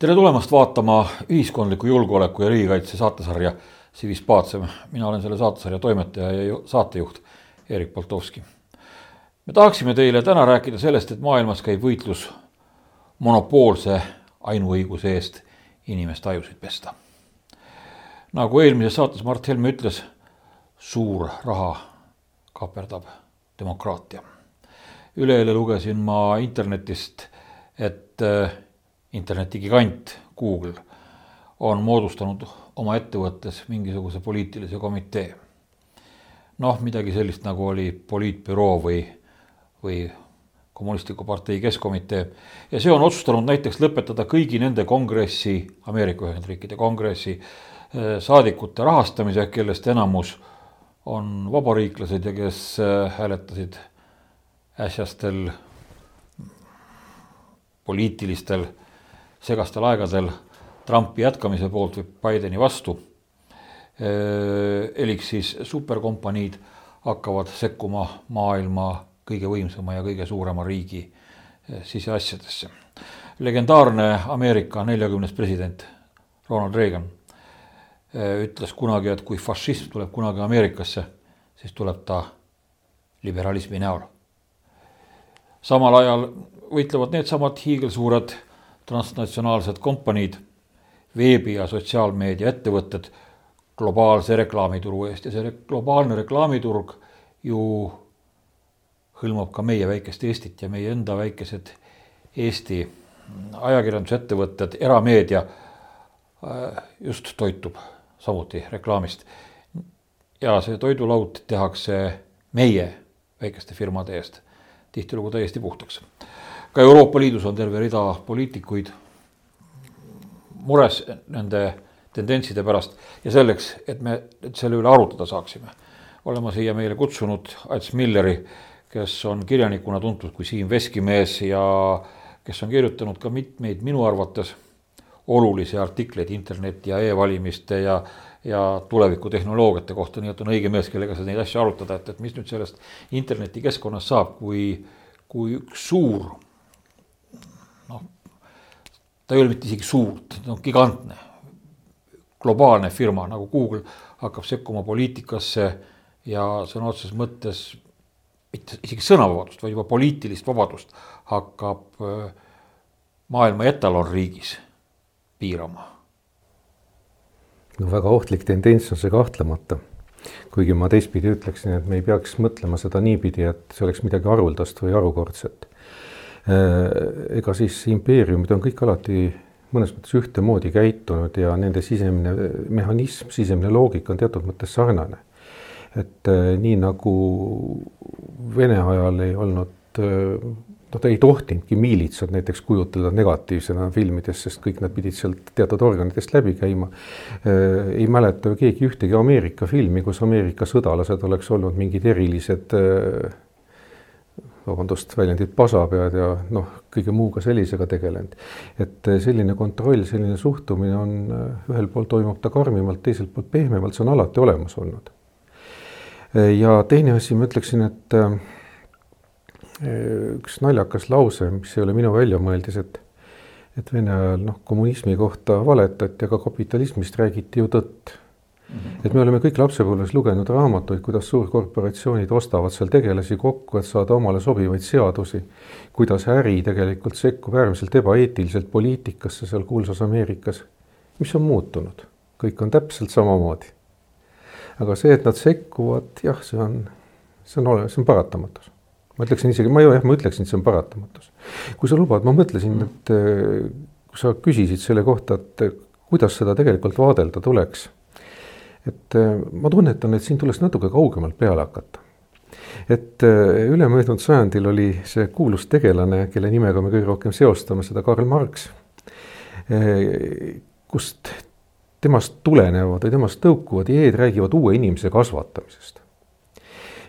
tere 0.00 0.14
tulemast 0.16 0.52
vaatama 0.52 1.06
ühiskondliku 1.28 1.86
julgeoleku 1.86 2.42
ja 2.42 2.48
riigikaitse 2.48 2.96
saatesarja 2.96 3.52
Civis 3.94 4.22
Pacem. 4.22 4.62
mina 4.92 5.08
olen 5.08 5.22
selle 5.22 5.38
saatesarja 5.38 5.78
toimetaja 5.78 6.32
ja 6.32 6.58
saatejuht 6.64 7.18
Erik 7.70 7.92
Poltovski. 7.94 8.42
me 9.46 9.52
tahaksime 9.52 9.94
teile 9.94 10.22
täna 10.22 10.44
rääkida 10.44 10.78
sellest, 10.78 11.12
et 11.12 11.20
maailmas 11.20 11.62
käib 11.62 11.82
võitlus 11.82 12.30
monopoolse 13.18 14.00
ainuõiguse 14.40 15.12
eest 15.14 15.42
inimeste 15.86 16.28
ajusid 16.28 16.56
pesta. 16.60 16.94
nagu 18.32 18.60
eelmises 18.60 18.94
saates 18.94 19.24
Mart 19.24 19.48
Helme 19.48 19.68
ütles, 19.68 20.02
suur 20.78 21.28
raha 21.44 21.76
kaaperdab 22.52 23.04
demokraatia. 23.58 24.22
üleeile 25.16 25.54
lugesin 25.54 25.96
ma 25.96 26.36
internetist, 26.38 27.28
et 27.78 28.22
internetigigant 29.12 30.18
Google 30.38 30.74
on 31.60 31.82
moodustanud 31.84 32.44
oma 32.76 32.96
ettevõttes 32.96 33.64
mingisuguse 33.68 34.20
poliitilise 34.20 34.78
komitee. 34.78 35.34
noh, 36.60 36.80
midagi 36.84 37.12
sellist, 37.12 37.44
nagu 37.44 37.66
oli 37.66 37.90
poliitbüroo 37.92 38.74
või, 38.84 38.98
või 39.82 40.10
kommunistliku 40.72 41.24
partei 41.24 41.60
keskkomitee 41.60 42.20
ja 42.70 42.80
see 42.80 42.92
on 42.92 43.02
otsustanud 43.02 43.44
näiteks 43.48 43.80
lõpetada 43.80 44.26
kõigi 44.28 44.60
nende 44.60 44.84
kongressi, 44.84 45.66
Ameerika 45.88 46.28
Ühendriikide 46.28 46.76
kongressi 46.76 47.32
eh, 47.36 48.20
saadikute 48.20 48.84
rahastamise, 48.84 49.46
kellest 49.46 49.88
enamus 49.88 50.36
on 51.06 51.48
vabariiklased 51.52 52.24
ja 52.24 52.32
kes 52.36 52.60
eh, 52.78 53.12
hääletasid 53.18 53.80
äsjastel 54.80 55.50
poliitilistel 57.84 58.66
segastel 59.40 59.84
aegadel 59.84 60.30
Trumpi 60.86 61.22
jätkamise 61.22 61.68
poolt 61.68 61.96
või 61.96 62.06
Bideni 62.22 62.58
vastu. 62.58 62.98
elik 64.96 65.22
siis 65.22 65.56
superkompaniid 65.62 66.56
hakkavad 67.04 67.48
sekkuma 67.52 68.06
maailma 68.28 69.04
kõige 69.28 69.48
võimsama 69.48 69.94
ja 69.94 70.02
kõige 70.02 70.26
suurema 70.26 70.64
riigi 70.64 71.12
siseasjadesse. 71.84 72.68
legendaarne 73.38 74.20
Ameerika 74.28 74.84
neljakümnes 74.84 75.32
president 75.32 75.84
Ronald 76.48 76.74
Reagan 76.74 77.04
ütles 78.14 78.72
kunagi, 78.74 79.08
et 79.08 79.22
kui 79.22 79.38
fašism 79.38 79.90
tuleb 79.92 80.10
kunagi 80.10 80.40
Ameerikasse, 80.40 81.04
siis 81.56 81.72
tuleb 81.72 82.04
ta 82.04 82.24
liberalismi 83.22 83.78
näol. 83.78 84.00
samal 85.62 85.94
ajal 85.94 86.28
võitlevad 86.72 87.12
needsamad 87.12 87.58
hiigelsuured 87.58 88.32
transnatsionaalsed 88.90 89.78
kompaniid, 89.78 90.34
veebi- 91.16 91.54
ja 91.54 91.66
sotsiaalmeedia 91.70 92.48
ettevõtted 92.50 93.10
globaalse 93.78 94.36
reklaamituru 94.36 95.04
eest. 95.06 95.24
Ja 95.24 95.34
see 95.34 95.52
globaalne 95.68 96.16
reklaamiturg 96.18 96.96
ju 97.46 97.60
hõlmab 99.22 99.52
ka 99.54 99.62
meie 99.62 99.86
väikest 99.88 100.24
Eestit 100.24 100.62
ja 100.62 100.68
meie 100.72 100.90
enda 100.90 101.16
väikesed 101.16 101.70
Eesti 102.36 102.80
ajakirjandusettevõtted, 103.54 104.76
erameedia 104.80 105.44
äh, 105.44 106.82
just 107.00 107.30
toitub 107.36 107.78
samuti 108.18 108.64
reklaamist. 108.72 109.24
ja 110.40 110.60
see 110.64 110.78
toidulaud 110.78 111.42
tehakse 111.46 111.96
meie 112.52 112.86
väikeste 113.40 113.74
firmade 113.74 114.16
eest. 114.16 114.40
Tihtilugu 114.92 115.30
täiesti 115.30 115.60
puhtaks 115.60 116.00
ka 116.72 116.82
Euroopa 116.82 117.20
Liidus 117.20 117.44
on 117.44 117.56
terve 117.56 117.80
rida 117.82 118.02
poliitikuid 118.26 118.90
mures 120.66 121.02
nende 121.32 121.62
tendentside 122.14 122.62
pärast 122.66 122.96
ja 123.24 123.32
selleks, 123.34 123.74
et 123.88 124.00
me 124.02 124.16
selle 124.54 124.78
üle 124.78 124.90
arutada 124.90 125.26
saaksime, 125.26 125.70
olen 126.24 126.42
ma 126.44 126.52
siia 126.54 126.74
meile 126.76 126.96
kutsunud 126.98 127.52
Ats 127.74 127.92
Milleri, 127.98 128.36
kes 128.90 129.14
on 129.30 129.44
kirjanikuna 129.46 130.00
tuntud 130.02 130.34
kui 130.34 130.46
Siim 130.46 130.70
Veskimees 130.70 131.40
ja 131.46 131.62
kes 132.44 132.62
on 132.66 132.72
kirjutanud 132.72 133.18
ka 133.22 133.30
mitmeid 133.30 133.84
minu 133.86 134.02
arvates 134.06 134.54
olulisi 135.30 135.78
artikleid 135.78 136.30
interneti 136.34 136.90
ja 136.90 136.98
e-valimiste 136.98 137.80
ja 137.80 138.02
ja 138.44 138.82
tulevikutehnoloogiate 138.88 139.94
kohta, 139.94 140.20
nii 140.24 140.30
et 140.32 140.38
on 140.40 140.48
õige 140.48 140.70
mees, 140.72 140.86
kellega 140.88 141.12
sa 141.12 141.26
neid 141.26 141.36
asju 141.42 141.60
arutada, 141.60 141.98
et, 142.00 142.06
et 142.08 142.22
mis 142.24 142.32
nüüd 142.32 142.48
sellest 142.48 142.78
internetikeskkonnast 143.12 144.08
saab, 144.08 144.30
kui, 144.38 144.78
kui 145.28 145.58
üks 145.58 145.82
suur 145.90 146.30
ta 149.30 149.36
ei 149.36 149.44
ole 149.44 149.52
mitte 149.52 149.68
isegi 149.68 149.86
suurt, 149.86 150.40
ta 150.42 150.50
on 150.50 150.58
gigantne, 150.58 151.14
globaalne 152.42 152.88
firma 152.90 153.28
nagu 153.30 153.46
Google 153.52 153.84
hakkab 154.24 154.48
sekkuma 154.48 154.82
poliitikasse 154.82 155.66
ja 156.26 156.46
sõna 156.66 156.90
otseses 156.90 157.14
mõttes 157.14 157.60
mitte 158.50 158.80
isegi 158.82 159.06
sõnavabadust, 159.06 159.62
vaid 159.62 159.76
juba 159.76 159.86
poliitilist 159.86 160.50
vabadust 160.50 160.90
hakkab 161.30 162.02
äh, 162.02 162.26
maailma 163.30 163.70
etalonriigis 163.70 164.56
piirama. 165.38 165.86
no 167.78 167.94
väga 167.94 168.10
ohtlik 168.18 168.42
tendents 168.50 168.90
on 168.90 168.98
see 168.98 169.14
kahtlemata. 169.14 169.78
kuigi 170.50 170.74
ma 170.74 170.90
teistpidi 170.90 171.36
ütleksin, 171.36 171.78
et 171.78 171.86
me 171.86 172.02
ei 172.02 172.02
peaks 172.02 172.34
mõtlema 172.42 172.82
seda 172.82 172.98
niipidi, 172.98 173.46
et 173.46 173.62
see 173.70 173.86
oleks 173.86 174.02
midagi 174.02 174.26
haruldast 174.26 174.82
või 174.82 174.98
harukordset 174.98 175.69
ega 176.50 177.54
siis 177.54 177.76
impeeriumid 177.92 178.50
on 178.54 178.62
kõik 178.64 178.82
alati 178.82 179.28
mõnes 179.74 179.92
mõttes 179.94 180.16
ühtemoodi 180.18 180.72
käitunud 180.74 181.36
ja 181.38 181.52
nende 181.58 181.82
sisemine 181.84 182.32
mehhanism, 182.72 183.30
sisemine 183.34 183.70
loogika 183.72 184.14
on 184.14 184.20
teatud 184.20 184.46
mõttes 184.48 184.74
sarnane. 184.74 185.26
et 185.96 186.28
äh, 186.28 186.56
nii 186.58 186.76
nagu 186.78 187.12
Vene 188.54 188.78
ajal 188.78 189.20
ei 189.20 189.32
olnud 189.34 189.98
äh, 189.98 190.38
noh, 190.90 191.00
ta 191.00 191.08
ei 191.08 191.18
tohtinudki 191.22 191.76
miilitsad 191.76 192.30
näiteks 192.34 192.62
kujutleda 192.66 193.10
negatiivsena 193.14 193.90
filmides, 193.94 194.42
sest 194.42 194.62
kõik 194.62 194.80
nad 194.82 194.94
pidid 194.94 195.14
sealt 195.14 195.52
teatud 195.54 195.82
organitest 195.82 196.34
läbi 196.34 196.54
käima. 196.54 196.90
ei 197.94 198.06
mäleta 198.06 198.50
ju 198.50 198.56
keegi 198.56 198.86
ühtegi 198.86 199.14
Ameerika 199.18 199.66
filmi, 199.66 200.02
kus 200.02 200.22
Ameerika 200.22 200.66
sõdalased 200.66 201.26
oleks 201.26 201.50
olnud 201.50 201.78
mingid 201.78 202.06
erilised 202.06 202.74
vabandust 204.66 205.16
väljendit, 205.16 205.52
pasapead 205.56 206.16
ja 206.16 206.28
noh, 206.54 206.68
kõige 206.92 207.14
muuga 207.14 207.42
sellisega 207.44 207.86
tegelenud. 207.90 208.36
et 208.78 209.08
eh, 209.08 209.20
selline 209.22 209.54
kontroll, 209.58 210.04
selline 210.08 210.36
suhtumine 210.40 210.96
on, 210.96 211.16
eh, 211.36 211.72
ühel 211.72 211.88
pool 211.92 212.08
toimub 212.10 212.40
ta 212.42 212.52
karmimalt, 212.52 213.02
teiselt 213.02 213.32
poolt 213.34 213.50
pehmemalt, 213.50 213.96
see 213.96 214.04
on 214.04 214.14
alati 214.14 214.40
olemas 214.40 214.76
olnud. 214.78 215.12
Eh, 216.34 216.54
ja 216.58 216.82
teine 216.88 217.16
asi, 217.16 217.34
ma 217.34 217.48
ütleksin, 217.48 217.86
et 217.88 218.18
üks 219.80 220.58
naljakas 220.60 221.06
lause, 221.08 221.46
mis 221.54 221.70
ei 221.76 221.86
ole 221.86 221.94
minu 221.96 222.12
väljamõeldis, 222.12 222.76
et 222.82 223.00
et 223.78 223.92
Vene 223.94 224.12
ajal 224.12 224.42
noh, 224.44 224.58
kommunismi 224.66 225.14
kohta 225.16 225.60
valetati, 225.64 226.26
aga 226.26 226.40
kapitalismist 226.42 227.16
räägiti 227.20 227.62
ju 227.62 227.70
tõtt. 227.70 228.16
Et 229.04 229.14
me 229.14 229.22
oleme 229.22 229.40
kõik 229.42 229.58
lapsepõlves 229.58 230.12
lugenud 230.14 230.48
raamatuid, 230.52 231.00
kuidas 231.04 231.28
suurkorporatsioonid 231.32 232.30
ostavad 232.36 232.72
seal 232.74 232.90
tegelasi 232.92 233.38
kokku, 233.40 233.80
et 233.80 233.88
saada 233.88 234.14
omale 234.14 234.40
sobivaid 234.44 234.84
seadusi. 234.84 235.42
kuidas 235.92 236.28
äri 236.28 236.60
tegelikult 236.62 237.16
sekkub 237.16 237.54
äärmiselt 237.54 237.94
ebaeetiliselt 237.94 238.70
poliitikasse 238.70 239.46
seal 239.46 239.64
kuulsas 239.64 240.02
Ameerikas. 240.02 240.64
mis 241.18 241.34
on 241.34 241.42
muutunud? 241.42 242.06
kõik 242.40 242.62
on 242.62 242.70
täpselt 242.70 243.10
samamoodi. 243.10 243.66
aga 244.80 244.96
see, 244.96 245.12
et 245.12 245.24
nad 245.24 245.36
sekkuvad, 245.36 246.22
jah, 246.22 246.42
see 246.42 246.58
on, 246.60 246.82
see 247.44 247.60
on 247.60 247.66
olemas, 247.74 247.94
see 247.94 248.02
on 248.02 248.06
paratamatus. 248.06 248.70
ma 249.18 249.26
ütleksin 249.26 249.50
isegi, 249.50 249.68
ma 249.68 249.82
jah, 249.82 250.04
ma 250.04 250.14
ütleksin, 250.14 250.46
et 250.46 250.48
see 250.48 250.58
on 250.58 250.66
paratamatus. 250.66 251.32
kui 251.76 251.88
sa 251.88 251.98
lubad, 251.98 252.24
ma 252.24 252.36
mõtlesin, 252.36 252.76
mhm. 252.76 252.82
et 253.00 253.14
eh, 253.16 253.70
kui 254.10 254.18
sa 254.18 254.34
küsisid 254.34 254.78
selle 254.78 255.02
kohta, 255.02 255.40
et 255.40 255.80
kuidas 256.10 256.36
seda 256.36 256.54
tegelikult 256.58 256.98
vaadelda 256.98 257.40
tuleks 257.40 257.88
et 258.86 259.16
äh, 259.18 259.34
ma 259.52 259.70
tunnetan, 259.70 260.14
et 260.16 260.24
siin 260.24 260.38
tuleks 260.40 260.62
natuke 260.62 260.90
kaugemalt 260.92 261.36
peale 261.38 261.66
hakata. 261.66 262.00
et 262.88 263.22
äh, 263.22 263.68
ülemöödunud 263.70 264.22
sajandil 264.22 264.66
oli 264.66 264.88
see 265.04 265.28
kuulus 265.34 265.66
tegelane, 265.70 266.26
kelle 266.32 266.50
nimega 266.50 266.82
me 266.82 266.90
kõige 266.90 267.06
rohkem 267.06 267.32
seostame, 267.36 267.84
seda 267.86 268.02
Karl 268.02 268.26
Marx, 268.28 268.68
äh, 269.70 270.60
kust 270.90 271.32
temast 272.00 272.40
tulenevad 272.44 273.04
või 273.04 273.12
temast 273.12 273.40
tõukuvad 273.44 273.90
ideed 273.92 274.16
räägivad 274.16 274.54
uue 274.56 274.74
inimese 274.78 275.10
kasvatamisest. 275.12 276.00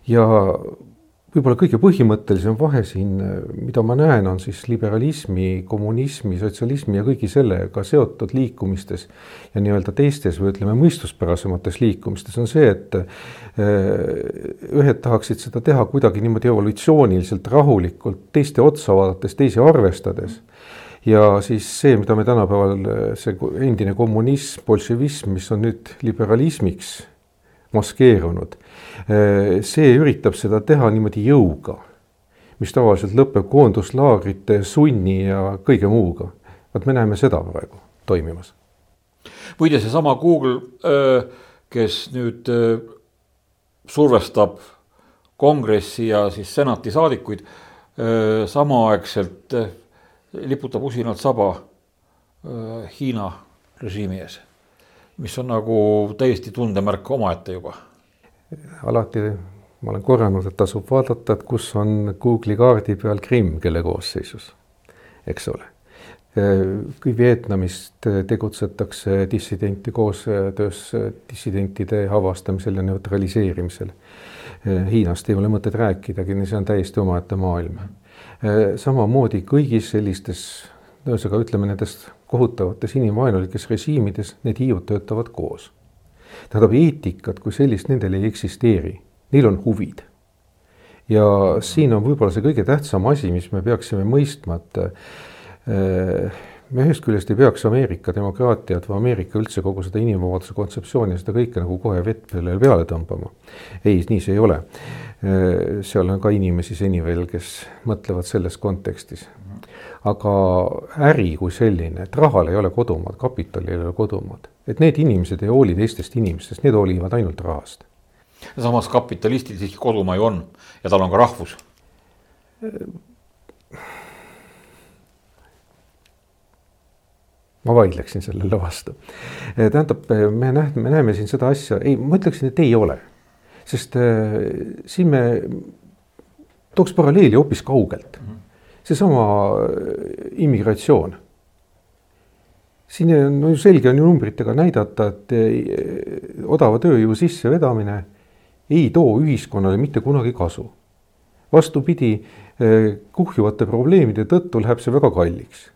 ja 0.07 0.27
võib-olla 1.31 1.57
kõige 1.59 1.79
põhimõttelisem 1.79 2.57
vahe 2.59 2.81
siin, 2.87 3.13
mida 3.55 3.83
ma 3.85 3.95
näen, 3.95 4.27
on 4.27 4.39
siis 4.43 4.65
liberalismi, 4.67 5.63
kommunismi, 5.67 6.35
sotsialismi 6.41 6.99
ja 6.99 7.05
kõigi 7.07 7.29
sellega 7.31 7.83
seotud 7.87 8.33
liikumistes 8.35 9.07
ja 9.53 9.63
nii-öelda 9.63 9.93
teistes 9.95 10.41
või 10.41 10.51
ütleme, 10.51 10.75
mõistuspärasemates 10.81 11.79
liikumistes 11.83 12.35
on 12.41 12.51
see, 12.51 12.67
et 12.73 12.99
eh, 12.99 13.07
ühed 14.71 14.99
tahaksid 15.03 15.39
seda 15.45 15.63
teha 15.63 15.85
kuidagi 15.91 16.23
niimoodi 16.23 16.51
evolutsiooniliselt 16.51 17.47
rahulikult, 17.53 18.27
teiste 18.35 18.63
otsa 18.63 18.95
vaadates, 18.97 19.37
teisi 19.39 19.63
arvestades. 19.63 20.41
Ja 21.07 21.39
siis 21.41 21.65
see, 21.79 21.95
mida 21.97 22.13
me 22.13 22.21
tänapäeval, 22.27 22.75
see 23.17 23.33
endine 23.65 23.95
kommunism, 23.97 24.61
bolševism, 24.67 25.31
mis 25.33 25.47
on 25.55 25.63
nüüd 25.65 25.95
liberalismiks 26.05 26.99
maskeerunud, 27.73 28.57
see 29.65 29.93
üritab 29.97 30.35
seda 30.37 30.61
teha 30.65 30.89
niimoodi 30.91 31.23
jõuga, 31.25 31.77
mis 32.61 32.73
tavaliselt 32.75 33.15
lõpeb 33.17 33.47
koonduslaagrite, 33.49 34.61
sunni 34.67 35.23
ja 35.25 35.57
kõige 35.65 35.89
muuga. 35.89 36.31
vot 36.73 36.85
me 36.85 36.93
näeme 36.93 37.17
seda 37.17 37.41
praegu 37.43 37.79
toimimas. 38.05 38.53
muide, 39.59 39.79
seesama 39.79 40.15
Google, 40.15 40.61
kes 41.69 42.09
nüüd 42.13 42.49
survestab 43.87 44.59
kongressi 45.37 46.07
ja 46.07 46.29
siis 46.29 46.55
senati 46.55 46.91
saadikuid 46.91 47.41
samaaegselt 48.47 49.53
liputab 50.33 50.83
usinalt 50.83 51.19
saba 51.19 51.55
Hiina 52.99 53.31
režiimi 53.81 54.19
ees, 54.21 54.39
mis 55.21 55.37
on 55.39 55.51
nagu 55.53 55.79
täiesti 56.17 56.51
tundemärk 56.51 57.11
omaette 57.11 57.53
juba. 57.57 57.73
alati 58.85 59.21
ma 59.81 59.91
olen 59.91 60.03
korranud, 60.03 60.45
et 60.45 60.57
tasub 60.57 60.89
vaadata, 60.91 61.33
et 61.33 61.43
kus 61.43 61.71
on 61.75 62.15
Google'i 62.21 62.57
kaardi 62.57 62.95
peal 62.95 63.21
Krimm, 63.21 63.59
kelle 63.59 63.83
koosseisus, 63.83 64.51
eks 65.27 65.47
ole. 65.53 65.69
kui 67.03 67.11
Vietnamis 67.17 67.93
tegutsetakse 68.27 69.27
dissidenti 69.31 69.91
koostöös 69.91 70.91
dissidentide 71.29 72.05
avastamisel 72.07 72.75
ja 72.75 72.81
neutraliseerimisel 72.81 73.89
Hiinast 74.65 75.29
ei 75.29 75.35
ole 75.35 75.49
mõtet 75.49 75.73
rääkidagi, 75.75 76.35
see 76.45 76.57
on 76.59 76.65
täiesti 76.65 77.01
omaette 77.01 77.35
maailm. 77.35 77.79
Samamoodi 78.77 79.41
kõigis 79.47 79.89
sellistes, 79.95 80.43
ühesõnaga 81.07 81.41
ütleme 81.45 81.69
nendest 81.69 82.09
kohutavates 82.31 82.95
inimvaenulikes 82.99 83.67
režiimides, 83.71 84.35
need 84.45 84.61
hiiud 84.61 84.85
töötavad 84.89 85.31
koos. 85.33 85.71
tähendab, 86.49 86.73
eetikat 86.73 87.41
kui 87.43 87.51
sellist 87.51 87.89
nendel 87.91 88.13
ei 88.15 88.29
eksisteeri, 88.29 88.93
neil 89.31 89.47
on 89.47 89.59
huvid. 89.65 90.03
ja 91.09 91.25
siin 91.61 91.93
on 91.93 92.03
võib-olla 92.03 92.31
see 92.31 92.45
kõige 92.45 92.63
tähtsam 92.65 93.05
asi, 93.11 93.31
mis 93.31 93.51
me 93.51 93.61
peaksime 93.61 94.05
mõistma, 94.07 94.61
et 94.61 94.77
äh, 94.85 96.31
me 96.71 96.85
ühest 96.85 97.03
küljest 97.03 97.31
ei 97.31 97.39
peaks 97.39 97.65
Ameerika 97.67 98.13
demokraatiat 98.15 98.87
või 98.87 98.97
Ameerika 98.97 99.39
üldse 99.39 99.63
kogu 99.65 99.83
seda 99.83 99.99
inimvabaduse 99.99 100.55
kontseptsiooni, 100.55 101.17
seda 101.19 101.35
kõike 101.35 101.63
nagu 101.63 101.77
kohe 101.83 102.03
vett 102.05 102.23
peale 102.31 102.55
peale 102.61 102.85
tõmbama. 102.87 103.31
ei, 103.83 103.99
nii 104.09 104.21
see 104.23 104.37
ei 104.37 104.39
ole. 104.39 104.61
seal 105.85 106.09
on 106.09 106.21
ka 106.21 106.31
inimesi 106.33 106.75
seni 106.75 107.03
veel, 107.03 107.27
kes 107.29 107.51
mõtlevad 107.85 108.25
selles 108.25 108.57
kontekstis. 108.57 109.27
Aga 110.05 110.33
äri 111.11 111.35
kui 111.37 111.51
selline, 111.53 112.07
et 112.07 112.15
rahal 112.17 112.49
ei 112.49 112.57
ole 112.57 112.71
kodumaad, 112.73 113.19
kapitalil 113.21 113.69
ei 113.69 113.83
ole 113.85 113.93
kodumaad, 113.93 114.49
et 114.67 114.81
need 114.81 114.97
inimesed 115.03 115.43
ei 115.43 115.51
hooli 115.51 115.75
teistest 115.77 116.15
inimestest, 116.17 116.63
need 116.63 116.77
hoolivad 116.77 117.13
ainult 117.13 117.41
rahast. 117.41 117.85
samas 118.57 118.87
kapitalistil 118.89 119.57
siiski 119.57 119.77
kodumaa 119.77 120.15
ju 120.15 120.23
on 120.25 120.43
ja 120.83 120.89
tal 120.89 121.01
on 121.01 121.11
ka 121.11 121.17
rahvus 121.17 121.57
ma 127.63 127.75
vaidleksin 127.75 128.21
sellele 128.21 128.61
vastu. 128.61 128.95
Eh, 129.57 129.71
tähendab, 129.71 130.11
eh, 130.11 130.29
me 130.31 130.51
näeme, 130.51 130.71
me 130.75 130.89
näeme 130.89 131.13
siin 131.13 131.27
seda 131.27 131.51
asja, 131.53 131.77
ei, 131.81 131.95
ma 131.97 132.17
ütleksin, 132.17 132.51
et 132.51 132.59
ei 132.59 132.75
ole. 132.75 132.99
sest 133.71 133.93
äh, 133.95 134.33
siin 134.89 135.07
me 135.07 135.19
tooks 136.75 136.95
paralleeli 136.97 137.37
hoopis 137.37 137.61
kaugelt. 137.63 138.17
Seesama 138.83 139.25
immigratsioon. 140.31 141.15
siin 142.87 143.15
on 143.15 143.41
no 143.41 143.55
selge 143.55 143.89
on 143.89 143.97
ju 143.97 144.05
numbritega 144.05 144.53
näidata, 144.53 145.07
et 145.07 145.31
äh, 145.31 146.45
odava 146.45 146.79
tööjõu 146.79 147.15
sissevedamine 147.15 148.03
ei 148.69 148.89
too 148.89 149.19
ühiskonnale 149.19 149.77
mitte 149.77 150.01
kunagi 150.01 150.33
kasu. 150.33 150.71
vastupidi 151.51 152.13
äh,, 152.15 152.97
kuhjuvate 153.11 153.65
probleemide 153.65 154.25
tõttu 154.25 154.61
läheb 154.63 154.79
see 154.79 154.93
väga 154.93 155.11
kalliks 155.11 155.69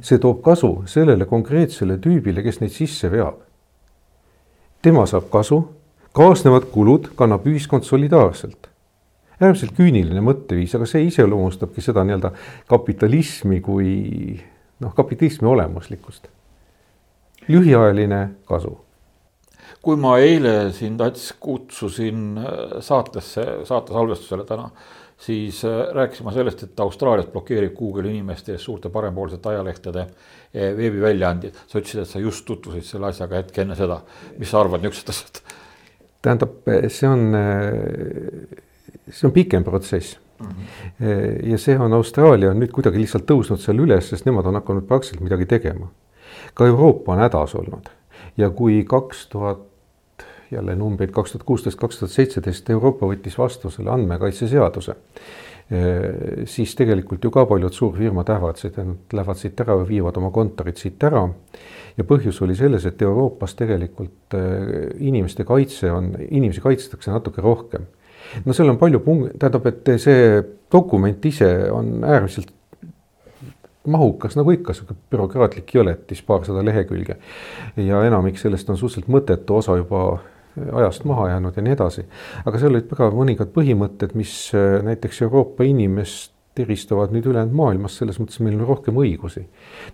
see 0.00 0.18
toob 0.18 0.40
kasu 0.44 0.70
sellele 0.88 1.26
konkreetsele 1.28 1.98
tüübile, 2.00 2.42
kes 2.44 2.60
neid 2.60 2.72
sisse 2.74 3.10
veab. 3.12 3.40
tema 4.82 5.04
saab 5.06 5.28
kasu, 5.32 5.60
kaasnevad 6.16 6.70
kulud 6.72 7.10
kannab 7.16 7.44
ühiskond 7.46 7.84
solidaarselt. 7.84 8.69
Äärmiselt 9.40 9.72
küüniline 9.76 10.20
mõtteviis, 10.24 10.74
aga 10.76 10.86
see 10.88 11.06
iseloomustabki 11.08 11.84
seda 11.84 12.04
nii-öelda 12.04 12.32
kapitalismi 12.68 13.60
kui 13.64 13.90
noh, 14.80 14.94
kapitalismi 14.94 15.48
olemuslikkust. 15.48 16.28
lühiajaline 17.48 18.28
kasu 18.48 18.76
kui 19.82 19.96
ma 19.96 20.16
eile 20.20 20.72
sind, 20.76 21.00
Ats, 21.00 21.32
kutsusin 21.40 22.38
äh, 22.38 22.80
saatesse, 22.84 23.46
saate 23.64 23.94
salvestusele 23.96 24.44
täna 24.44 24.68
siis 25.20 25.64
äh, 25.64 25.94
rääkisime 25.94 26.32
sellest, 26.32 26.62
et 26.62 26.80
Austraalias 26.80 27.28
blokeerib 27.32 27.74
Google 27.78 28.10
inimeste 28.10 28.52
ees 28.56 28.64
suurte 28.64 28.88
parempoolsete 28.92 29.48
ajalehtede 29.48 30.00
äh, 30.00 30.76
veebiväljaandjaid. 30.76 31.54
sa 31.66 31.78
ütlesid, 31.78 32.02
et 32.02 32.08
sa 32.08 32.20
just 32.20 32.44
tutvusid 32.48 32.86
selle 32.86 33.10
asjaga 33.10 33.40
hetke 33.40 33.64
enne 33.64 33.76
seda. 33.76 34.00
mis 34.38 34.50
sa 34.50 34.60
arvad 34.60 34.84
niisugusest 34.84 35.14
asjast? 35.14 35.42
tähendab, 36.22 36.56
see 36.92 37.08
on, 37.08 37.30
see 39.08 39.28
on 39.28 39.32
pikem 39.32 39.64
protsess 39.64 40.18
mm. 40.38 40.46
-hmm. 40.46 41.48
ja 41.50 41.58
see 41.58 41.78
on 41.78 41.92
Austraalia 41.92 42.50
on 42.50 42.60
nüüd 42.60 42.72
kuidagi 42.72 42.98
lihtsalt 42.98 43.24
tõusnud 43.30 43.62
seal 43.62 43.78
üles, 43.78 44.08
sest 44.08 44.26
nemad 44.26 44.46
on 44.46 44.54
hakanud 44.60 44.86
praktiliselt 44.86 45.24
midagi 45.24 45.46
tegema. 45.46 45.88
ka 46.54 46.66
Euroopa 46.66 47.12
on 47.12 47.18
hädas 47.18 47.54
olnud 47.54 47.90
ja 48.36 48.50
kui 48.50 48.84
kaks 48.84 49.26
tuhat 49.28 49.70
jälle 50.50 50.76
numbrid 50.76 51.10
kaks 51.10 51.32
tuhat 51.32 51.46
kuusteist, 51.46 51.78
kaks 51.78 51.98
tuhat 51.98 52.12
seitseteist 52.12 52.70
Euroopa 52.70 53.06
võttis 53.06 53.38
vastu 53.38 53.70
selle 53.70 53.90
andmekaitseseaduse. 53.94 54.96
siis 56.50 56.72
tegelikult 56.74 57.24
ju 57.24 57.30
ka 57.30 57.44
paljud 57.46 57.72
suurfirmad 57.72 58.30
ähvardasid, 58.34 58.72
et 58.74 58.86
nad 58.88 59.12
lähevad 59.14 59.38
siit 59.38 59.60
ära 59.62 59.76
või 59.78 59.86
viivad 59.88 60.16
oma 60.18 60.32
kontorid 60.34 60.76
siit 60.76 61.04
ära. 61.06 61.28
ja 61.96 62.04
põhjus 62.04 62.42
oli 62.42 62.56
selles, 62.58 62.86
et 62.86 63.02
Euroopas 63.02 63.54
tegelikult 63.54 64.34
eh, 64.34 64.90
inimeste 64.98 65.44
kaitse 65.44 65.92
on, 65.92 66.16
inimesi 66.30 66.60
kaitstakse 66.60 67.10
natuke 67.10 67.42
rohkem. 67.42 67.86
No 68.44 68.56
seal 68.56 68.72
on 68.72 68.78
palju 68.80 69.02
punkte, 69.04 69.36
tähendab, 69.38 69.66
et 69.70 69.92
see 70.02 70.42
dokument 70.72 71.24
ise 71.26 71.50
on 71.74 72.00
äärmiselt 72.04 72.52
mahukas 73.90 74.36
nagu 74.36 74.52
ikka, 74.54 74.74
sihuke 74.76 74.96
bürokraatlik 75.12 75.72
jõletis, 75.74 76.20
paarsada 76.26 76.64
lehekülge. 76.64 77.16
ja 77.76 78.02
enamik 78.04 78.38
sellest 78.38 78.70
on 78.70 78.76
suhteliselt 78.76 79.12
mõttetu, 79.12 79.56
osa 79.56 79.76
juba 79.80 80.20
ajast 80.72 81.04
maha 81.04 81.28
jäänud 81.28 81.56
ja 81.56 81.62
nii 81.62 81.72
edasi. 81.72 82.04
aga 82.44 82.58
seal 82.58 82.74
olid 82.74 82.90
väga 82.90 83.10
mõningad 83.14 83.54
põhimõtted, 83.54 84.14
mis 84.14 84.34
äh, 84.54 84.82
näiteks 84.84 85.22
Euroopa 85.22 85.64
inimest 85.64 86.32
eristavad 86.58 87.12
nüüd 87.14 87.26
ülejäänud 87.30 87.54
maailmas, 87.54 87.94
selles 88.00 88.18
mõttes 88.18 88.40
meil 88.42 88.56
on 88.58 88.66
rohkem 88.66 88.96
õigusi. 88.98 89.44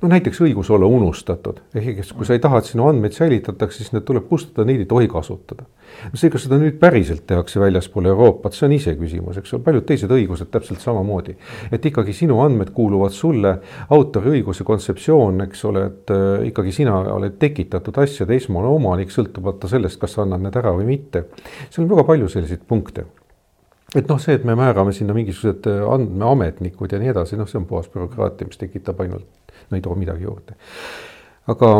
no 0.00 0.08
näiteks 0.08 0.40
õigus 0.40 0.70
olla 0.72 0.88
unustatud, 0.88 1.60
ehk 1.76 2.00
kui 2.16 2.24
sa 2.24 2.32
ei 2.32 2.40
taha, 2.40 2.62
et 2.62 2.70
sinu 2.70 2.86
andmeid 2.88 3.12
säilitatakse, 3.12 3.82
siis 3.82 3.92
need 3.92 4.06
tuleb 4.08 4.24
kustutada, 4.28 4.64
neid 4.64 4.80
ei 4.80 4.88
tohi 4.88 5.08
kasutada. 5.12 5.66
no 6.12 6.16
see, 6.16 6.30
kas 6.32 6.46
seda 6.46 6.56
nüüd 6.60 6.78
päriselt 6.80 7.26
tehakse 7.26 7.60
väljaspool 7.60 8.08
Euroopat, 8.12 8.56
see 8.56 8.66
on 8.70 8.76
iseküsimus, 8.78 9.36
eks 9.42 9.52
ole, 9.52 9.66
paljud 9.66 9.84
teised 9.90 10.16
õigused 10.16 10.50
täpselt 10.50 10.80
samamoodi. 10.80 11.36
et 11.70 11.90
ikkagi 11.92 12.16
sinu 12.16 12.40
andmed 12.40 12.72
kuuluvad 12.72 13.12
sulle, 13.12 13.58
autoriõiguse 13.90 14.64
kontseptsioon, 14.64 15.44
eks 15.50 15.64
ole, 15.68 15.84
et 15.90 16.14
äh, 16.16 16.48
ikkagi 16.48 16.72
sina 16.72 16.96
oled 17.18 17.36
tekitatud 17.38 18.00
asjade 18.00 18.34
esmane 18.34 18.72
omanik, 18.72 19.12
sõltumata 19.12 19.68
sellest, 19.68 20.00
kas 20.00 20.16
sa 20.16 20.24
annad 20.24 20.48
need 20.48 20.56
ära 20.56 20.72
või 20.72 20.88
mitte. 20.96 21.26
seal 21.68 21.84
on 21.84 21.92
väga 21.92 22.08
palju 22.08 22.32
selliseid 22.32 22.64
punkte 22.64 23.04
et 23.96 24.10
noh, 24.10 24.18
see, 24.20 24.36
et 24.36 24.44
me 24.44 24.56
määrame 24.58 24.92
sinna 24.96 25.14
mingisugused 25.16 25.68
äh, 25.70 25.84
andmeametnikud 25.94 26.92
ja 26.92 27.00
nii 27.00 27.12
edasi, 27.14 27.38
noh, 27.40 27.48
see 27.50 27.60
on 27.60 27.68
puhas 27.68 27.88
bürokraatia, 27.92 28.48
mis 28.48 28.60
tekitab 28.60 29.00
ainult, 29.04 29.54
no 29.70 29.78
ei 29.78 29.84
too 29.84 29.96
midagi 29.98 30.26
juurde. 30.26 30.56
aga 31.52 31.72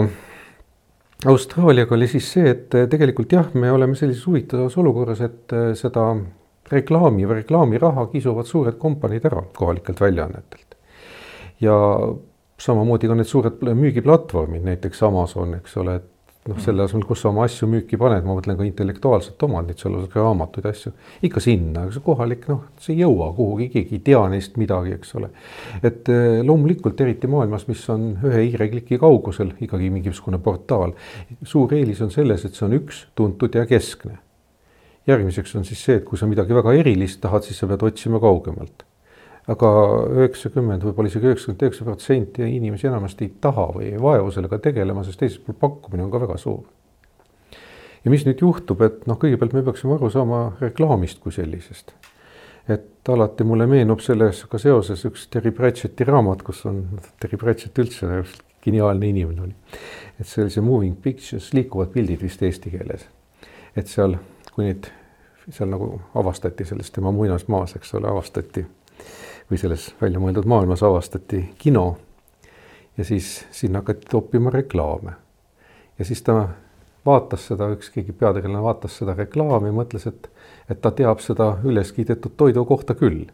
Austraaliaga 1.26 1.94
oli 1.96 2.08
siis 2.12 2.28
see, 2.32 2.49
et 2.50 2.75
äh, 2.76 2.88
tegelikult 2.92 3.32
jah, 3.32 3.49
me 3.54 3.70
oleme 3.73 3.96
sellises 3.96 4.26
huvitavas 4.28 4.76
olukorras, 4.80 5.23
et 5.25 5.52
äh, 5.56 5.70
seda 5.78 6.11
reklaami 6.73 7.26
või 7.26 7.40
reklaamiraha 7.40 8.08
kisuvad 8.12 8.49
suured 8.49 8.78
kompaniid 8.78 9.28
ära 9.28 9.44
kohalikelt 9.56 10.00
väljaannetelt. 10.00 10.76
ja 11.61 11.76
samamoodi 12.61 13.08
ka 13.08 13.14
need 13.16 13.28
suured 13.28 13.62
müügiplatvormid, 13.76 14.64
näiteks 14.64 15.02
Amazon, 15.08 15.54
eks 15.58 15.76
ole, 15.80 15.96
et 16.00 16.11
noh, 16.50 16.58
selle 16.62 16.84
asemel, 16.86 17.04
kus 17.08 17.22
sa 17.22 17.30
oma 17.30 17.44
asju 17.46 17.68
müüki 17.70 17.98
paned, 18.00 18.24
ma 18.26 18.36
mõtlen 18.36 18.58
ka 18.58 18.64
intellektuaalset 18.66 19.42
omandit, 19.46 19.82
ka 20.12 20.22
raamatuid, 20.22 20.68
asju. 20.70 20.92
ikka 21.26 21.42
sinna, 21.42 21.84
aga 21.84 21.94
see 21.96 22.04
kohalik, 22.06 22.46
noh, 22.50 22.64
see 22.82 22.94
ei 22.94 23.02
jõua 23.02 23.32
kuhugi, 23.36 23.68
keegi 23.74 23.98
ei 23.98 24.04
tea 24.08 24.22
neist 24.32 24.58
midagi, 24.60 24.94
eks 24.96 25.14
ole. 25.18 25.30
et 25.82 26.10
eh, 26.12 26.40
loomulikult 26.46 27.00
eriti 27.04 27.30
maailmas, 27.30 27.66
mis 27.70 27.82
on 27.92 28.08
ühe 28.22 28.46
hiirekliki 28.46 29.00
kaugusel 29.02 29.54
ikkagi 29.66 29.90
mingisugune 29.92 30.40
portaal. 30.42 30.94
suur 31.42 31.74
eelis 31.74 32.02
on 32.06 32.14
selles, 32.14 32.46
et 32.46 32.54
see 32.54 32.66
on 32.68 32.78
üks, 32.80 33.06
tuntud 33.18 33.54
ja 33.54 33.66
keskne. 33.66 34.18
järgmiseks 35.06 35.56
on 35.58 35.64
siis 35.64 35.82
see, 35.84 36.00
et 36.00 36.04
kui 36.04 36.18
sa 36.18 36.26
midagi 36.30 36.54
väga 36.54 36.74
erilist 36.78 37.20
tahad, 37.22 37.46
siis 37.46 37.58
sa 37.58 37.70
pead 37.70 37.82
otsima 37.90 38.22
kaugemalt 38.22 38.86
aga 39.50 39.68
üheksakümmend, 40.10 40.82
võib-olla 40.86 41.10
isegi 41.10 41.28
üheksakümmend 41.30 41.62
üheksa 41.62 41.86
protsenti 41.86 42.48
inimesi 42.56 42.88
enamasti 42.90 43.28
ei 43.28 43.34
taha 43.42 43.68
või 43.76 43.92
ei 43.92 44.00
vaevu 44.02 44.32
sellega 44.34 44.58
tegelema, 44.62 45.04
sest 45.06 45.20
teiselt 45.22 45.46
poolt 45.46 45.60
pakkumine 45.60 46.06
on 46.06 46.10
ka 46.10 46.20
väga 46.24 46.38
suur. 46.42 46.64
ja 48.04 48.10
mis 48.10 48.26
nüüd 48.26 48.42
juhtub, 48.42 48.82
et 48.82 49.06
noh, 49.06 49.18
kõigepealt 49.22 49.54
me 49.54 49.62
peaksime 49.66 49.94
aru 49.94 50.10
saama 50.10 50.40
reklaamist 50.60 51.22
kui 51.22 51.32
sellisest. 51.32 51.94
et 52.68 53.08
alati 53.08 53.44
mulle 53.44 53.68
meenub 53.70 54.02
sellega 54.02 54.58
seoses 54.58 55.04
üks 55.06 55.28
Terry 55.30 55.52
Pratchetti 55.54 56.04
raamat, 56.04 56.42
kus 56.42 56.64
on, 56.66 56.82
Terry 57.20 57.38
Pratchett 57.38 57.78
üldse 57.78 58.24
geniaalne 58.66 59.08
inimene 59.08 59.42
oli. 59.42 59.54
et 60.18 60.26
see 60.26 60.62
Moving 60.62 60.96
Pictures, 61.02 61.52
liikuvad 61.54 61.94
pildid 61.94 62.22
vist 62.22 62.42
eesti 62.42 62.70
keeles. 62.74 63.06
et 63.76 63.86
seal, 63.86 64.18
kui 64.54 64.66
neid 64.66 64.90
seal 65.50 65.70
nagu 65.70 66.00
avastati 66.18 66.64
selles 66.66 66.90
tema 66.90 67.12
muinasmaas, 67.14 67.76
eks 67.78 67.94
ole, 67.94 68.10
avastati 68.10 68.64
või 69.50 69.60
selles 69.60 69.88
väljamõeldud 70.00 70.46
maailmas 70.48 70.82
avastati 70.82 71.42
kino. 71.58 71.96
ja 72.96 73.04
siis 73.04 73.46
sinna 73.50 73.78
hakati 73.78 74.06
toppima 74.10 74.50
reklaame. 74.50 75.12
ja 75.98 76.04
siis 76.04 76.22
ta 76.22 76.48
vaatas 77.06 77.46
seda, 77.50 77.70
üks 77.74 77.90
keegi 77.94 78.12
peategelane 78.12 78.62
vaatas 78.62 78.98
seda 78.98 79.14
reklaami, 79.14 79.72
mõtles, 79.74 80.06
et, 80.10 80.28
et 80.70 80.80
ta 80.82 80.90
teab 80.90 81.22
seda 81.24 81.56
üles 81.64 81.92
kiidetud 81.94 82.34
toidu 82.36 82.64
kohta 82.66 82.96
küll. 82.98 83.26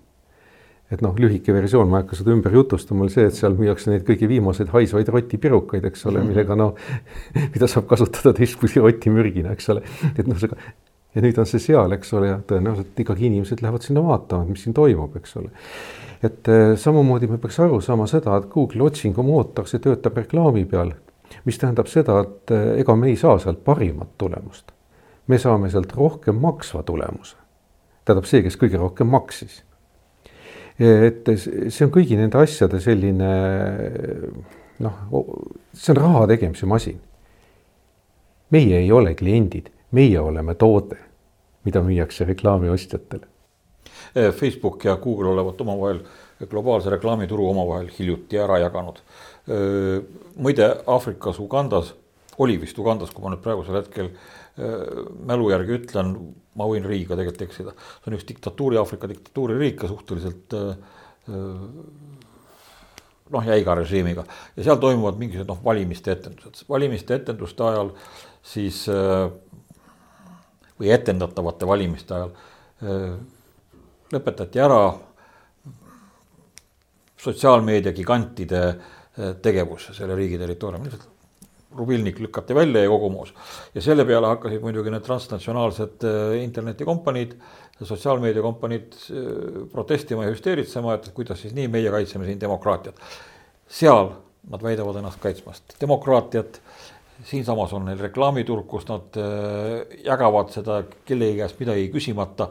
et 0.92 1.00
noh, 1.00 1.14
lühike 1.16 1.54
versioon, 1.56 1.88
ma 1.88 1.98
ei 1.98 2.02
hakka 2.02 2.18
seda 2.18 2.34
ümber 2.34 2.52
jutustama, 2.52 3.06
oli 3.06 3.14
see, 3.14 3.24
et 3.24 3.36
seal 3.36 3.54
müüakse 3.56 3.88
neid 3.88 4.02
kõige 4.04 4.28
viimaseid 4.28 4.68
haisvaid 4.74 5.08
rotipirukaid, 5.08 5.86
eks 5.88 6.04
ole, 6.10 6.20
millega 6.26 6.56
noh, 6.58 6.74
mida 7.54 7.68
saab 7.70 7.86
kasutada 7.88 8.34
teistpidi 8.36 8.82
rotimürgina, 8.84 9.54
eks 9.56 9.70
ole. 9.72 9.86
et 10.12 10.28
noh, 10.28 10.36
ja 11.14 11.22
nüüd 11.24 11.38
on 11.38 11.48
see 11.48 11.60
seal, 11.62 11.92
eks 11.96 12.12
ole, 12.16 12.30
ja 12.30 12.38
tõenäoliselt 12.48 13.00
ikkagi 13.04 13.28
inimesed 13.28 13.62
lähevad 13.62 13.84
sinna 13.84 14.02
vaatama, 14.04 14.46
mis 14.48 14.64
siin 14.64 14.76
toimub, 14.76 15.16
eks 15.20 15.36
ole. 15.40 15.50
et 16.22 16.48
eh, 16.48 16.74
samamoodi 16.78 17.28
me 17.28 17.38
peaks 17.42 17.58
aru 17.60 17.80
saama 17.84 18.06
seda, 18.10 18.38
et 18.38 18.48
Google'i 18.52 18.86
otsingumootor, 18.86 19.68
see 19.68 19.82
töötab 19.82 20.16
reklaami 20.22 20.64
peal, 20.70 20.94
mis 21.48 21.58
tähendab 21.60 21.90
seda, 21.90 22.20
et 22.24 22.54
eh, 22.54 22.70
ega 22.84 22.96
me 22.96 23.10
ei 23.10 23.18
saa 23.20 23.36
sealt 23.42 23.64
parimat 23.64 24.16
tulemust. 24.18 24.72
me 25.26 25.38
saame 25.38 25.70
sealt 25.70 25.92
rohkem 25.96 26.40
maksva 26.40 26.82
tulemuse. 26.82 27.36
tähendab 28.04 28.30
see, 28.30 28.42
kes 28.42 28.56
kõige 28.56 28.80
rohkem 28.80 29.12
maksis. 29.12 29.62
et 30.82 31.28
see 31.36 31.84
on 31.84 31.92
kõigi 31.92 32.16
nende 32.16 32.38
asjade 32.40 32.80
selline 32.80 33.28
noh, 34.82 34.96
see 35.76 35.92
on 35.92 36.00
raha 36.00 36.26
tegemise 36.32 36.66
masin. 36.66 37.00
meie 38.50 38.78
ei 38.78 38.92
ole 38.92 39.14
kliendid 39.14 39.68
meie 39.92 40.20
oleme 40.20 40.54
toode, 40.58 40.98
mida 41.64 41.82
müüakse 41.84 42.26
reklaamiostjatele. 42.28 43.28
Eh, 44.14 44.32
Facebook 44.34 44.84
ja 44.84 44.96
Google 44.96 45.28
olevat 45.32 45.60
omavahel 45.60 46.02
globaalse 46.50 46.90
reklaamituru 46.90 47.48
omavahel 47.48 47.90
hiljuti 47.98 48.40
ära 48.40 48.58
jaganud. 48.58 49.00
Eh, 49.48 50.02
muide, 50.36 50.68
Aafrikas 50.86 51.38
Ugandas, 51.40 51.94
oli 52.38 52.58
vist 52.60 52.78
Ugandas, 52.78 53.12
kui 53.12 53.24
ma 53.24 53.32
nüüd 53.32 53.44
praegusel 53.44 53.78
hetkel 53.80 54.10
eh, 54.10 55.04
mälu 55.28 55.52
järgi 55.52 55.78
ütlen, 55.78 56.16
ma 56.56 56.68
võin 56.68 56.88
riigiga 56.88 57.16
tegelikult 57.16 57.46
eksida, 57.48 57.76
see 58.00 58.10
on 58.10 58.18
üks 58.18 58.28
diktatuuri, 58.28 58.80
Aafrika 58.80 59.08
diktatuuririik 59.12 59.84
ja 59.84 59.92
suhteliselt 59.92 60.58
noh, 63.32 63.46
jäiga 63.46 63.76
režiimiga 63.78 64.24
ja 64.56 64.64
seal 64.66 64.80
toimuvad 64.82 65.20
mingisugused 65.20 65.48
noh, 65.48 65.60
valimiste 65.64 66.12
etendused, 66.16 66.64
valimiste 66.68 67.16
etenduste 67.16 67.64
ajal 67.64 67.92
siis 68.42 68.84
äh, 68.90 69.30
või 70.80 70.90
etendatavate 70.94 71.68
valimiste 71.68 72.14
ajal 72.14 72.32
lõpetati 74.12 74.60
ära 74.60 74.82
sotsiaalmeedia 77.22 77.94
gigantide 77.96 78.62
tegevus 79.44 79.90
selle 79.96 80.16
riigi 80.18 80.38
territooriumil. 80.40 80.94
Rubilnik 81.72 82.18
lükati 82.20 82.54
välja 82.54 82.82
ja 82.82 82.88
kogu 82.92 83.08
muus. 83.10 83.30
ja 83.74 83.80
selle 83.80 84.04
peale 84.04 84.28
hakkasid 84.28 84.60
muidugi 84.60 84.90
need 84.92 85.04
transnatsionaalsed 85.06 86.04
internetikompaniid, 86.42 87.32
sotsiaalmeediakompaniid 87.82 88.98
protestima 89.72 90.26
ja 90.26 90.34
hüsteeritsema, 90.34 90.98
et 90.98 91.08
kuidas 91.16 91.40
siis 91.40 91.54
nii, 91.56 91.70
meie 91.72 91.90
kaitseme 91.90 92.28
siin 92.28 92.40
demokraatiat. 92.40 93.00
seal 93.68 94.12
nad 94.50 94.62
väidavad 94.62 94.98
ennast 95.00 95.20
kaitsmast 95.22 95.78
demokraatiat 95.80 96.60
siinsamas 97.24 97.72
on 97.76 97.86
neil 97.86 98.00
reklaamiturg, 98.02 98.66
kus 98.68 98.86
nad 98.88 99.18
äh, 99.20 99.98
jagavad 100.04 100.52
seda 100.54 100.82
kellegi 101.06 101.40
käest 101.40 101.60
midagi 101.60 101.90
küsimata 101.92 102.48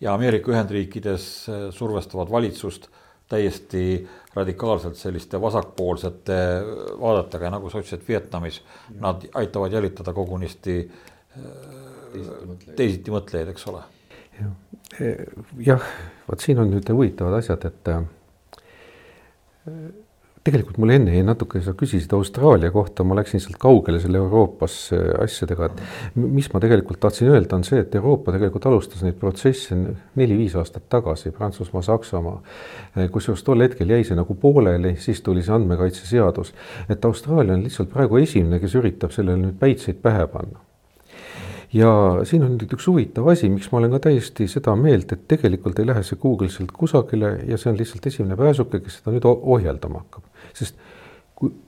ja 0.00 0.14
Ameerika 0.14 0.52
Ühendriikides 0.52 1.26
äh, 1.50 1.66
survestavad 1.74 2.30
valitsust 2.32 2.88
täiesti 3.28 4.06
radikaalselt 4.36 4.96
selliste 5.00 5.40
vasakpoolsete 5.42 6.38
äh, 6.38 6.62
vaadetega, 7.00 7.50
nagu 7.56 7.70
sa 7.70 7.82
ütlesid 7.82 8.06
Vietnamis, 8.08 8.62
nad 9.00 9.26
aitavad 9.34 9.74
jälitada 9.76 10.14
kogunisti 10.16 10.78
teisiti 12.78 13.12
mõtlejaid, 13.12 13.50
eks 13.52 13.66
ole. 13.68 13.82
jah, 15.60 15.82
vot 16.24 16.40
siin 16.40 16.62
on 16.62 16.70
nüüd 16.72 16.88
huvitavad 16.88 17.34
asjad, 17.42 17.66
et 17.68 17.90
tegelikult 20.46 20.78
mul 20.80 20.92
enne 20.94 21.14
jäi 21.14 21.24
natuke, 21.26 21.60
sa 21.64 21.74
küsisid 21.78 22.12
Austraalia 22.16 22.70
kohta, 22.74 23.04
ma 23.06 23.16
läksin 23.18 23.42
sealt 23.42 23.58
kaugele 23.62 23.98
selle 24.02 24.20
Euroopas 24.22 24.76
äh, 24.94 25.08
asjadega, 25.24 25.70
et 25.70 26.20
mis 26.20 26.48
ma 26.52 26.60
tegelikult 26.62 27.00
tahtsin 27.02 27.32
öelda, 27.32 27.58
on 27.58 27.66
see, 27.66 27.80
et 27.82 27.94
Euroopa 27.98 28.34
tegelikult 28.36 28.68
alustas 28.70 29.02
neid 29.06 29.18
protsesse 29.20 29.76
neli-viis 29.76 30.54
aastat 30.60 30.86
tagasi, 30.92 31.32
Prantsusmaa, 31.36 31.82
Saksamaa. 31.86 32.38
Äh, 32.94 33.10
kusjuures 33.14 33.42
tol 33.46 33.66
hetkel 33.66 33.90
jäi 33.96 34.04
see 34.06 34.18
nagu 34.18 34.38
pooleli, 34.40 34.94
siis 35.02 35.22
tuli 35.26 35.44
see 35.46 35.56
andmekaitseseadus, 35.56 36.54
et 36.92 37.10
Austraalia 37.10 37.58
on 37.58 37.66
lihtsalt 37.66 37.92
praegu 37.92 38.22
esimene, 38.22 38.62
kes 38.62 38.78
üritab 38.78 39.14
sellele 39.14 39.42
nüüd 39.42 39.60
päitseid 39.60 40.00
pähe 40.04 40.30
panna 40.30 40.62
ja 41.74 41.90
siin 42.28 42.44
on 42.46 42.54
nüüd 42.56 42.72
üks 42.76 42.86
huvitav 42.88 43.26
asi, 43.32 43.50
miks 43.52 43.68
ma 43.72 43.80
olen 43.80 43.96
ka 43.96 44.06
täiesti 44.08 44.46
seda 44.50 44.76
meelt, 44.78 45.12
et 45.12 45.26
tegelikult 45.28 45.80
ei 45.80 45.88
lähe 45.88 46.04
see 46.06 46.18
Google 46.22 46.48
sealt 46.52 46.72
kusagile 46.76 47.36
ja 47.48 47.58
see 47.60 47.72
on 47.72 47.78
lihtsalt 47.80 48.06
esimene 48.12 48.38
pääsuke, 48.38 48.80
kes 48.84 49.00
seda 49.00 49.14
nüüd 49.16 49.26
ohjeldama 49.26 50.04
hakkab. 50.04 50.25
Sest 50.56 50.78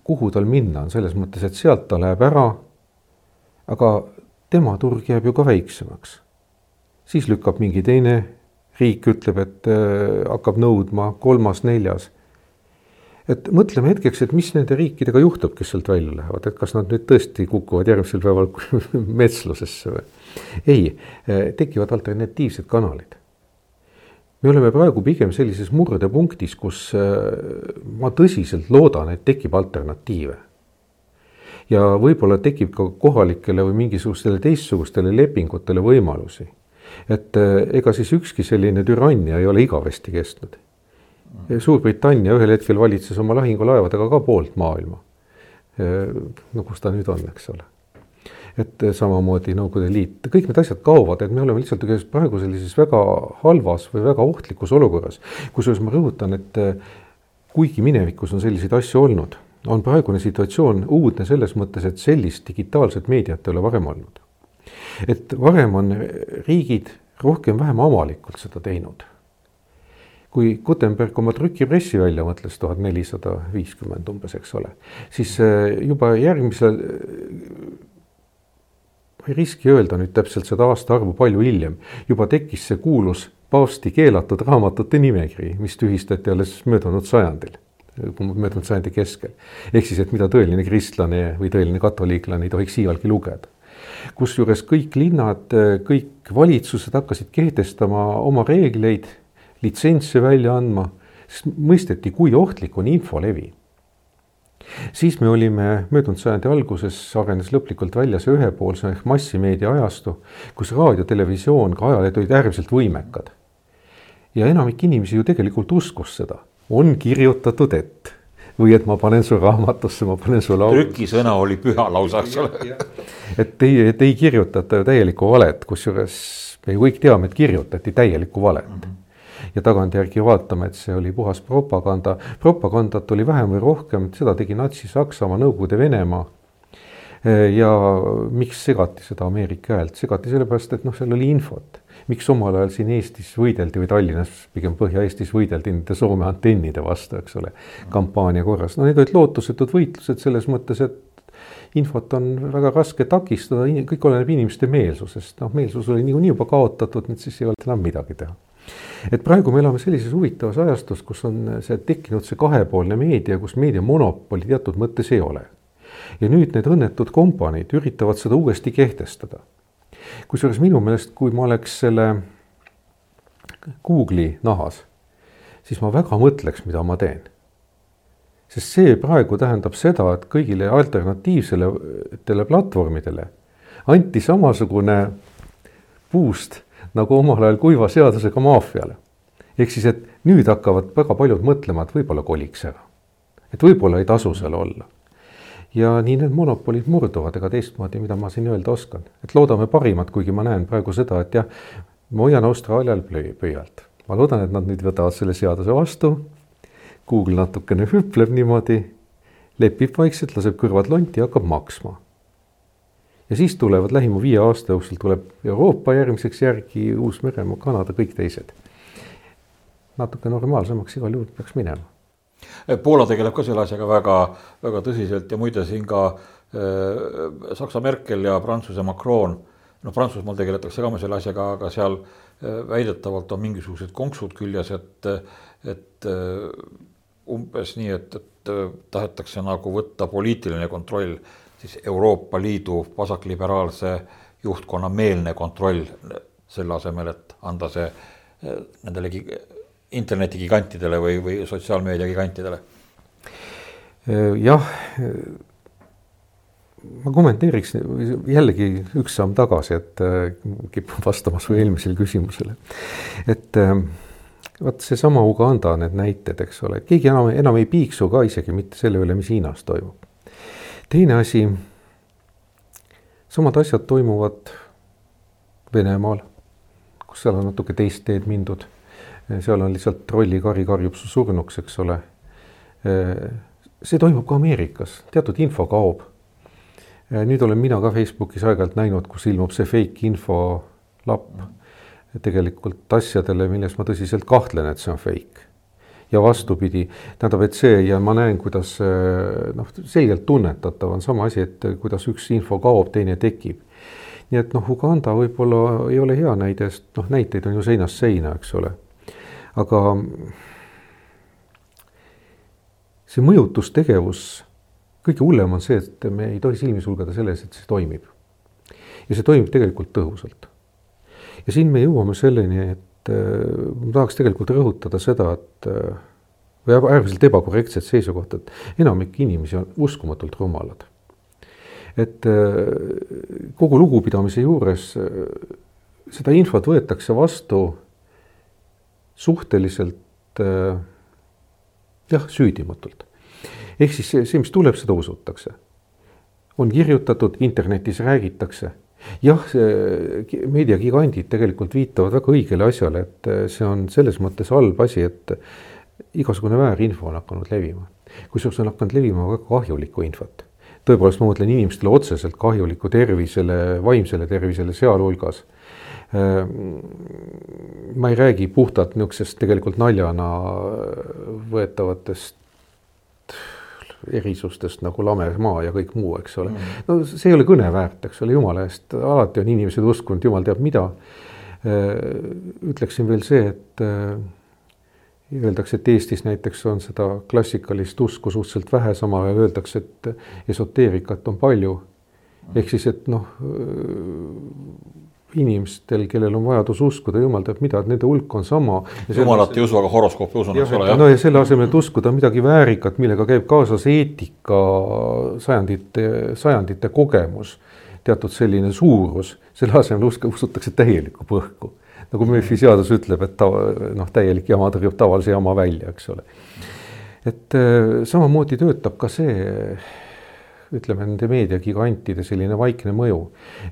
kuhu 0.04 0.30
tal 0.32 0.48
minna 0.48 0.86
on 0.86 0.92
selles 0.92 1.14
mõttes, 1.18 1.44
et 1.44 1.56
sealt 1.56 1.88
ta 1.88 1.98
läheb 2.00 2.22
ära. 2.24 2.48
aga 3.68 3.88
tema 4.50 4.78
turg 4.80 5.08
jääb 5.08 5.24
ju 5.24 5.32
ka 5.32 5.44
väiksemaks. 5.44 6.20
siis 7.04 7.28
lükkab 7.28 7.60
mingi 7.60 7.82
teine 7.82 8.24
riik, 8.80 9.06
ütleb, 9.06 9.38
et 9.38 9.66
äh, 9.66 10.24
hakkab 10.28 10.56
nõudma, 10.56 11.12
kolmas, 11.20 11.64
neljas 11.64 12.10
et 13.28 13.50
mõtleme 13.52 13.92
hetkeks, 13.92 14.22
et 14.24 14.32
mis 14.36 14.48
nende 14.56 14.76
riikidega 14.78 15.20
juhtub, 15.20 15.52
kes 15.56 15.74
sealt 15.74 15.90
välja 15.92 16.14
lähevad, 16.16 16.48
et 16.48 16.56
kas 16.58 16.72
nad 16.76 16.88
nüüd 16.88 17.04
tõesti 17.08 17.44
kukuvad 17.48 17.90
järgmisel 17.90 18.22
päeval 18.24 18.48
metslusesse 19.22 19.92
või? 19.92 20.04
ei, 20.64 20.84
tekivad 21.58 21.92
alternatiivsed 21.96 22.68
kanalid. 22.70 23.17
Me 24.42 24.50
oleme 24.50 24.70
praegu 24.74 25.02
pigem 25.02 25.32
sellises 25.32 25.72
murdepunktis, 25.74 26.54
kus 26.56 26.92
äh, 26.94 27.16
ma 27.98 28.12
tõsiselt 28.14 28.70
loodan, 28.70 29.10
et 29.12 29.24
tekib 29.24 29.54
alternatiive. 29.54 30.36
ja 31.70 31.82
võib-olla 32.00 32.38
tekib 32.40 32.70
ka 32.72 32.86
kohalikele 33.00 33.62
või 33.62 33.74
mingisugustele 33.84 34.38
teistsugustele 34.40 35.12
lepingutele 35.16 35.80
võimalusi. 35.80 36.48
et 37.08 37.36
äh, 37.36 37.66
ega 37.82 37.92
siis 37.92 38.12
ükski 38.12 38.42
selline 38.42 38.84
türannia 38.84 39.38
ei 39.38 39.46
ole 39.46 39.62
igavesti 39.62 40.12
kestnud 40.12 40.58
Suurbritannia 41.58 42.36
ühel 42.36 42.52
hetkel 42.54 42.78
valitses 42.80 43.18
oma 43.20 43.36
lahingulaevadega 43.38 44.08
ka 44.12 44.20
poolt 44.24 44.56
maailma. 44.60 45.00
no 46.54 46.64
kus 46.66 46.80
ta 46.82 46.90
nüüd 46.90 47.08
on, 47.12 47.20
eks 47.30 47.50
ole. 47.52 47.64
Et 48.58 48.84
samamoodi 48.96 49.54
Nõukogude 49.56 49.90
Liit, 49.92 50.28
kõik 50.32 50.48
need 50.48 50.60
asjad 50.60 50.80
kaovad, 50.86 51.22
et 51.22 51.34
me 51.34 51.42
oleme 51.44 51.62
lihtsalt 51.62 51.84
praegu 52.12 52.40
sellises 52.42 52.74
väga 52.78 53.00
halvas 53.42 53.88
või 53.92 54.06
väga 54.08 54.24
ohtlikus 54.24 54.72
olukorras. 54.74 55.20
kusjuures 55.52 55.82
ma 55.84 55.94
rõhutan, 55.94 56.34
et 56.34 56.58
kuigi 57.54 57.82
minevikus 57.82 58.32
on 58.34 58.42
selliseid 58.42 58.72
asju 58.72 59.02
olnud, 59.02 59.36
on 59.66 59.82
praegune 59.82 60.20
situatsioon 60.22 60.84
uudne 60.88 61.26
selles 61.26 61.54
mõttes, 61.58 61.86
et 61.86 61.98
sellist 61.98 62.46
digitaalset 62.48 63.08
meediat 63.08 63.46
ei 63.46 63.54
ole 63.54 63.62
varem 63.62 63.86
olnud. 63.86 64.24
et 65.08 65.34
varem 65.40 65.74
on 65.74 65.94
riigid 66.46 66.90
rohkem-vähem 67.22 67.80
avalikult 67.80 68.38
seda 68.38 68.60
teinud 68.60 69.06
kui 70.30 70.58
Gutenberg 70.64 71.16
oma 71.18 71.32
trükipressi 71.34 71.98
välja 72.00 72.24
mõtles 72.26 72.58
tuhat 72.60 72.80
nelisada 72.82 73.38
viiskümmend 73.52 74.08
umbes, 74.12 74.34
eks 74.36 74.54
ole, 74.58 74.74
siis 75.14 75.34
äh, 75.40 75.72
juba 75.88 76.12
järgmisel, 76.20 76.76
ma 79.18 79.30
ei 79.30 79.36
riski 79.36 79.70
öelda 79.72 79.98
nüüd 80.00 80.12
täpselt 80.16 80.48
seda 80.48 80.68
aastaarvu 80.72 81.14
palju 81.18 81.42
hiljem, 81.44 81.78
juba 82.08 82.28
tekkis 82.30 82.68
see 82.70 82.80
kuulus 82.82 83.28
paavsti 83.50 83.92
keelatud 83.96 84.44
raamatute 84.46 85.00
nimekiri, 85.00 85.54
mis 85.58 85.76
tühistati 85.80 86.30
alles 86.34 86.60
möödunud 86.66 87.06
sajandil 87.08 87.56
möödunud 87.98 88.62
sajandi 88.62 88.92
keskel. 88.94 89.32
ehk 89.74 89.86
siis, 89.86 89.98
et 89.98 90.12
mida 90.12 90.28
tõeline 90.30 90.62
kristlane 90.62 91.34
või 91.38 91.50
tõeline 91.50 91.80
katoliiklane 91.82 92.46
ei 92.46 92.52
tohiks 92.52 92.78
iialgi 92.78 93.08
lugeda. 93.10 93.48
kusjuures 94.14 94.62
kõik 94.62 94.94
linnad, 94.94 95.50
kõik 95.88 96.30
valitsused 96.34 96.94
hakkasid 96.94 97.32
kehtestama 97.32 98.04
oma 98.22 98.44
reegleid 98.46 99.08
litsentse 99.62 100.22
välja 100.22 100.54
andma 100.56 100.90
sest 101.28 101.50
mõisteti, 101.58 102.12
kui 102.14 102.34
ohtlik 102.34 102.76
on 102.78 102.88
infolevi 102.88 103.52
siis 104.92 105.20
me 105.20 105.28
olime 105.28 105.68
möödunud 105.90 106.20
sajandi 106.20 106.50
alguses, 106.50 106.98
arenes 107.16 107.52
lõplikult 107.54 107.96
välja 107.96 108.20
see 108.22 108.34
ühepoolse 108.36 108.92
ehk 108.92 109.06
massimeedia 109.08 109.72
ajastu, 109.72 110.18
kus 110.58 110.72
raadio, 110.76 111.06
televisioon, 111.08 111.76
ka 111.78 111.92
ajalehed 111.92 112.20
olid 112.22 112.36
äärmiselt 112.40 112.72
võimekad. 112.72 113.32
ja 114.34 114.46
enamik 114.46 114.84
inimesi 114.84 115.16
ju 115.16 115.24
tegelikult 115.24 115.72
uskus 115.72 116.16
seda, 116.16 116.38
on 116.70 116.96
kirjutatud, 117.00 117.72
et 117.74 118.12
või 118.58 118.74
et 118.74 118.86
ma 118.86 118.96
panen 118.98 119.24
su 119.24 119.38
raamatusse, 119.38 120.04
ma 120.04 120.16
panen 120.16 120.42
su 120.42 120.58
laulu. 120.58 120.82
trükisõna 120.82 121.34
oli 121.38 121.56
püha 121.62 121.88
lausa, 121.92 122.22
eks 122.26 122.36
ole. 122.36 122.76
et 123.38 123.62
ei, 123.62 123.80
et 123.88 124.02
ei 124.02 124.14
kirjutata 124.14 124.82
ju 124.82 124.88
täielikku 124.88 125.30
valet, 125.30 125.64
kusjuures 125.64 126.14
me 126.66 126.76
ju 126.76 126.86
kõik 126.86 127.02
teame, 127.02 127.30
et 127.30 127.34
kirjutati 127.34 127.92
täielikku 127.92 128.42
valet 128.42 128.68
mm. 128.68 128.80
-hmm 128.80 128.97
ja 129.58 129.64
tagantjärgi 129.66 130.24
vaatame, 130.24 130.70
et 130.70 130.78
see 130.78 130.94
oli 130.94 131.12
puhas 131.12 131.40
propaganda. 131.44 132.16
propagandat 132.40 133.10
oli 133.12 133.26
vähem 133.26 133.56
või 133.56 133.62
rohkem, 133.64 134.10
seda 134.16 134.34
tegi 134.38 134.56
Natsi-Saksamaa, 134.58 135.40
Nõukogude 135.42 135.78
Venemaa. 135.78 136.26
ja 137.50 137.68
miks 138.30 138.60
segati 138.64 139.02
seda 139.02 139.26
Ameerika 139.26 139.74
häält, 139.74 139.96
segati 139.98 140.30
sellepärast, 140.30 140.76
et 140.76 140.84
noh, 140.86 140.94
seal 140.94 141.12
oli 141.12 141.32
infot 141.34 141.80
miks 142.08 142.28
omal 142.32 142.56
ajal 142.56 142.70
siin 142.72 142.92
Eestis 142.96 143.34
võideldi 143.38 143.82
või 143.82 143.90
Tallinnas, 143.90 144.46
pigem 144.54 144.76
Põhja-Eestis 144.78 145.32
võideldi 145.34 145.74
nende 145.74 145.96
Soome 145.98 146.24
antennide 146.28 146.84
vastu, 146.84 147.18
eks 147.20 147.36
ole, 147.40 147.52
kampaania 147.92 148.44
korras. 148.46 148.78
no 148.78 148.88
need 148.88 148.98
olid 148.98 149.14
lootusetud 149.14 149.74
võitlused 149.74 150.24
selles 150.24 150.48
mõttes, 150.48 150.80
et 150.84 151.76
infot 151.78 152.16
on 152.16 152.30
väga 152.52 152.72
raske 152.74 153.04
takistada, 153.04 153.68
kõik 153.92 154.08
oleneb 154.08 154.36
inimeste 154.38 154.70
meelsusest, 154.70 155.36
noh, 155.44 155.52
meelsus 155.54 155.88
oli 155.92 156.06
niikuinii 156.06 156.32
juba 156.32 156.48
kaotatud, 156.48 157.10
nüüd 157.12 157.20
siis 157.22 157.42
ei 157.42 157.50
olnud 157.50 157.68
enam 157.68 157.84
midagi 157.84 158.16
teha 158.22 158.36
et 159.12 159.22
praegu 159.24 159.52
me 159.52 159.62
elame 159.62 159.80
sellises 159.82 160.12
huvitavas 160.12 160.58
ajastus, 160.58 161.02
kus 161.02 161.24
on 161.28 161.60
see 161.64 161.78
tekkinud 161.88 162.26
see 162.26 162.38
kahepoolne 162.38 162.96
meedia, 162.98 163.38
kus 163.38 163.56
meediamonopoli 163.56 164.48
teatud 164.48 164.80
mõttes 164.80 165.12
ei 165.14 165.20
ole. 165.24 165.46
ja 166.20 166.28
nüüd 166.28 166.52
need 166.54 166.66
õnnetud 166.68 167.10
kompanid 167.14 167.72
üritavad 167.72 168.18
seda 168.20 168.36
uuesti 168.36 168.72
kehtestada. 168.72 169.40
kusjuures 170.28 170.60
minu 170.60 170.80
meelest, 170.80 171.14
kui 171.14 171.30
ma 171.30 171.46
oleks 171.48 171.80
selle 171.80 172.10
Google'i 173.84 174.38
nahas, 174.42 174.84
siis 175.64 175.80
ma 175.80 175.92
väga 175.92 176.16
mõtleks, 176.20 176.64
mida 176.66 176.82
ma 176.82 176.96
teen. 176.96 177.20
sest 178.48 178.72
see 178.72 178.96
praegu 178.96 179.36
tähendab 179.38 179.74
seda, 179.74 180.12
et 180.14 180.28
kõigile 180.32 180.68
alternatiivsetele 180.72 182.44
platvormidele 182.48 183.28
anti 183.88 184.20
samasugune 184.20 184.98
boost 186.12 186.62
nagu 186.98 187.18
omal 187.18 187.42
ajal 187.42 187.58
kuiva 187.62 187.88
seadusega 187.92 188.40
maffiale. 188.42 188.96
ehk 189.58 189.72
siis, 189.74 189.86
et 189.90 190.04
nüüd 190.28 190.46
hakkavad 190.46 190.92
väga 190.96 191.16
paljud 191.18 191.42
mõtlema, 191.42 191.82
et 191.82 191.94
võib-olla 191.94 192.22
koliks 192.22 192.64
ära. 192.68 192.80
et 193.52 193.62
võib-olla 193.62 193.98
ei 193.98 194.08
tasu 194.08 194.34
seal 194.34 194.54
olla. 194.54 194.86
ja 195.74 195.98
nii 196.02 196.16
need 196.22 196.34
monopolid 196.34 196.86
murduvad, 196.86 197.36
ega 197.36 197.50
teistmoodi, 197.50 198.00
mida 198.00 198.16
ma 198.16 198.30
siin 198.30 198.48
öelda 198.48 198.70
oskan, 198.70 199.04
et 199.24 199.34
loodame 199.34 199.66
parimat, 199.66 200.10
kuigi 200.10 200.32
ma 200.32 200.44
näen 200.46 200.66
praegu 200.66 200.92
seda, 200.92 201.20
et 201.20 201.34
jah, 201.34 201.46
ma 202.10 202.28
hoian 202.28 202.44
Austraalial 202.44 203.02
pöialt. 203.40 203.86
ma 204.08 204.16
loodan, 204.16 204.44
et 204.44 204.52
nad 204.52 204.66
nüüd 204.66 204.82
võtavad 204.82 205.12
selle 205.12 205.34
seaduse 205.34 205.74
vastu. 205.74 206.18
Google 207.08 207.34
natukene 207.36 207.86
hüpleb 207.88 208.28
niimoodi, 208.28 208.82
lepib 209.58 209.96
vaikselt, 209.96 210.36
laseb 210.36 210.56
kõrvad 210.60 210.90
lonti 210.92 211.20
ja 211.20 211.24
hakkab 211.24 211.44
maksma 211.44 211.96
ja 213.30 213.36
siis 213.36 213.56
tulevad 213.56 213.92
lähima 213.92 214.22
viie 214.22 214.38
aasta 214.38 214.72
jooksul 214.72 214.96
tuleb 215.00 215.28
Euroopa 215.44 215.94
järgmiseks 215.94 216.42
järgi, 216.42 216.94
Uus-Meremaa, 216.96 217.56
Kanada, 217.60 217.92
kõik 217.92 218.14
teised. 218.16 218.52
natuke 219.98 220.30
normaalsemaks 220.30 220.96
igal 220.96 221.12
juhul 221.12 221.30
peaks 221.36 221.56
minema. 221.58 221.82
Poola 222.82 223.06
tegeleb 223.06 223.34
ka 223.34 223.42
selle 223.42 223.64
asjaga 223.64 223.88
väga, 223.88 224.18
väga 224.62 224.82
tõsiselt 224.86 225.32
ja 225.32 225.38
muide 225.40 225.64
siin 225.66 225.86
ka 225.86 226.02
äh, 226.08 227.54
Saksa 227.58 227.80
Merkel 227.80 228.24
ja 228.24 228.36
Prantsuse 228.40 228.82
Macron, 228.86 229.34
noh, 229.82 229.94
Prantsusmaal 229.94 230.38
tegeletakse 230.38 230.84
ka 230.84 230.92
selle 231.02 231.18
asjaga, 231.18 231.48
aga 231.56 231.70
seal 231.74 231.98
äh, 231.98 232.60
väidetavalt 232.68 233.32
on 233.34 233.42
mingisugused 233.42 233.90
konksud 233.92 234.36
küljes, 234.38 234.70
et, 234.76 235.10
et 235.66 236.06
äh, 236.06 236.46
umbes 237.34 237.74
nii, 237.80 237.90
et, 237.96 238.16
et 238.20 238.54
äh, 238.54 238.64
tahetakse 238.94 239.42
nagu 239.44 239.74
võtta 239.74 240.08
poliitiline 240.10 240.70
kontroll 240.70 241.18
siis 241.58 241.78
Euroopa 241.86 242.42
Liidu 242.42 242.86
vasakliberaalse 242.98 244.00
juhtkonna 244.44 244.88
meelne 244.88 245.34
kontroll 245.34 245.84
selle 246.48 246.74
asemel, 246.74 247.12
et 247.12 247.34
anda 247.42 247.68
see 247.72 247.84
eh, 247.86 248.62
nendele 248.86 249.10
internetigigantidele 249.98 251.00
või, 251.02 251.18
või 251.24 251.42
sotsiaalmeedia 251.48 252.06
gigantidele. 252.08 252.60
jah, 254.40 254.64
ma 257.04 257.12
kommenteeriks 257.12 257.74
jällegi 258.30 258.68
üks 259.00 259.18
samm 259.18 259.34
tagasi, 259.36 259.76
et 259.76 260.02
eh, 260.04 260.36
kipun 260.72 261.04
vastama 261.04 261.40
su 261.42 261.56
eelmisele 261.58 261.98
küsimusele. 261.98 262.56
et 263.26 263.56
eh, 263.56 263.74
vot 264.60 264.80
seesama 264.82 265.24
Uganda, 265.26 265.76
need 265.76 265.96
näited, 265.98 266.40
eks 266.46 266.62
ole, 266.68 266.80
keegi 266.86 267.10
enam, 267.10 267.32
enam 267.34 267.58
ei 267.58 267.66
piiksu 267.66 268.08
ka 268.12 268.24
isegi 268.26 268.54
mitte 268.54 268.78
selle 268.78 269.02
üle, 269.02 269.18
mis 269.18 269.30
Hiinas 269.34 269.66
toimub 269.68 270.07
teine 270.88 271.14
asi, 271.14 271.48
samad 273.28 273.56
asjad 273.56 273.84
toimuvad 273.86 274.52
Venemaal, 275.74 276.22
kus 277.06 277.22
seal 277.22 277.36
on 277.36 277.50
natuke 277.50 277.74
teist 277.76 278.06
teed 278.06 278.24
mindud. 278.26 278.64
seal 279.44 279.60
on 279.60 279.72
lihtsalt 279.72 280.06
trollikari 280.08 280.64
karjub 280.64 280.94
su 280.96 281.08
surnuks, 281.08 281.58
eks 281.60 281.78
ole. 281.84 281.98
see 283.82 283.98
toimub 283.98 284.24
ka 284.26 284.38
Ameerikas, 284.40 285.02
teatud 285.12 285.36
info 285.44 285.66
kaob. 285.66 286.00
nüüd 287.10 287.42
olen 287.42 287.58
mina 287.58 287.80
ka 287.80 287.92
Facebookis 287.92 288.44
aeg-ajalt 288.44 288.76
näinud, 288.76 289.08
kus 289.08 289.26
ilmub 289.26 289.52
see 289.52 289.68
fake 289.68 290.06
info 290.06 290.64
lapp 291.06 291.28
tegelikult 292.22 292.92
asjadele, 292.92 293.48
milles 293.48 293.76
ma 293.76 293.84
tõsiselt 293.84 294.24
kahtlen, 294.24 294.66
et 294.72 294.80
see 294.80 294.92
on 294.92 294.98
fake 294.98 295.47
ja 296.12 296.22
vastupidi, 296.22 296.88
tähendab, 297.18 297.42
et 297.44 297.56
see 297.56 297.82
ja 297.86 298.00
ma 298.00 298.14
näen, 298.16 298.38
kuidas 298.40 298.76
noh, 299.54 299.70
selgelt 299.84 300.24
tunnetatav 300.26 300.96
on 300.96 301.02
sama 301.04 301.28
asi, 301.28 301.44
et 301.44 301.66
kuidas 301.80 302.08
üks 302.08 302.30
info 302.34 302.58
kaob, 302.64 302.92
teine 302.92 303.16
tekib. 303.20 303.60
nii 304.30 304.40
et 304.40 304.52
noh, 304.52 304.70
Uganda 304.70 305.14
võib-olla 305.16 305.88
ei 305.92 305.98
ole 306.00 306.16
hea 306.16 306.34
näide, 306.36 306.70
sest 306.70 306.88
noh, 306.96 307.08
näiteid 307.12 307.46
on 307.48 307.56
ju 307.56 307.64
seinast 307.64 308.00
seina, 308.00 308.34
eks 308.36 308.54
ole. 308.54 308.72
aga 309.56 309.82
see 313.08 313.24
mõjutustegevus, 313.24 314.26
kõige 315.04 315.24
hullem 315.24 315.56
on 315.56 315.64
see, 315.64 315.80
et 315.80 316.10
me 316.12 316.32
ei 316.34 316.40
tohi 316.40 316.60
silmi 316.60 316.84
sulgeda 316.84 317.14
selles, 317.16 317.44
et 317.44 317.56
see 317.56 317.68
toimib. 317.68 318.04
ja 319.08 319.16
see 319.16 319.24
toimib 319.24 319.48
tegelikult 319.52 319.92
tõhusalt. 319.96 320.48
ja 321.46 321.52
siin 321.52 321.72
me 321.72 321.84
jõuame 321.84 322.16
selleni, 322.16 322.70
et 322.72 322.87
et 323.08 323.14
äh, 323.14 323.72
ma 323.80 323.92
tahaks 323.94 324.18
tegelikult 324.18 324.52
rõhutada 324.52 325.00
seda, 325.00 325.32
et 325.38 325.68
äh, 325.70 325.96
või 326.68 326.76
äärmiselt 326.92 327.24
ebakorrektset 327.24 327.86
seisukohta, 327.86 328.36
et 328.36 328.82
enamik 328.84 329.16
inimesi 329.24 329.56
on 329.56 329.68
uskumatult 329.76 330.36
rumalad. 330.40 330.84
et 331.96 332.26
äh, 332.26 333.52
kogu 333.56 333.78
lugupidamise 333.78 334.44
juures 334.44 334.92
seda 336.10 336.32
infot 336.32 336.66
võetakse 336.66 337.14
vastu 337.16 337.76
suhteliselt 339.16 340.38
jah, 340.38 342.28
süüdimatult. 342.28 343.04
ehk 343.80 343.92
siis 343.92 344.10
see, 344.10 344.26
see, 344.26 344.38
mis 344.38 344.52
tuleb, 344.52 344.76
seda 344.76 344.92
usutakse. 344.92 345.50
on 346.58 346.68
kirjutatud, 346.68 347.36
internetis 347.40 348.00
räägitakse 348.00 348.70
jah, 349.22 349.44
meediagigandid 350.52 351.28
tegelikult 351.30 351.74
viitavad 351.76 352.16
väga 352.18 352.34
õigele 352.34 352.68
asjale, 352.68 353.04
et 353.06 353.30
eh, 353.30 353.44
see 353.52 353.66
on 353.66 353.86
selles 353.92 354.20
mõttes 354.22 354.52
halb 354.54 354.80
asi, 354.84 355.04
et 355.06 355.34
igasugune 356.18 356.58
väärinfo 356.58 357.08
on 357.10 357.18
hakanud 357.18 357.50
levima. 357.52 357.88
kusjuures 358.32 358.60
on 358.62 358.70
hakanud 358.72 358.94
levima 358.96 359.26
väga 359.32 359.44
kahjulikku 359.48 360.04
infot. 360.06 360.44
tõepoolest, 360.88 361.20
ma 361.20 361.28
mõtlen 361.28 361.50
inimestele 361.52 361.90
otseselt 361.92 362.36
kahjulikku 362.40 362.88
tervisele, 362.88 363.82
vaimsele 363.84 364.26
tervisele 364.26 364.72
sealhulgas. 364.72 365.44
Eh, 366.14 366.44
ma 367.94 368.08
ei 368.08 368.16
räägi 368.16 368.48
puhtalt 368.48 368.96
niisugusest 368.96 369.38
tegelikult 369.38 369.76
naljana 369.76 370.28
võetavatest 371.52 372.34
erisustest 374.12 374.82
nagu 374.86 375.04
lame 375.04 375.28
maa 375.38 375.62
ja 375.66 375.74
kõik 375.74 375.94
muu, 375.98 376.16
eks 376.20 376.38
ole 376.38 376.54
mm.. 376.54 376.80
no 376.88 376.98
see 377.04 377.30
ei 377.30 377.36
ole 377.36 377.46
kõne 377.48 377.68
väärt, 377.72 378.04
eks 378.08 378.22
ole, 378.24 378.36
jumala 378.36 378.66
eest, 378.68 378.94
alati 378.94 379.42
on 379.42 379.52
inimesed 379.54 379.84
uskunud 379.94 380.24
jumal 380.24 380.46
teab 380.46 380.62
mida. 380.64 380.88
Äh, 381.66 381.94
ütleksin 382.70 383.08
veel 383.08 383.24
see, 383.26 383.48
et 383.50 383.82
äh, 383.84 384.18
öeldakse, 385.34 385.76
et 385.76 385.88
Eestis 385.88 386.24
näiteks 386.24 386.64
on 386.66 386.80
seda 386.80 387.08
klassikalist 387.30 388.00
usku 388.00 388.30
suhteliselt 388.30 388.72
vähe, 388.72 388.94
samal 388.94 389.26
ajal 389.26 389.44
öeldakse, 389.44 389.82
et 389.82 390.48
esoteerikat 390.48 391.28
on 391.28 391.36
palju. 391.36 391.80
ehk 392.56 392.70
siis, 392.70 392.86
et 392.86 393.08
noh, 393.12 393.26
inimestel, 395.36 396.06
kellel 396.08 396.34
on 396.38 396.44
vajadus 396.48 396.80
uskuda 396.86 397.20
jumal 397.20 397.44
teab 397.44 397.60
mida, 397.60 397.82
et 397.82 397.90
nende 397.90 398.06
hulk 398.08 398.34
on 398.38 398.46
sama. 398.48 398.78
jumalat 399.12 399.56
ei 399.56 399.64
usu, 399.64 399.76
aga 399.80 399.90
horoskoopi 399.92 400.40
usun, 400.40 400.56
eks 400.62 400.72
ole. 400.78 400.94
no 400.96 401.08
ja 401.10 401.18
selle 401.20 401.42
asemel, 401.42 401.68
et 401.68 401.76
uskuda 401.76 402.12
midagi 402.16 402.42
väärikat, 402.44 402.96
millega 403.02 403.26
käib 403.28 403.44
kaasas 403.50 403.84
eetika, 403.92 404.60
sajandite, 405.44 406.06
sajandite 406.40 406.88
kogemus, 406.94 407.58
teatud 408.08 408.32
selline 408.32 408.72
suurus, 408.72 409.36
selle 409.56 409.76
asemel 409.80 410.08
usk-, 410.08 410.24
usutakse 410.32 410.72
täielikku 410.76 411.28
põhku. 411.28 411.74
nagu 412.08 412.24
Murphy 412.24 412.56
seadus 412.56 412.88
ütleb, 412.94 413.20
et 413.26 413.36
ta 413.36 413.50
noh, 413.52 414.08
täielik 414.12 414.48
jama 414.48 414.70
tõrjub 414.72 414.96
tavalise 414.96 415.34
jama 415.34 415.52
välja, 415.56 415.92
eks 415.92 416.08
ole. 416.14 416.24
et 417.28 417.58
äh, 417.58 418.04
samamoodi 418.08 418.56
töötab 418.56 418.96
ka 418.96 419.12
see 419.12 419.76
ütleme, 420.74 421.06
nende 421.06 421.28
meediagigantide 421.30 422.24
selline 422.26 422.58
vaikne 422.58 422.92
mõju. 422.96 423.20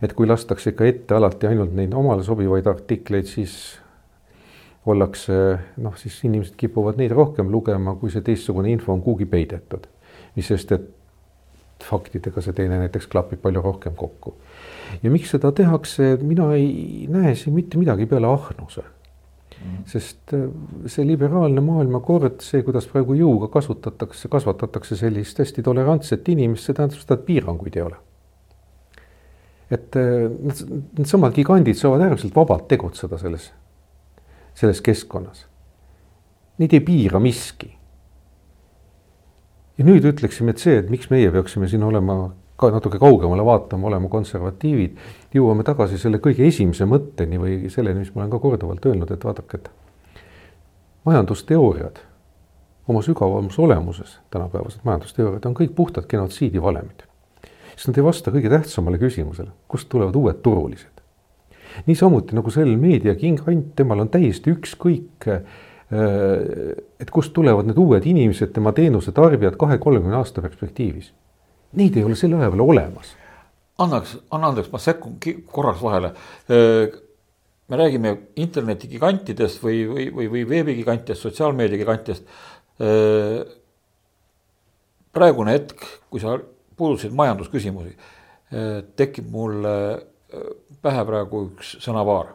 et 0.02 0.12
kui 0.16 0.26
lastakse 0.26 0.72
ikka 0.72 0.86
ette 0.86 1.14
alati 1.14 1.46
ainult 1.50 1.74
neid 1.76 1.94
omale 1.94 2.24
sobivaid 2.24 2.66
artikleid, 2.66 3.26
siis 3.28 3.78
ollakse 4.86 5.58
noh, 5.82 5.96
siis 5.98 6.18
inimesed 6.24 6.54
kipuvad 6.56 6.98
neid 7.00 7.12
rohkem 7.12 7.50
lugema, 7.50 7.96
kui 8.00 8.10
see 8.10 8.22
teistsugune 8.24 8.70
info 8.70 8.92
on 8.94 9.02
kuhugi 9.02 9.26
peidetud. 9.26 9.86
mis 10.36 10.48
sest, 10.52 10.72
et 10.72 10.92
faktidega 11.84 12.42
see 12.44 12.56
teine 12.56 12.78
näiteks 12.80 13.08
klapib 13.12 13.40
palju 13.42 13.62
rohkem 13.62 13.94
kokku. 13.96 14.34
ja 15.02 15.10
miks 15.10 15.34
seda 15.34 15.52
tehakse, 15.52 16.16
mina 16.22 16.52
ei 16.54 17.06
näe 17.10 17.34
siin 17.34 17.54
mitte 17.54 17.78
midagi 17.78 18.06
peale 18.06 18.30
ahnuse. 18.30 18.84
Sest 19.88 20.34
äh, 20.34 20.48
see 20.90 21.06
liberaalne 21.06 21.62
maailmakord, 21.64 22.40
see, 22.44 22.62
kuidas 22.66 22.88
praegu 22.90 23.16
jõuga 23.16 23.48
kasutatakse, 23.52 24.28
kasvatatakse 24.32 24.98
sellist 24.98 25.40
hästi 25.40 25.64
tolerantset 25.66 26.28
inimest, 26.32 26.66
see 26.66 26.76
tähendab 26.76 27.00
seda, 27.00 27.18
et 27.18 27.26
piiranguid 27.28 27.78
ei 27.78 27.86
ole. 27.86 28.02
et 29.70 29.96
äh, 29.98 30.28
needsamad 30.98 31.34
gigandid 31.34 31.78
saavad 31.78 32.04
äärmiselt 32.06 32.36
vabalt 32.36 32.68
tegutseda 32.70 33.18
selles, 33.18 33.48
selles 34.54 34.82
keskkonnas. 34.84 35.46
Neid 36.58 36.72
ei 36.72 36.80
piira 36.80 37.18
miski. 37.20 37.72
ja 39.78 39.84
nüüd 39.84 40.06
ütleksime, 40.08 40.54
et 40.54 40.62
see, 40.62 40.78
et 40.78 40.90
miks 40.90 41.10
meie 41.10 41.32
peaksime 41.32 41.68
siin 41.68 41.82
olema 41.82 42.30
ka 42.56 42.70
natuke 42.72 42.98
kaugemale 42.98 43.44
vaatama, 43.44 43.90
olema 43.90 44.08
konservatiivid, 44.08 44.96
jõuame 45.36 45.64
tagasi 45.66 45.98
selle 46.00 46.20
kõige 46.24 46.46
esimese 46.48 46.88
mõtteni 46.88 47.40
või 47.40 47.56
selleni, 47.72 48.04
mis 48.04 48.14
ma 48.14 48.22
olen 48.22 48.32
ka 48.32 48.40
korduvalt 48.40 48.88
öelnud, 48.88 49.12
et 49.12 49.24
vaadake, 49.28 49.60
et 49.60 49.70
majandusteooriad 51.06 52.00
oma 52.88 53.02
sügavamas 53.02 53.58
olemuses, 53.58 54.18
tänapäevased 54.30 54.86
majandusteooriad 54.86 55.48
on 55.48 55.56
kõik 55.58 55.74
puhtad 55.76 56.08
genotsiidi 56.08 56.62
valemid. 56.62 57.04
sest 57.76 57.90
nad 57.90 57.98
ei 57.98 58.04
vasta 58.04 58.32
kõige 58.32 58.48
tähtsamale 58.48 58.98
küsimusele, 58.98 59.50
kust 59.68 59.88
tulevad 59.88 60.16
uued 60.16 60.40
turulised. 60.42 61.02
niisamuti 61.86 62.34
nagu 62.34 62.50
sellel 62.50 62.78
meediakingant, 62.80 63.74
temal 63.76 64.00
on 64.00 64.08
täiesti 64.08 64.50
ükskõik, 64.50 65.28
äh, 65.28 65.42
et 67.00 67.10
kust 67.10 67.32
tulevad 67.32 67.66
need 67.66 67.78
uued 67.78 68.06
inimesed, 68.06 68.52
tema 68.52 68.72
teenuse 68.72 69.12
tarbijad 69.12 69.56
kahe-kolmekümne 69.60 70.16
aasta 70.16 70.42
perspektiivis 70.42 71.12
Neid 71.72 71.96
ei 71.96 72.04
ole 72.04 72.16
selle 72.16 72.38
aja 72.38 72.50
peal 72.50 72.64
olemas. 72.64 73.14
annaks, 73.78 74.16
anna 74.30 74.48
andeks, 74.48 74.70
ma 74.72 74.78
sekkun 74.80 75.18
korraks 75.52 75.82
vahele. 75.82 76.12
me 77.68 77.76
räägime 77.76 78.16
internetigigantidest 78.36 79.62
või, 79.62 79.82
või, 79.88 80.10
või, 80.14 80.28
või 80.30 80.48
veebigigantidest, 80.48 81.22
sotsiaalmeediagigantidest. 81.22 82.24
praegune 85.12 85.52
hetk, 85.52 85.82
kui 86.10 86.20
sa 86.20 86.38
puudutasid 86.76 87.12
majandusküsimusi, 87.16 87.96
tekib 88.96 89.28
mul 89.32 89.66
pähe 90.82 91.04
praegu 91.08 91.42
üks 91.50 91.76
sõnapaar, 91.84 92.34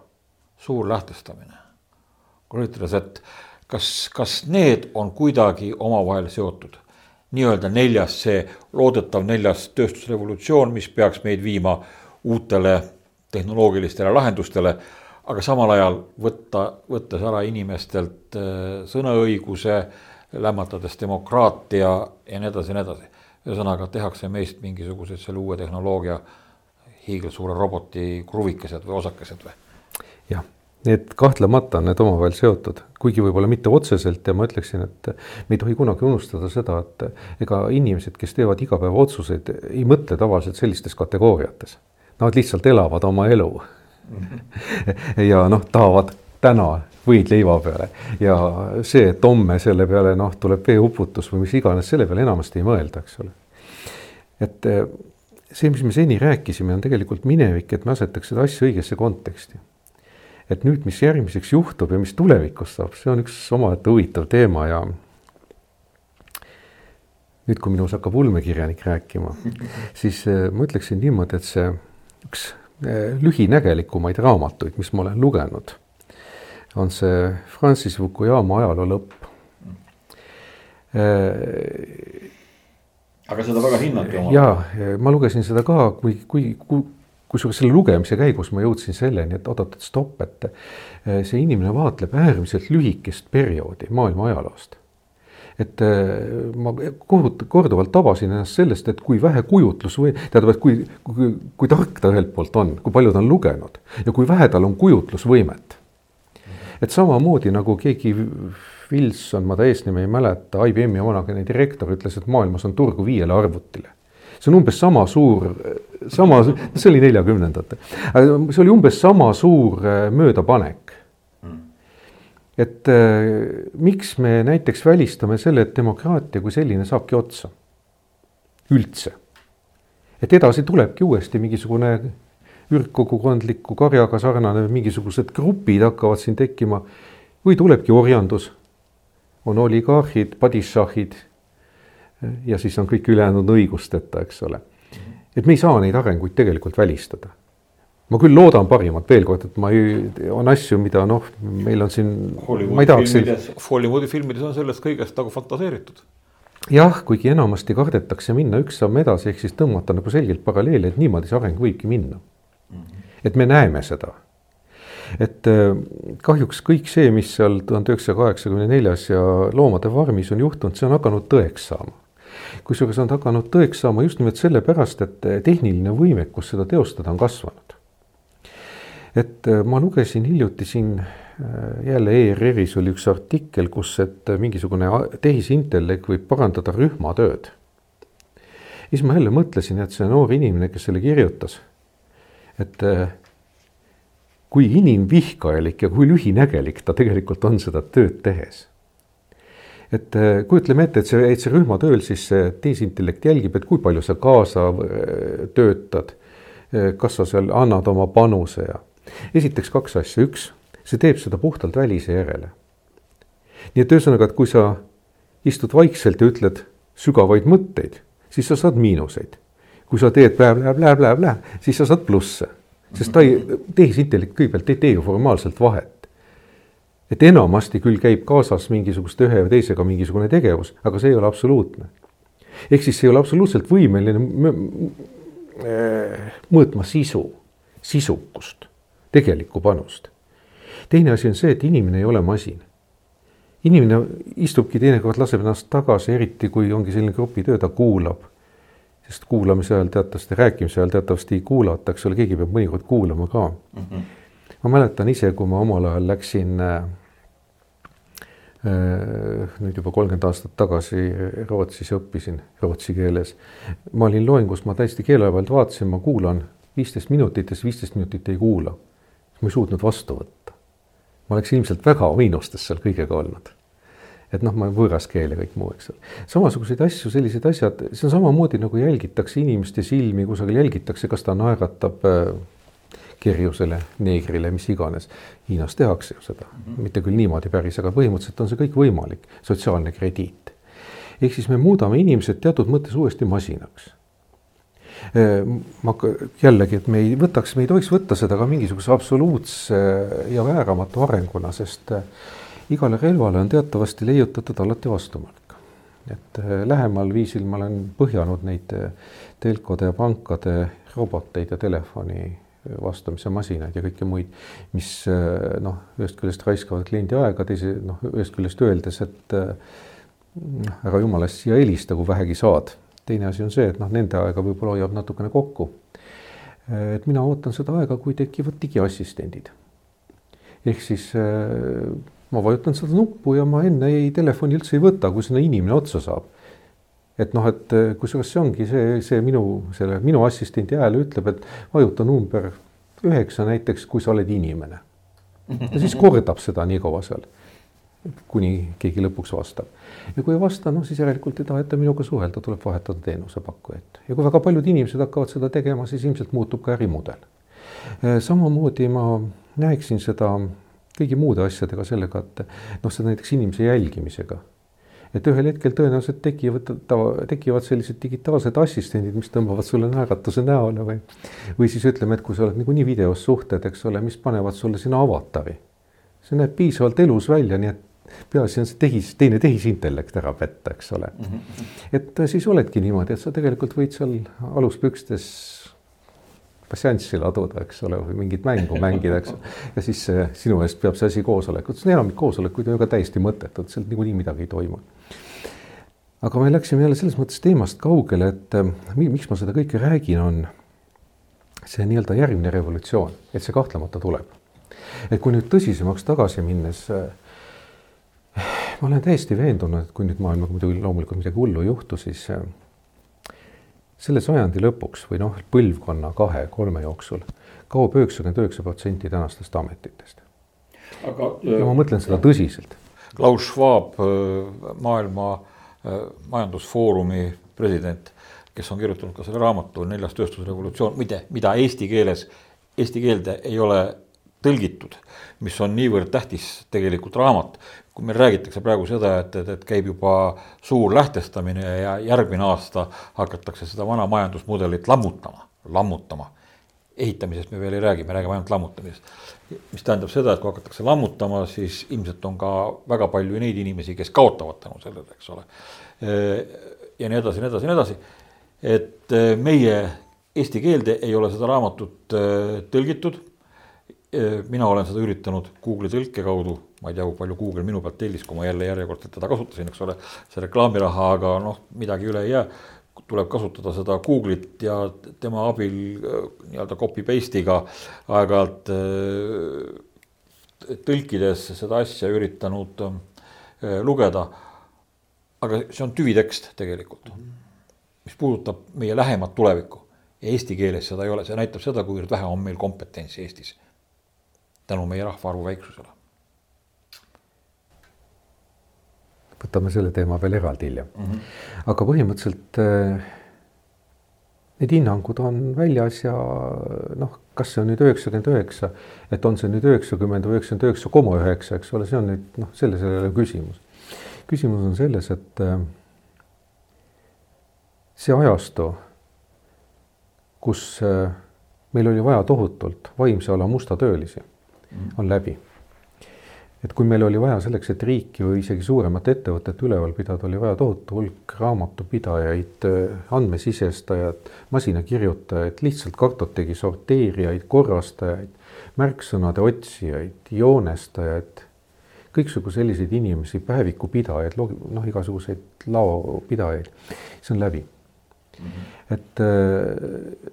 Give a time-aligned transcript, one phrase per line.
[0.59, 1.57] suur lähtestamine.
[2.51, 3.21] kurjutades, et
[3.67, 6.75] kas, kas need on kuidagi omavahel seotud?
[7.31, 8.41] Nii-öelda neljas, see
[8.73, 11.77] loodetav neljas tööstusrevolutsioon, mis peaks meid viima
[12.23, 12.75] uutele
[13.31, 14.75] tehnoloogilistele lahendustele,
[15.31, 19.81] aga samal ajal võtta, võttes ära inimestelt äh, sõnaõiguse,
[20.31, 21.89] lämmatades demokraatia
[22.27, 23.09] ja nii edasi ja nii edasi.
[23.47, 26.19] ühesõnaga tehakse meist mingisugused selle uue tehnoloogia
[27.07, 29.55] hiigelsuure roboti kruvikesed või osakesed või?
[30.29, 30.43] jah
[30.85, 35.11] Need kahtlemata on need omavahel seotud, kuigi võib-olla mitte otseselt ja ma ütleksin, et
[35.45, 40.57] me ei tohi kunagi unustada seda, et ega inimesed, kes teevad igapäevaotsuseid, ei mõtle tavaliselt
[40.57, 41.77] sellistes kategooriates.
[42.21, 43.51] Nad lihtsalt elavad oma elu
[45.31, 46.67] ja noh, tahavad täna
[47.05, 47.89] võid leiva peale
[48.21, 48.35] ja
[48.81, 52.65] see, et homme selle peale noh, tuleb veeuputus või mis iganes, selle peale enamasti ei
[52.65, 53.33] mõelda, eks ole.
[54.41, 54.69] et
[55.51, 59.61] see, mis me seni rääkisime, on tegelikult minevik, et me asetaks seda asja õigesse konteksti
[60.51, 64.67] et nüüd, mis järgmiseks juhtub ja mis tulevikus saab, see on üks omaette huvitav teema
[64.67, 64.81] ja
[67.47, 69.33] nüüd, kui minus hakkab ulmekirjanik rääkima,
[69.97, 71.69] siis äh, ma ütleksin niimoodi, et see
[72.27, 72.51] üks
[72.85, 75.75] äh, lühinägelikumaid raamatuid, mis ma olen lugenud,
[76.79, 79.17] on see Francis Fukuyama ajaloo lõpp.
[80.91, 82.29] Äh,
[83.31, 84.35] aga seda väga hinnati omal ajal?
[84.35, 86.83] jaa, ma lugesin seda ka, kui, kui, kui
[87.31, 92.13] kusjuures selle lugemise käigus ma jõudsin selleni, et oot-oot, stopp, et eh, see inimene vaatleb
[92.17, 94.77] äärmiselt lühikest perioodi maailma ajaloost.
[95.61, 96.73] et eh, ma
[97.11, 101.71] kohut-, korduvalt tabasin ennast sellest, et kui vähe kujutlus või tähendab, et kui, kui, kui
[101.71, 104.75] tark ta ühelt poolt on, kui palju ta on lugenud ja kui vähe tal on
[104.79, 105.77] kujutlusvõimet.
[106.81, 108.15] et samamoodi nagu keegi
[108.91, 113.33] Wilson, ma ta eesnime ei mäleta, IBM-i omanagene direktor ütles, et maailmas on turgu viiele
[113.33, 113.93] arvutile
[114.41, 115.51] see on umbes sama suur,
[116.09, 116.41] sama,
[116.73, 117.77] see oli neljakümnendatel,
[118.49, 120.97] see oli umbes sama suur äh, möödapanek.
[122.57, 127.49] et äh, miks me näiteks välistame selle, et demokraatia kui selline saabki otsa,
[128.71, 129.13] üldse.
[130.21, 131.93] et edasi tulebki uuesti mingisugune
[132.71, 136.81] ürgkogukondliku karjaga sarnane, mingisugused grupid hakkavad siin tekkima
[137.45, 138.51] või tulebki orjandus,
[139.45, 141.15] on oligarhid, padishahid
[142.45, 144.61] ja siis on kõik ülejäänud õigusteta, eks ole.
[145.35, 147.31] et me ei saa neid arenguid tegelikult välistada.
[148.11, 151.89] ma küll loodan parimat, veel kord, et ma ei, on asju, mida noh, meil on
[151.89, 152.09] siin.
[153.69, 156.01] Hollywoodi filmides on sellest kõigest nagu fantaseeritud
[156.69, 160.99] jah, kuigi enamasti kardetakse minna üks samm edasi, ehk siis tõmmata nagu selgelt paralleeli, et
[161.01, 162.19] niimoodi see areng võibki minna.
[162.19, 163.07] -hmm.
[163.23, 164.13] et me näeme seda.
[165.19, 165.75] et äh,
[166.23, 169.21] kahjuks kõik see, mis seal tuhande üheksasaja kaheksakümne neljas ja
[169.53, 171.91] Loomade farmis on juhtunud, see on hakanud tõeks saama
[172.71, 177.77] kusjuures nad hakanud tõeks saama just nimelt sellepärast, et tehniline võimekus seda teostada on kasvanud.
[179.15, 181.07] et äh, ma lugesin hiljuti siin äh,
[181.85, 184.87] jälle ERR-is oli üks artikkel, kus, et mingisugune
[185.21, 187.51] tehisintellekt võib parandada rühmatööd.
[188.89, 191.59] siis ma jälle mõtlesin, et see noor inimene, kes selle kirjutas,
[192.59, 192.79] et
[194.51, 198.70] kui inimvihkajalik ja kui lühinägelik ta tegelikult on seda tööd tehes
[199.91, 202.23] et äh, kujutleme ette, et see, et see rühmatööl siis
[202.63, 206.15] tehisintellekt jälgib, et kui palju sa kaasa äh, töötad.
[206.71, 208.79] Äh, kas sa seal annad oma panuse ja
[209.35, 210.49] esiteks kaks asja, üks,
[210.87, 212.53] see teeb seda puhtalt välise järele.
[213.75, 214.75] nii et ühesõnaga, et kui sa
[215.45, 216.63] istud vaikselt ja ütled
[216.97, 217.99] sügavaid mõtteid,
[218.31, 219.37] siis sa saad miinuseid.
[219.91, 222.47] kui sa teed blä-blä-blä-blä-blä, siis sa saad plusse,
[222.95, 223.41] sest ta ei,
[223.75, 226.00] tehisintellekt kõigepealt ei tee ju formaalselt vahet
[227.11, 231.27] et enamasti küll käib kaasas mingisuguste ühe või teisega mingisugune tegevus, aga see ei ole
[231.27, 231.85] absoluutne.
[232.71, 234.21] ehk siis see ei ole absoluutselt võimeline
[236.51, 237.25] mõõtma sisu,
[237.81, 238.65] sisukust,
[239.11, 240.09] tegelikku panust.
[240.89, 242.61] teine asi on see, et inimene ei ole masin.
[243.63, 248.31] inimene istubki teinekord, laseb ennast tagasi, eriti kui ongi selline grupitöö, ta kuulab
[249.11, 253.27] sest kuulamise ajal teatavasti, rääkimise ajal teatavasti ei kuulata, eks ole, keegi peab mõnikord kuulama
[253.27, 253.85] ka mm.
[253.91, 254.01] -hmm.
[254.63, 256.83] ma mäletan ise, kui ma omal ajal läksin äh,
[258.61, 261.07] nüüd juba kolmkümmend aastat tagasi
[261.49, 263.33] Rootsis õppisin rootsi keeles.
[263.93, 266.43] ma olin loengus, ma täiesti keele pealt vaatasin, ma kuulan
[266.77, 268.75] viisteist minutit ja siis viisteist minutit ei kuula.
[269.41, 270.53] ma ei suutnud vastu võtta.
[271.29, 273.49] ma oleks ilmselt väga miinustes seal kõigega olnud.
[274.31, 275.97] et noh, ma võõras keel ja kõik muu, eks ole.
[276.27, 281.33] samasuguseid asju, sellised asjad, see on samamoodi nagu jälgitakse inimeste silmi, kusagil jälgitakse, kas ta
[281.35, 282.35] naeratab äh,
[283.21, 285.09] kerjusele, neegrile, mis iganes.
[285.49, 286.81] Hiinas tehakse ju seda -hmm.
[286.81, 290.53] mitte küll niimoodi päris, aga põhimõtteliselt on see kõik võimalik, sotsiaalne krediit.
[291.21, 293.91] ehk siis me muudame inimesed teatud mõttes uuesti masinaks
[295.83, 295.95] ma
[296.43, 299.77] jällegi, et me ei võtaks, me ei tohiks võtta seda ka mingisuguse absoluutse
[300.31, 301.93] ja vääramatu arenguna, sest
[302.71, 305.37] igale relvale on teatavasti leiutatud alati vastumark.
[306.11, 308.71] et lähemal viisil ma olen põhjanud neid
[309.39, 310.55] telkode ja pankade
[310.95, 312.37] roboteid ja telefoni
[312.81, 314.29] vastamise masinaid ja kõike muid,
[314.75, 320.77] mis eh, noh, ühest küljest raiskavad kliendi aega, teise noh, ühest küljest öeldes, et noh,
[320.87, 322.75] ära jumala eest siia helista, kui vähegi saad.
[323.05, 325.71] teine asi on see, et noh, nende aega võib-olla hoiab natukene kokku.
[326.69, 329.49] Eh, et mina ootan seda aega, kui tekivad digiassistendid.
[330.65, 331.07] ehk siis
[332.31, 335.73] ma vajutan seda nuppu ja ma enne ei telefoni üldse ei võta, kui sinna inimene
[335.73, 336.27] otsa saab
[337.21, 339.43] et noh, et eh, kusjuures see ongi see, see minu,
[339.77, 342.51] selle minu assistendi hääl ütleb, et vajuta number
[343.05, 344.79] üheksa näiteks, kui sa oled inimene.
[345.51, 347.25] ja siis kordab seda nii kaua seal,
[348.31, 349.69] kuni keegi lõpuks vastab.
[350.15, 354.01] ja kui ei vasta, noh siis järelikult ei taheta minuga suhelda, tuleb vahetada teenusepakkujat.
[354.07, 357.21] ja kui väga paljud inimesed hakkavad seda tegema, siis ilmselt muutub ka ärimudel.
[358.03, 359.05] Eh, samamoodi ma
[359.61, 360.33] näeksin seda
[360.97, 362.45] kõigi muude asjadega sellega, et
[362.83, 364.39] noh, seda näiteks inimese jälgimisega
[365.15, 366.71] et ühel hetkel tõenäoliselt tekivad,
[367.29, 370.97] tekivad sellised digitaalsed assistendid, mis tõmbavad sulle naeratuse näole või,
[371.59, 374.81] või siis ütleme, et kui sa oled niikuinii videos suhted, eks ole, mis panevad sulle
[374.81, 375.57] sinna avatari.
[376.21, 377.87] see näeb piisavalt elus välja, nii et
[378.31, 381.25] peaasi on see tehis, teine tehisintellekt ära petta, eks ole mm.
[381.25, 381.65] -hmm.
[381.93, 384.19] et siis oledki niimoodi, et sa tegelikult võid seal
[384.55, 385.25] aluspükstes
[386.71, 389.35] passianssi laduda, eks ole, või mingit mängu mängida, eks.
[389.75, 390.05] ja siis
[390.39, 393.91] sinu eest peab see asi koosolekut, sest enamik koosolekuid on ju ka täiesti mõttetud, sealt
[393.91, 394.79] niikuinii midagi ei toimu
[396.21, 400.21] aga me läksime jälle selles mõttes teemast kaugele, et äh, miks ma seda kõike räägin,
[400.21, 400.43] on
[401.65, 404.37] see nii-öelda järgmine revolutsioon, et see kahtlemata tuleb.
[405.11, 407.09] et kui nüüd tõsisemaks tagasi minnes äh,,
[408.81, 412.27] ma olen täiesti veendunud, et kui nüüd maailmaga muidugi loomulikult midagi hullu ei juhtu, siis
[414.01, 417.21] selle sajandi lõpuks või noh, põlvkonna kahe-kolme jooksul
[417.71, 420.23] kaob üheksakümmend üheksa protsenti tänastest ametitest.
[421.07, 422.75] aga ja ma mõtlen seda tõsiselt.
[423.15, 425.31] Klaus Schwab, äh, maailma
[425.85, 428.11] Äh, majandusfoorumi president,
[428.53, 432.27] kes on kirjutanud ka selle raamatu Neljas tööstusrevolutsioon, muide, mida eesti keeles,
[432.77, 433.79] eesti keelde ei ole
[434.43, 434.95] tõlgitud,
[435.45, 437.59] mis on niivõrd tähtis tegelikult raamat.
[437.93, 442.85] kui meil räägitakse praegu seda, et, et, et käib juba suur lähtestamine ja järgmine aasta
[443.19, 446.29] hakatakse seda vana majandusmudelit lammutama, lammutama
[446.97, 449.03] ehitamisest me veel ei räägi, me räägime ainult lammutamisest.
[449.71, 452.51] mis tähendab seda, et kui hakatakse lammutama, siis ilmselt on ka
[452.89, 455.43] väga palju neid inimesi, kes kaotavad tänu sellele, eks ole.
[456.99, 457.97] ja nii edasi, nii edasi, nii edasi.
[458.61, 459.75] et meie
[460.35, 463.19] eesti keelde ei ole seda raamatut eh, tõlgitud.
[464.11, 467.95] Mina olen seda üritanud Google'i tõlke kaudu, ma ei tea, kui palju Google minu pealt
[468.01, 469.95] tellis, kui ma jälle järjekordselt teda kasutasin, eks ole,
[470.33, 472.43] see reklaamiraha, aga noh, midagi üle ei jää.
[473.07, 474.75] Tuleb kasutada seda Google'it ja
[475.23, 475.71] tema abil
[476.01, 477.61] nii-öelda copy paste'iga
[478.11, 478.73] aeg-ajalt
[480.91, 482.83] tõlkides seda asja üritanud
[483.87, 484.27] lugeda.
[485.41, 487.07] aga see on tüvitekst tegelikult,
[488.05, 489.79] mis puudutab meie lähemat tulevikku.
[490.21, 493.55] Eesti keeles seda ei ole, see näitab seda, kuivõrd vähe on meil kompetentsi Eestis
[494.71, 495.97] tänu meie rahvaarvu väiksusele.
[499.41, 501.05] võtame selle teema veel eraldi hiljem mm.
[501.05, 501.21] -hmm.
[501.73, 503.07] aga põhimõtteliselt äh,
[504.61, 506.13] need hinnangud on väljas ja
[507.01, 508.69] noh, kas see on nüüd üheksakümmend üheksa,
[509.11, 512.37] et on see nüüd üheksakümmend või üheksakümmend üheksa koma üheksa, eks ole, see on nüüd
[512.43, 513.57] noh, selles ei ole küsimus.
[514.29, 515.57] küsimus on selles, et äh,
[517.97, 518.69] see ajastu,
[520.41, 521.09] kus äh,
[521.73, 524.21] meil oli vaja tohutult vaimse ala mustatöölisi
[524.97, 525.37] on läbi.
[526.63, 530.37] et kui meil oli vaja selleks, et riiki või isegi suuremat ettevõtet üleval pidada, oli
[530.39, 532.67] vaja tohutu hulk raamatupidajaid,
[533.17, 538.29] andmesisestajaid, masinakirjutajaid, lihtsalt kartoteki sorteerijaid, korrastajaid,
[538.77, 541.41] märksõnade otsijaid, joonestajaid,
[542.13, 546.69] kõiksugu selliseid inimesi, päevikupidajaid, noh, igasuguseid laopidajaid,
[547.21, 547.65] see on läbi.
[548.41, 548.93] -hmm.
[548.93, 550.31] et äh,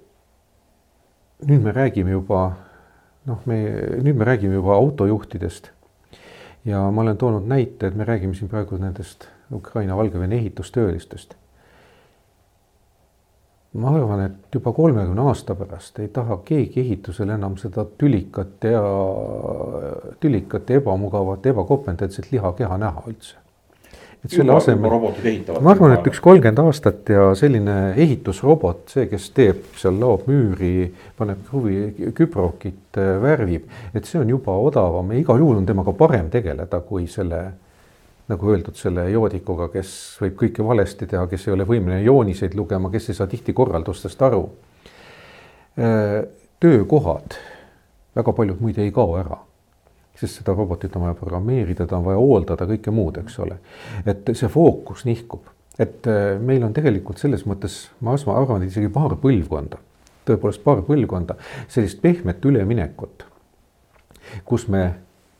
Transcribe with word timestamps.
nüüd 1.47 1.63
me 1.63 1.71
räägime 1.71 2.11
juba 2.11 2.68
noh, 3.25 3.41
me 3.45 3.57
nüüd 4.03 4.15
me 4.15 4.25
räägime 4.25 4.53
juba 4.53 4.75
autojuhtidest. 4.75 5.71
ja 6.65 6.91
ma 6.91 7.01
olen 7.01 7.17
toonud 7.17 7.47
näite, 7.47 7.87
et 7.87 7.95
me 7.95 8.05
räägime 8.05 8.35
siin 8.35 8.49
praegu 8.49 8.77
nendest 8.77 9.27
Ukraina-Valgevene 9.51 10.35
ehitustöölistest. 10.35 11.35
ma 13.73 13.95
arvan, 13.95 14.25
et 14.25 14.55
juba 14.55 14.73
kolmekümne 14.73 15.21
aasta 15.21 15.55
pärast 15.55 15.99
ei 15.99 16.07
taha 16.07 16.37
keegi 16.45 16.79
ehitusel 16.79 17.29
enam 17.29 17.57
seda 17.57 17.85
tülikat 17.85 18.63
ja 18.63 18.81
tülikat 20.19 20.69
ja 20.69 20.81
ebamugavat, 20.81 21.45
ebakompetentset 21.45 22.31
lihakeha 22.31 22.77
näha 22.77 23.03
üldse 23.07 23.37
et 24.25 24.33
selle 24.33 24.51
asemel, 24.51 24.91
ma 25.63 25.71
arvan, 25.71 25.93
et 25.95 26.07
üks 26.11 26.19
kolmkümmend 26.23 26.59
aastat 26.65 27.07
ja 27.13 27.29
selline 27.39 27.77
ehitusrobot, 27.95 28.83
see, 28.91 29.07
kes 29.11 29.29
teeb 29.35 29.77
seal, 29.79 29.95
laob 30.01 30.27
müüri, 30.27 30.89
paneb 31.17 31.45
kruvi, 31.47 32.11
küprokit, 32.17 32.99
värvib, 33.23 33.69
et 33.95 34.09
see 34.09 34.19
on 34.19 34.35
juba 34.35 34.57
odavam 34.59 35.13
ja 35.13 35.21
igal 35.23 35.39
juhul 35.39 35.61
on 35.61 35.69
temaga 35.69 35.95
parem 35.95 36.27
tegeleda 36.33 36.81
kui 36.83 37.07
selle 37.11 37.43
nagu 38.29 38.51
öeldud, 38.53 38.75
selle 38.77 39.07
joodikuga, 39.09 39.71
kes 39.73 39.91
võib 40.21 40.35
kõike 40.43 40.65
valesti 40.65 41.07
teha, 41.09 41.23
kes 41.31 41.47
ei 41.47 41.55
ole 41.55 41.65
võimeline 41.65 42.03
jooniseid 42.05 42.53
lugema, 42.59 42.91
kes 42.93 43.09
ei 43.09 43.17
saa 43.17 43.29
tihti 43.31 43.55
korraldustest 43.57 44.21
aru. 44.27 44.43
töökohad, 46.59 47.37
väga 48.19 48.33
paljud 48.35 48.59
muide 48.61 48.83
ei 48.83 48.91
kao 48.91 49.15
ära 49.17 49.39
sest 50.19 50.41
seda 50.41 50.53
robotit 50.55 50.95
on 50.95 51.05
vaja 51.07 51.15
programmeerida, 51.17 51.87
ta 51.87 51.97
on 51.97 52.07
vaja 52.09 52.19
hooldada, 52.19 52.67
kõike 52.69 52.91
muud, 52.91 53.19
eks 53.21 53.39
ole. 53.39 53.59
et 54.05 54.31
see 54.33 54.51
fookus 54.51 55.05
nihkub, 55.07 55.47
et 55.79 56.07
äh, 56.11 56.35
meil 56.41 56.63
on 56.67 56.75
tegelikult 56.75 57.21
selles 57.21 57.45
mõttes, 57.47 57.81
ma 58.03 58.15
arvan, 58.15 58.65
isegi 58.67 58.91
paar 58.93 59.15
põlvkonda, 59.21 59.79
tõepoolest 60.27 60.63
paar 60.65 60.83
põlvkonda 60.87 61.37
sellist 61.67 62.01
pehmet 62.03 62.45
üleminekut, 62.45 63.25
kus 64.45 64.67
me 64.67 64.83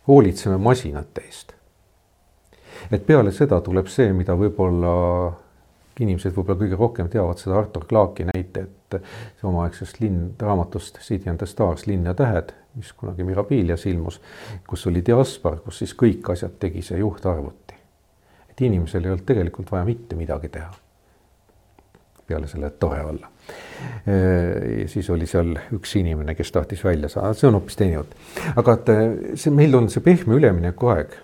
hoolitseme 0.08 0.58
masinate 0.58 1.28
eest. 1.28 1.54
et 2.92 3.06
peale 3.06 3.32
seda 3.36 3.60
tuleb 3.62 3.88
see, 3.92 4.13
mida 4.15 4.34
võib-olla 4.34 4.94
inimesed 6.00 6.34
võib-olla 6.34 6.60
kõige 6.62 6.80
rohkem 6.80 7.10
teavad 7.12 7.42
seda 7.42 7.58
Artur 7.60 7.86
Clarke'i 7.89 8.30
näite, 8.32 8.63
et 8.63 8.79
see 8.97 9.47
omaaegsest 9.49 9.99
linn 9.99 10.34
raamatust 10.39 10.99
City 11.06 11.30
and 11.30 11.38
the 11.38 11.47
Stars, 11.47 11.88
linn 11.88 12.06
ja 12.06 12.13
tähed 12.13 12.54
mis 12.75 12.93
kunagi 12.93 13.23
Mirabilias 13.23 13.86
ilmus, 13.86 14.21
kus 14.67 14.88
oli 14.88 15.04
Diaspar, 15.06 15.60
kus 15.63 15.82
siis 15.84 15.95
kõik 15.97 16.32
asjad 16.32 16.60
tegi 16.60 16.82
see 16.86 16.99
juhtarvuti. 16.99 17.73
et 18.49 18.62
inimesel 18.62 19.06
ei 19.06 19.12
olnud 19.12 19.25
tegelikult 19.25 19.71
vaja 19.71 19.86
mitte 19.86 20.15
midagi 20.15 20.49
teha. 20.49 20.71
peale 22.28 22.47
selle, 22.47 22.67
et 22.67 22.80
tore 22.80 23.02
olla. 23.04 23.32
siis 24.86 25.10
oli 25.10 25.25
seal 25.25 25.56
üks 25.73 25.95
inimene, 25.99 26.36
kes 26.36 26.52
tahtis 26.52 26.84
välja 26.84 27.10
saada, 27.10 27.34
see 27.34 27.47
on 27.47 27.58
hoopis 27.58 27.75
teine 27.75 27.97
jutt. 27.97 28.13
aga 28.56 28.78
et 28.78 28.93
see, 29.36 29.52
meil 29.52 29.75
on 29.75 29.89
see 29.89 30.06
pehme 30.06 30.38
üleminekuaeg 30.38 31.17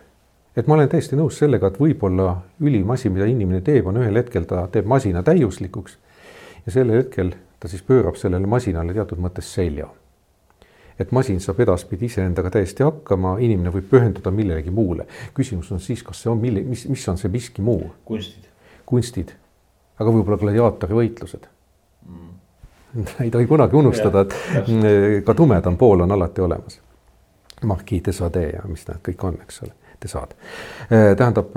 et 0.58 0.68
ma 0.68 0.74
olen 0.74 0.90
täiesti 0.90 1.16
nõus 1.20 1.38
sellega, 1.38 1.68
et 1.68 1.80
võib-olla 1.80 2.42
ülim 2.64 2.90
asi, 2.92 3.10
mida 3.10 3.28
inimene 3.28 3.62
teeb, 3.62 3.88
on 3.88 4.00
ühel 4.02 4.24
hetkel 4.24 4.48
ta 4.50 4.68
teeb 4.72 4.88
masina 4.88 5.24
täiuslikuks 5.24 5.98
ja 6.66 6.72
sellel 6.72 7.04
hetkel 7.04 7.36
ta 7.60 7.68
siis 7.72 7.84
pöörab 7.84 8.18
sellele 8.20 8.48
masinale 8.48 8.94
teatud 8.94 9.22
mõttes 9.22 9.54
selja 9.58 9.90
et 11.00 11.12
masin 11.12 11.40
saab 11.44 11.60
edaspidi 11.66 12.08
iseendaga 12.10 12.52
täiesti 12.56 12.86
hakkama, 12.86 13.36
inimene 13.44 13.72
võib 13.74 13.90
pühenduda 13.92 14.32
millelegi 14.32 14.72
muule. 14.72 15.08
küsimus 15.36 15.72
on 15.76 15.80
siis, 15.84 16.04
kas 16.04 16.22
see 16.24 16.32
on 16.32 16.40
mille, 16.40 16.64
mis, 16.64 16.86
mis 16.90 17.08
on 17.12 17.20
see 17.20 17.32
miski 17.32 17.62
muu? 17.62 17.92
kunstid. 18.06 18.48
kunstid, 18.86 19.34
aga 20.00 20.16
võib-olla 20.16 20.40
gladiaatorivõitlused 20.42 21.48
mm. 22.08 22.32
ei 23.26 23.32
tohi 23.32 23.48
kunagi 23.48 23.76
unustada, 23.76 24.24
et 24.26 25.26
ka 25.26 25.36
tumedam 25.36 25.78
pool 25.78 26.06
on 26.06 26.16
alati 26.16 26.42
olemas. 26.42 26.80
Marquis 27.66 28.04
de 28.04 28.12
Sade 28.14 28.44
ja 28.54 28.62
mis 28.68 28.84
nad 28.88 29.00
kõik 29.04 29.24
on, 29.28 29.38
eks 29.44 29.62
ole, 29.64 29.74
de 30.02 30.12
Sade. 30.12 30.36
tähendab, 30.90 31.56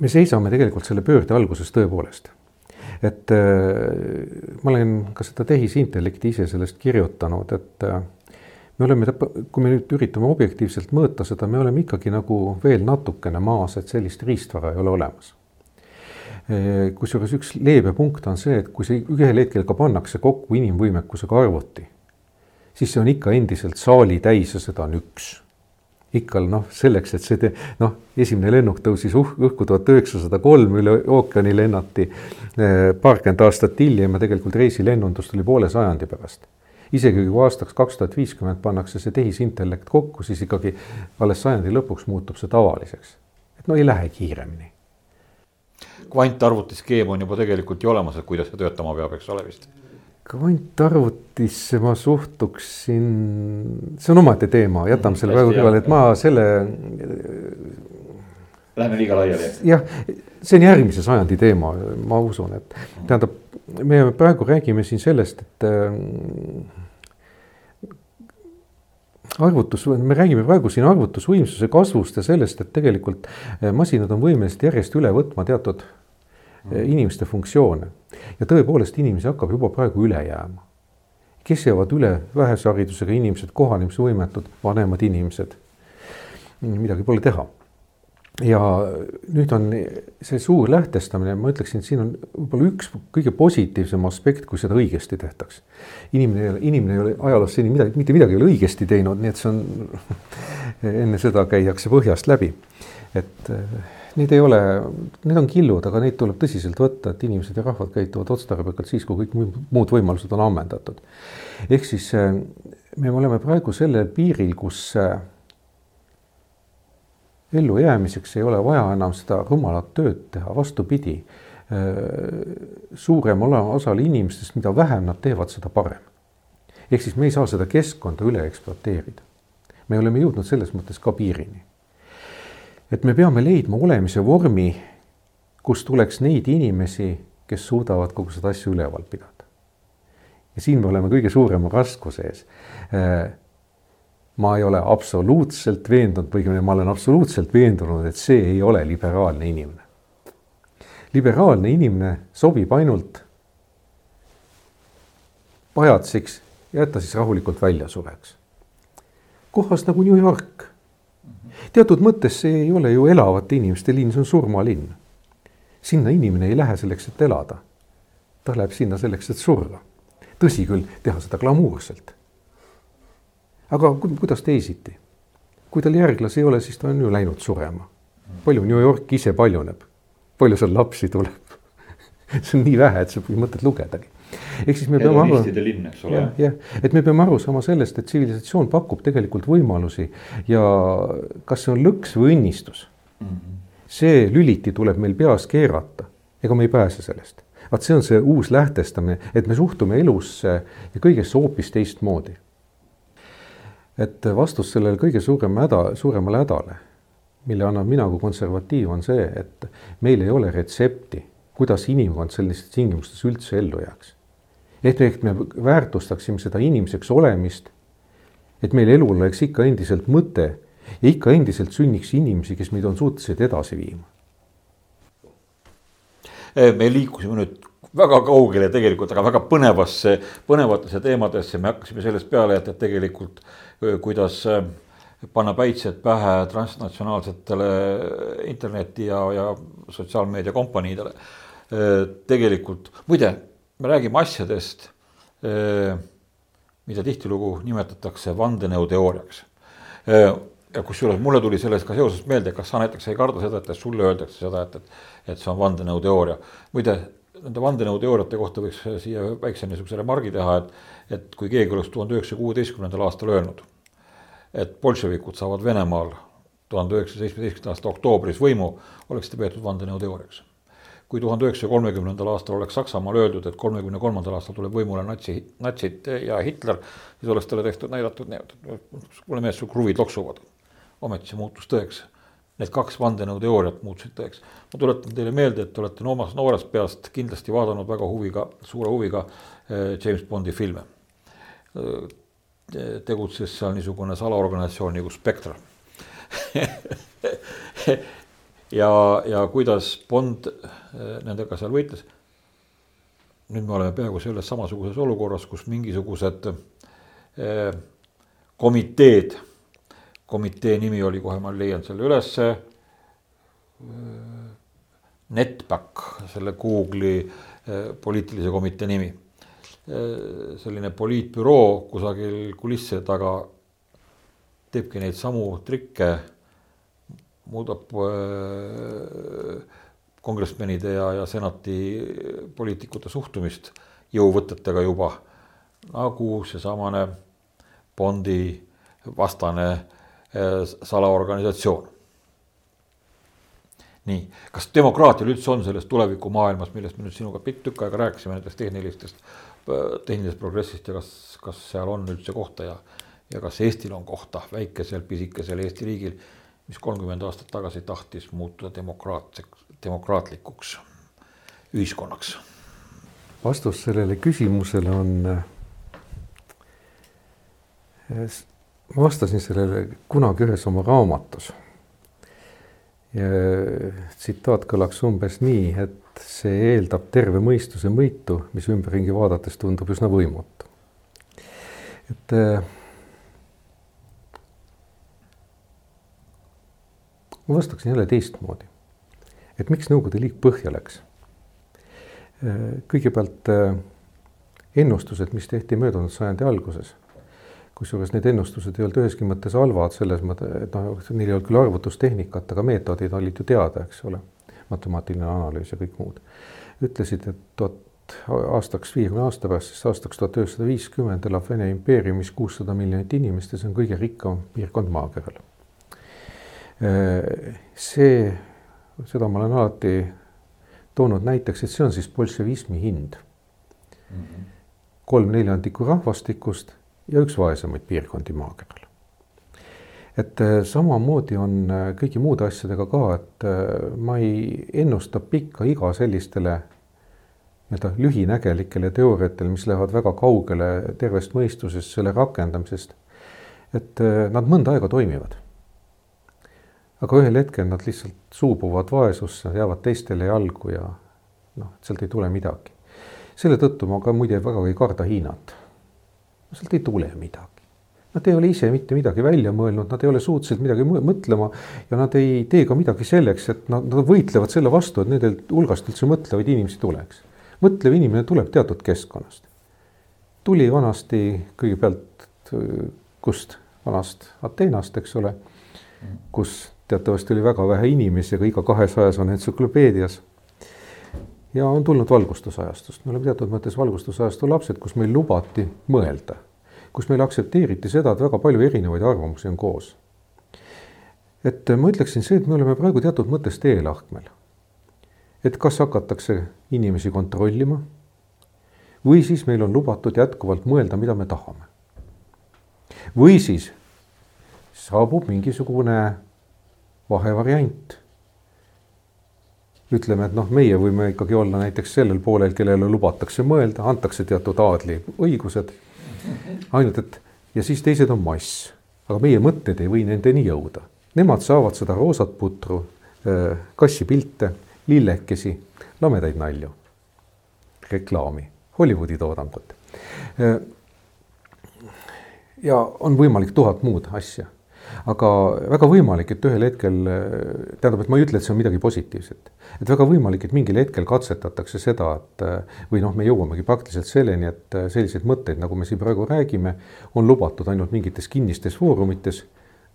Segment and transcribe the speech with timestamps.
[0.00, 2.30] me seisame tegelikult selle pöörde alguses tõepoolest
[3.02, 8.02] et äh, ma olen ka seda tehisintellekti ise sellest kirjutanud, et äh,
[8.78, 9.14] me oleme,
[9.50, 13.90] kui me nüüd üritame objektiivselt mõõta seda, me oleme ikkagi nagu veel natukene maas, et
[13.90, 15.32] sellist riistvara ei ole olemas.
[16.46, 20.58] Äh, kusjuures üks leebe punkt on see, et kui see ühel hetkel ka pannakse kokku
[20.58, 21.88] inimvõimekusega arvuti,
[22.78, 25.34] siis see on ikka endiselt saali täis ja seda on üks
[26.14, 30.98] ikka noh, selleks, et see noh, esimene lennuk tõusis uh, õhku tuhat üheksasada kolm, üle
[31.08, 36.44] ookeani lennati eh, paarkümmend aastat hiljem ja tegelikult reisilennundus tuli poole sajandi pärast.
[36.92, 40.74] isegi kui aastaks kaks tuhat viiskümmend pannakse see tehisintellekt kokku, siis ikkagi
[41.20, 43.16] alles sajandi lõpuks muutub see tavaliseks.
[43.58, 44.72] et no ei lähe kiiremini.
[46.10, 49.68] kvantarvutiskeem on juba tegelikult ju olemas, et kuidas see töötama peab, eks ole vist
[50.30, 53.06] kvantarvutisse ma suhtuksin,
[53.98, 56.44] see on omaette teema, jätame selle praegu kõrvale, et ma selle.
[58.78, 59.50] Läheme liiga laiali.
[59.68, 59.82] jah,
[60.40, 61.74] see on järgmise sajandi teema,
[62.08, 63.34] ma usun, et tähendab,
[63.82, 65.92] me praegu räägime siin sellest, et äh,
[69.42, 73.28] arvutus, me räägime praegu siin arvutusvõimsuse kasvust ja sellest, et tegelikult
[73.74, 75.84] masinad on võimelised järjest üle võtma teatud
[76.70, 77.88] inimeste funktsioone
[78.40, 80.68] ja tõepoolest inimesi hakkab juba praegu üle jääma.
[81.44, 85.56] kes jäävad üle, vähese haridusega inimesed, kohanemisvõimetud, vanemad inimesed.
[86.60, 87.46] midagi pole teha.
[88.42, 88.60] ja
[89.34, 89.66] nüüd on
[90.22, 95.18] see suur lähtestamine, ma ütleksin, siin on võib-olla üks kõige positiivsem aspekt, kui seda õigesti
[95.18, 95.62] tehtaks.
[96.12, 99.42] inimene inimene ei ole ajaloos seni midagi, mitte midagi ei ole õigesti teinud, nii et
[99.42, 99.64] see on
[101.02, 102.54] enne seda käiakse põhjast läbi.
[103.14, 103.52] et
[104.12, 104.60] eh, need ei ole,
[105.24, 109.06] need on killud, aga neid tuleb tõsiselt võtta, et inimesed ja rahvad käituvad otstarbekalt siis,
[109.08, 109.34] kui kõik
[109.70, 111.00] muud võimalused on ammendatud.
[111.68, 112.32] ehk siis eh,
[112.96, 115.16] me oleme praegu sellel piiril, kus eh,
[117.52, 121.22] ellujäämiseks ei ole vaja enam seda rumalat tööd teha, vastupidi.
[122.94, 126.02] suuremal osal inimestest, mida vähem nad teevad, seda parem.
[126.90, 129.22] ehk siis me ei saa seda keskkonda üle ekspluateerida.
[129.88, 131.71] me oleme jõudnud selles mõttes ka piirini.
[132.92, 134.70] Et me peame leidma olemise vormi,
[135.62, 137.12] kus tuleks neid inimesi,
[137.48, 139.46] kes suudavad kogu seda asja üleval pidada.
[140.56, 142.44] ja siin me oleme kõige suurema raskuse ees
[144.36, 148.84] ma ei ole absoluutselt veendunud või õigemini ma olen absoluutselt veendunud, et see ei ole
[148.88, 149.82] liberaalne inimene.
[151.12, 153.20] liberaalne inimene sobib ainult
[155.74, 156.40] pajatsiks
[156.72, 158.36] ja et ta siis rahulikult välja sureks.
[159.50, 160.71] kohas nagu New York.
[161.72, 164.88] Teatud mõttes see ei ole ju elavate inimeste linn, see on surmalinn.
[165.82, 167.56] sinna inimene ei lähe selleks, et elada.
[168.44, 169.80] ta läheb sinna selleks, et surra.
[170.38, 172.14] tõsi küll, teha seda glamuurselt
[173.72, 174.96] aga kuidas teisiti?
[175.70, 177.88] kui tal järglasi ei ole, siis ta on ju läinud surema.
[178.44, 179.80] palju New York ise paljuneb,
[180.38, 181.56] palju seal lapsi tuleb
[182.42, 184.08] see on nii vähe, et sa mõtet lugedagi.
[184.66, 185.40] Ehk siis me peame aru.
[185.64, 186.24] linn, eks ole.
[186.38, 190.08] jah, et me peame aru saama sellest, et tsivilisatsioon pakub tegelikult võimalusi
[190.48, 190.62] ja
[191.48, 192.86] kas see on lõks või õnnistus
[193.20, 193.26] mm.
[193.26, 193.58] -hmm.
[194.00, 196.08] see lüliti tuleb meil peas keerata,
[196.42, 197.42] ega me ei pääse sellest.
[197.72, 200.62] vaat see on see uus lähtestamine, et me suhtume elusse
[200.94, 202.36] ja kõigesse hoopis teistmoodi
[203.98, 206.78] et vastus sellele kõige suurem häda, suuremale hädale,
[207.50, 209.66] mille annan mina kui konservatiiv, on see, et
[210.00, 211.22] meil ei ole retsepti,
[211.56, 214.14] kuidas inimkond sellistes tingimustes üldse ellu jääks.
[214.84, 217.70] Ehk, ehk me väärtustaksime seda inimeseks olemist,
[218.62, 220.48] et meil elul oleks ikka endiselt mõte
[221.00, 224.06] ja ikka endiselt sünniks inimesi, kes meid on suutelised edasi viima.
[226.52, 227.60] me liikusime nüüd
[227.96, 230.18] väga kaugele tegelikult, aga väga põnevasse,
[230.48, 233.40] põnevatesse teemadesse, me hakkasime sellest peale, et, et tegelikult
[234.04, 234.42] kuidas
[235.32, 237.70] panna päitsed pähe transnatsionaalsetele
[238.50, 239.46] interneti ja, ja
[239.88, 241.14] sotsiaalmeedia kompaniidele.
[242.26, 243.30] tegelikult, muide,
[243.82, 244.86] me räägime asjadest,
[245.42, 249.42] mida tihtilugu nimetatakse vandenõuteooriaks
[250.74, 253.78] ja kusjuures mulle tuli sellest ka seoses meelde, kas sa näiteks ei karda seda, et
[253.78, 254.94] sulle öeldakse seda, et, et,
[255.34, 256.38] et see on vandenõuteooria.
[256.72, 256.96] muide,
[257.42, 260.70] nende vandenõuteooriate kohta võiks siia väikse niisuguse remargi teha, et,
[261.18, 263.60] et kui keegi oleks tuhande üheksasaja kuueteistkümnendal aastal öelnud,
[264.54, 266.14] et bolševikud saavad Venemaal
[266.72, 268.72] tuhande üheksasaja seitsmeteistkümnenda aasta oktoobris võimu,
[269.12, 270.42] oleks ta peetud vandenõuteooriaks.
[271.12, 275.34] Kui tuhande üheksasaja kolmekümnendal aastal oleks Saksamaal öeldud, et kolmekümne kolmandal aastal tuleb võimule natsi,
[275.60, 276.78] natsid ja Hitler,
[277.20, 278.32] siis oleks talle tehtud, näidatud,
[279.26, 280.40] mulle meeles, su kruvid loksuvad.
[281.02, 281.98] ometi see muutus tõeks
[282.60, 284.40] need kaks vandenõuteooriat muutusid tõeks.
[284.72, 288.90] ma tuletan teile meelde, et te olete omast noorest peast kindlasti vaadanud väga huviga, suure
[288.92, 290.84] huviga eh, James Bondi filme.
[291.76, 292.08] Eh,
[293.04, 295.52] tegutses seal niisugune salaorganisatsioon nagu Spectre
[298.72, 298.90] ja,
[299.28, 302.04] ja kuidas Bond eh, nendega seal võitles.
[303.52, 306.46] nüüd me oleme peaaegu selles samasuguses olukorras, kus mingisugused
[308.56, 309.34] komiteed
[310.32, 312.46] komitee nimi oli, kohe ma leian selle ülesse.
[315.36, 319.08] Netback, selle Google'i eh, poliitilise komitee nimi.
[319.12, 323.34] Eh, selline poliitbüroo kusagil kulisside taga
[324.72, 326.12] teebki neid samu trikke,
[327.50, 329.62] muudab eh,
[330.22, 331.76] kongressmenide ja, ja senati
[332.56, 333.72] poliitikute suhtumist
[334.14, 335.10] jõuvõtetega juba
[335.92, 337.06] nagu seesamane
[337.96, 338.44] Bondi
[339.16, 339.66] vastane
[340.36, 341.88] Äh, salaorganisatsioon.
[344.08, 348.38] nii, kas demokraatial üldse on selles tulevikumaailmas, millest me nüüd sinuga pikk tükk aega rääkisime,
[348.38, 351.10] nendest tehnilistest, äh, tehnilisest progressist ja kas,
[351.44, 352.78] kas seal on üldse kohta ja,
[353.34, 356.16] ja kas Eestil on kohta, väikesel pisikesel Eesti riigil,
[356.68, 360.78] mis kolmkümmend aastat tagasi tahtis muutuda demokraatseks, demokraatlikuks
[361.74, 362.36] ühiskonnaks?
[363.44, 365.44] vastus sellele küsimusele on äh,
[368.94, 371.52] ma vastasin sellele kunagi ühes oma raamatus.
[374.16, 380.08] tsitaat kõlaks umbes nii, et see eeldab terve mõistuse mõitu, mis ümberringi vaadates tundub üsna
[380.12, 380.70] võimatu.
[382.10, 382.36] et
[387.48, 388.64] ma vastaksin jälle teistmoodi.
[389.58, 391.02] et miks Nõukogude Liit põhja läks?
[392.90, 393.48] kõigepealt
[394.76, 396.94] ennustused, mis tehti möödunud sajandi alguses
[397.82, 401.46] kusjuures need ennustused ei olnud üheski mõttes halvad selles mõttes, et noh, neil ei olnud
[401.48, 404.20] küll arvutustehnikat, aga meetodid olid ju teada, eks ole.
[404.72, 406.20] matemaatiline analüüs ja kõik muud.
[406.82, 408.14] ütlesid, et tuhat
[408.56, 413.52] aastaks viiekümne aasta pärast, siis aastaks tuhat üheksasada viiskümmend elab Vene impeeriumis kuussada miljonit inimest
[413.52, 415.36] ja see on kõige rikkam piirkond maakeral.
[416.82, 418.32] See,
[419.06, 419.92] seda ma olen alati
[420.94, 423.16] toonud näiteks, et see on siis bolševismi hind.
[424.10, 424.48] Mhm.
[425.06, 426.70] kolm neljandikku rahvastikust
[427.12, 428.86] ja üks vaesemaid piirkondi maakeral.
[430.16, 435.64] et äh, samamoodi on äh, kõigi muude asjadega ka, et äh, ma ei ennusta pikka
[435.64, 436.58] iga sellistele
[437.70, 440.68] nii-öelda lühinägelikele teooriatele, mis lähevad väga kaugele
[441.00, 442.92] tervest mõistusest, selle rakendamisest.
[443.72, 445.38] et nad mõnda aega toimivad.
[447.02, 450.84] Aga ühel hetkel nad lihtsalt suubuvad vaesusse, jäävad teistele jalgu ja
[451.56, 452.72] noh, sealt ei tule midagi.
[453.36, 455.56] selle tõttu ma ka muide väga ei karda Hiinat
[456.56, 457.48] sealt ei tule midagi.
[458.12, 461.48] Nad ei ole ise mitte midagi välja mõelnud, nad ei ole suutelised midagi mõtlema
[461.88, 465.38] ja nad ei tee ka midagi selleks, et nad, nad võitlevad selle vastu, et nendel
[465.48, 467.22] hulgast üldse mõtlevaid inimesi tuleks.
[467.64, 469.44] mõtlev inimene tuleb teatud keskkonnast.
[470.44, 472.28] tuli vanasti kõigepealt
[473.22, 475.34] kust, vanast Ateenast, eks ole,
[476.32, 480.20] kus teatavasti oli väga vähe inimesi, aga iga kahesajas on entsüklopeedias
[481.54, 486.36] ja on tulnud valgustusajastust, me oleme teatud mõttes valgustusajastu lapsed, kus meil lubati mõelda,
[486.92, 489.96] kus meil aktsepteeriti seda, et väga palju erinevaid arvamusi on koos.
[491.44, 494.28] et ma ütleksin see, et me oleme praegu teatud mõttes teelahkmel.
[495.44, 497.80] et kas hakatakse inimesi kontrollima
[499.04, 501.64] või siis meil on lubatud jätkuvalt mõelda, mida me tahame.
[503.16, 503.72] või siis
[504.72, 506.14] saabub mingisugune
[507.12, 508.02] vahevariant
[509.92, 514.60] ütleme, et noh, meie võime ikkagi olla näiteks sellel poolel, kellele lubatakse mõelda, antakse teatud
[514.62, 515.72] aadli õigused.
[516.72, 517.20] ainult et
[517.54, 518.72] ja siis teised on mass,
[519.08, 520.84] aga meie mõtted ei või nendeni jõuda.
[521.14, 522.84] Nemad saavad seda roosat putru,
[523.76, 524.52] kassipilte,
[524.86, 525.52] lillekesi,
[526.00, 526.70] lamedaid nalju,
[527.90, 528.46] reklaami,
[528.78, 529.74] Hollywoodi toodangut.
[532.62, 534.46] Ja on võimalik tuhat muud asja
[535.12, 535.30] aga
[535.74, 536.98] väga võimalik, et ühel hetkel,
[537.80, 539.52] tähendab, et ma ei ütle, et see on midagi positiivset.
[539.80, 542.46] et väga võimalik, et mingil hetkel katsetatakse seda, et
[542.92, 546.76] või noh, me jõuamegi praktiliselt selleni, et selliseid mõtteid, nagu me siin praegu räägime,
[547.14, 549.44] on lubatud ainult mingites kinnistes foorumites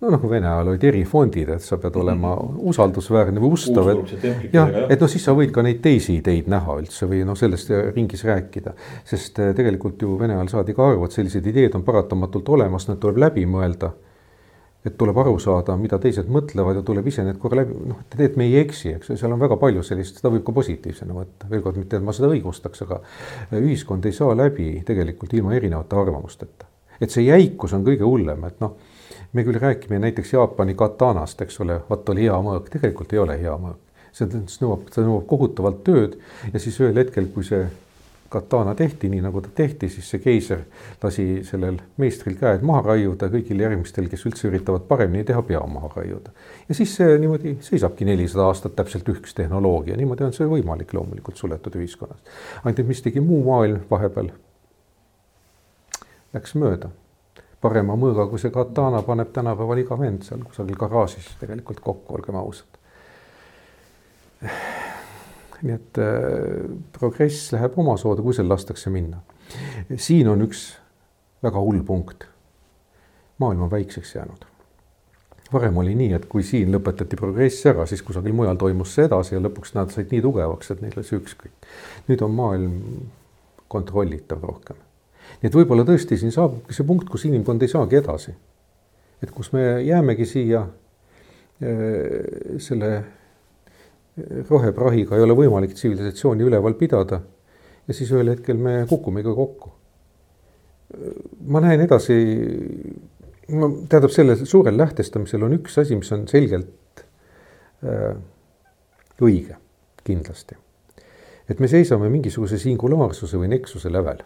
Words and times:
no 0.02 0.12
nagu 0.14 0.30
Vene 0.30 0.48
ajal 0.48 0.72
olid 0.74 0.84
erifondid, 0.92 1.50
et 1.56 1.64
sa 1.66 1.80
pead 1.82 1.96
olema 1.98 2.36
usaldusväärne 2.70 3.42
või 3.42 3.56
ustav, 3.58 3.90
et 3.94 4.54
jah, 4.54 4.74
et 4.86 5.02
noh, 5.02 5.10
siis 5.10 5.26
sa 5.26 5.34
võid 5.38 5.54
ka 5.56 5.64
neid 5.66 5.82
teisi 5.86 6.20
ideid 6.20 6.50
näha 6.52 6.78
üldse 6.82 7.10
või 7.10 7.24
noh, 7.26 7.38
sellest 7.38 7.72
ringis 7.96 8.26
rääkida. 8.28 8.76
sest 9.06 9.42
tegelikult 9.58 10.02
ju 10.02 10.18
Vene 10.20 10.38
ajal 10.38 10.52
saadi 10.58 10.76
ka 10.78 10.92
aru, 10.92 11.06
et 11.06 11.18
sellised 11.18 11.46
ideed 11.50 11.76
on 11.78 11.86
paratamatult 11.88 12.50
olemas, 12.58 12.88
need 12.90 13.02
tuleb 13.02 13.24
läbi 13.26 13.46
mõelda 13.50 13.92
et 14.88 14.96
tuleb 15.00 15.18
aru 15.20 15.36
saada, 15.42 15.76
mida 15.80 16.00
teised 16.02 16.30
mõtlevad 16.32 16.80
ja 16.80 16.84
tuleb 16.86 17.08
ise 17.12 17.26
need 17.28 17.40
korra 17.42 17.62
läbi, 17.62 17.76
noh, 17.92 18.02
et 18.18 18.38
me 18.40 18.48
ei 18.48 18.60
eksi, 18.62 18.94
eks 18.98 19.12
ju, 19.12 19.18
seal 19.20 19.34
on 19.36 19.42
väga 19.42 19.58
palju 19.60 19.84
sellist, 19.86 20.20
seda 20.22 20.32
võib 20.34 20.46
ka 20.48 20.56
positiivsena 20.56 21.16
võtta, 21.18 21.50
veel 21.52 21.64
kord 21.66 21.80
mitte, 21.82 22.00
et 22.00 22.06
ma 22.06 22.16
seda 22.16 22.30
õigustaks, 22.32 22.84
aga 22.86 23.02
ühiskond 23.60 24.06
ei 24.08 24.16
saa 24.16 24.36
läbi 24.38 24.70
tegelikult 24.88 25.34
ilma 25.38 25.56
erinevate 25.58 26.00
arvamusteta. 26.00 26.70
et 27.02 27.14
see 27.14 27.28
jäikus 27.28 27.74
on 27.78 27.84
kõige 27.86 28.08
hullem, 28.08 28.46
et 28.48 28.62
noh, 28.64 28.78
me 29.34 29.44
küll 29.46 29.60
räägime 29.62 30.00
näiteks 30.02 30.34
Jaapani 30.34 30.74
katanast, 30.78 31.42
eks 31.42 31.60
ole, 31.62 31.82
vot 31.90 32.10
oli 32.10 32.26
hea 32.26 32.38
mõõk, 32.42 32.72
tegelikult 32.74 33.14
ei 33.14 33.20
ole 33.20 33.38
hea 33.42 33.58
mõõk. 33.58 33.84
see 34.18 34.30
nõuab, 34.64 34.88
see 34.94 35.04
nõuab 35.06 35.28
kohutavalt 35.30 35.84
tööd 35.86 36.18
ja 36.54 36.60
siis 36.60 36.80
ühel 36.82 36.98
hetkel, 36.98 37.28
kui 37.34 37.46
see 37.46 37.68
katana 38.30 38.76
tehti 38.76 39.10
nii, 39.10 39.22
nagu 39.22 39.42
ta 39.42 39.50
tehti, 39.56 39.90
siis 39.90 40.10
see 40.10 40.20
keiser 40.24 40.64
lasi 41.04 41.26
sellel 41.48 41.78
meistril 41.98 42.36
käed 42.40 42.64
maha 42.68 42.82
raiuda, 42.92 43.30
kõigil 43.32 43.64
järgmistel, 43.64 44.10
kes 44.12 44.26
üldse 44.28 44.48
üritavad 44.50 44.88
paremini 44.90 45.24
teha, 45.28 45.42
pea 45.48 45.62
maha 45.68 45.90
raiuda. 45.96 46.34
ja 46.70 46.76
siis 46.76 46.96
see 46.96 47.18
niimoodi 47.22 47.58
seisabki 47.62 48.06
nelisada 48.06 48.48
aastat 48.48 48.76
täpselt 48.76 49.10
üks 49.14 49.36
tehnoloogia, 49.38 49.98
niimoodi 49.98 50.28
on 50.28 50.36
see 50.36 50.48
võimalik 50.50 50.94
loomulikult 50.94 51.38
suletud 51.38 51.76
ühiskonnas. 51.80 52.20
ainult 52.64 52.80
et 52.80 52.88
mis 52.88 53.02
tegi 53.02 53.24
muu 53.24 53.44
maailm 53.48 53.84
vahepeal? 53.92 54.32
Läks 56.34 56.56
mööda. 56.56 56.90
parema 57.62 57.96
mõõga 57.96 58.28
kui 58.30 58.40
see 58.40 58.52
katana 58.54 59.02
paneb 59.02 59.32
tänapäeval 59.34 59.80
iga 59.82 60.00
vend 60.00 60.28
seal 60.28 60.44
kusagil 60.44 60.76
garaažis 60.76 61.32
tegelikult 61.40 61.80
kokku, 61.80 62.20
olgem 62.20 62.36
ausad 62.36 62.78
nii 65.64 65.74
et 65.74 65.98
äh, 66.02 66.68
progress 66.98 67.52
läheb 67.54 67.78
omasoodu, 67.80 68.24
kui 68.24 68.36
seal 68.36 68.50
lastakse 68.50 68.92
minna. 68.94 69.22
siin 69.96 70.28
on 70.30 70.44
üks 70.44 70.68
väga 71.44 71.60
hull 71.64 71.84
punkt. 71.84 72.28
maailm 73.38 73.62
on 73.62 73.72
väikseks 73.72 74.16
jäänud. 74.16 74.46
varem 75.54 75.78
oli 75.78 75.96
nii, 75.96 76.14
et 76.14 76.26
kui 76.26 76.44
siin 76.44 76.74
lõpetati 76.74 77.16
progress 77.16 77.66
ära, 77.66 77.86
siis 77.86 78.02
kusagil 78.04 78.34
mujal 78.34 78.58
toimus 78.60 78.96
see 78.96 79.06
edasi 79.08 79.36
ja 79.36 79.42
lõpuks 79.42 79.74
nad 79.76 79.94
said 79.94 80.12
nii 80.12 80.22
tugevaks, 80.22 80.72
et 80.72 80.82
neil 80.82 80.98
oli 80.98 81.08
see 81.08 81.20
ükskõik. 81.22 81.70
nüüd 82.10 82.24
on 82.26 82.36
maailm 82.36 82.82
kontrollitav 83.68 84.44
rohkem. 84.44 84.76
nii 85.42 85.50
et 85.50 85.56
võib-olla 85.56 85.86
tõesti 85.88 86.18
siin 86.18 86.32
saabubki 86.36 86.74
see 86.74 86.86
punkt, 86.86 87.10
kus 87.10 87.26
inimkond 87.26 87.62
ei 87.62 87.72
saagi 87.72 88.02
edasi. 88.02 88.36
et 89.24 89.32
kus 89.32 89.54
me 89.54 89.82
jäämegi 89.84 90.26
siia 90.26 90.62
äh, 90.62 92.58
selle 92.60 92.92
roheprahiga 94.50 95.18
ei 95.18 95.24
ole 95.26 95.36
võimalik 95.38 95.76
tsivilisatsiooni 95.76 96.46
üleval 96.48 96.74
pidada. 96.80 97.22
ja 97.88 97.94
siis 97.94 98.12
ühel 98.12 98.34
hetkel 98.34 98.58
me 98.58 98.86
kukumegi 98.90 99.34
kokku. 99.36 99.72
ma 101.48 101.62
näen 101.62 101.82
edasi, 101.84 102.16
no 103.52 103.70
tähendab, 103.90 104.12
sellel 104.12 104.46
suurel 104.46 104.78
lähtestamisel 104.78 105.44
on 105.44 105.58
üks 105.60 105.78
asi, 105.78 105.96
mis 105.96 106.12
on 106.12 106.28
selgelt 106.28 107.04
äh, 107.84 108.16
õige, 109.22 109.58
kindlasti. 110.04 110.56
et 111.50 111.60
me 111.60 111.68
seisame 111.68 112.10
mingisuguse 112.10 112.58
singulaarsuse 112.58 113.38
või 113.38 113.52
neksuse 113.54 113.92
lävel. 113.94 114.24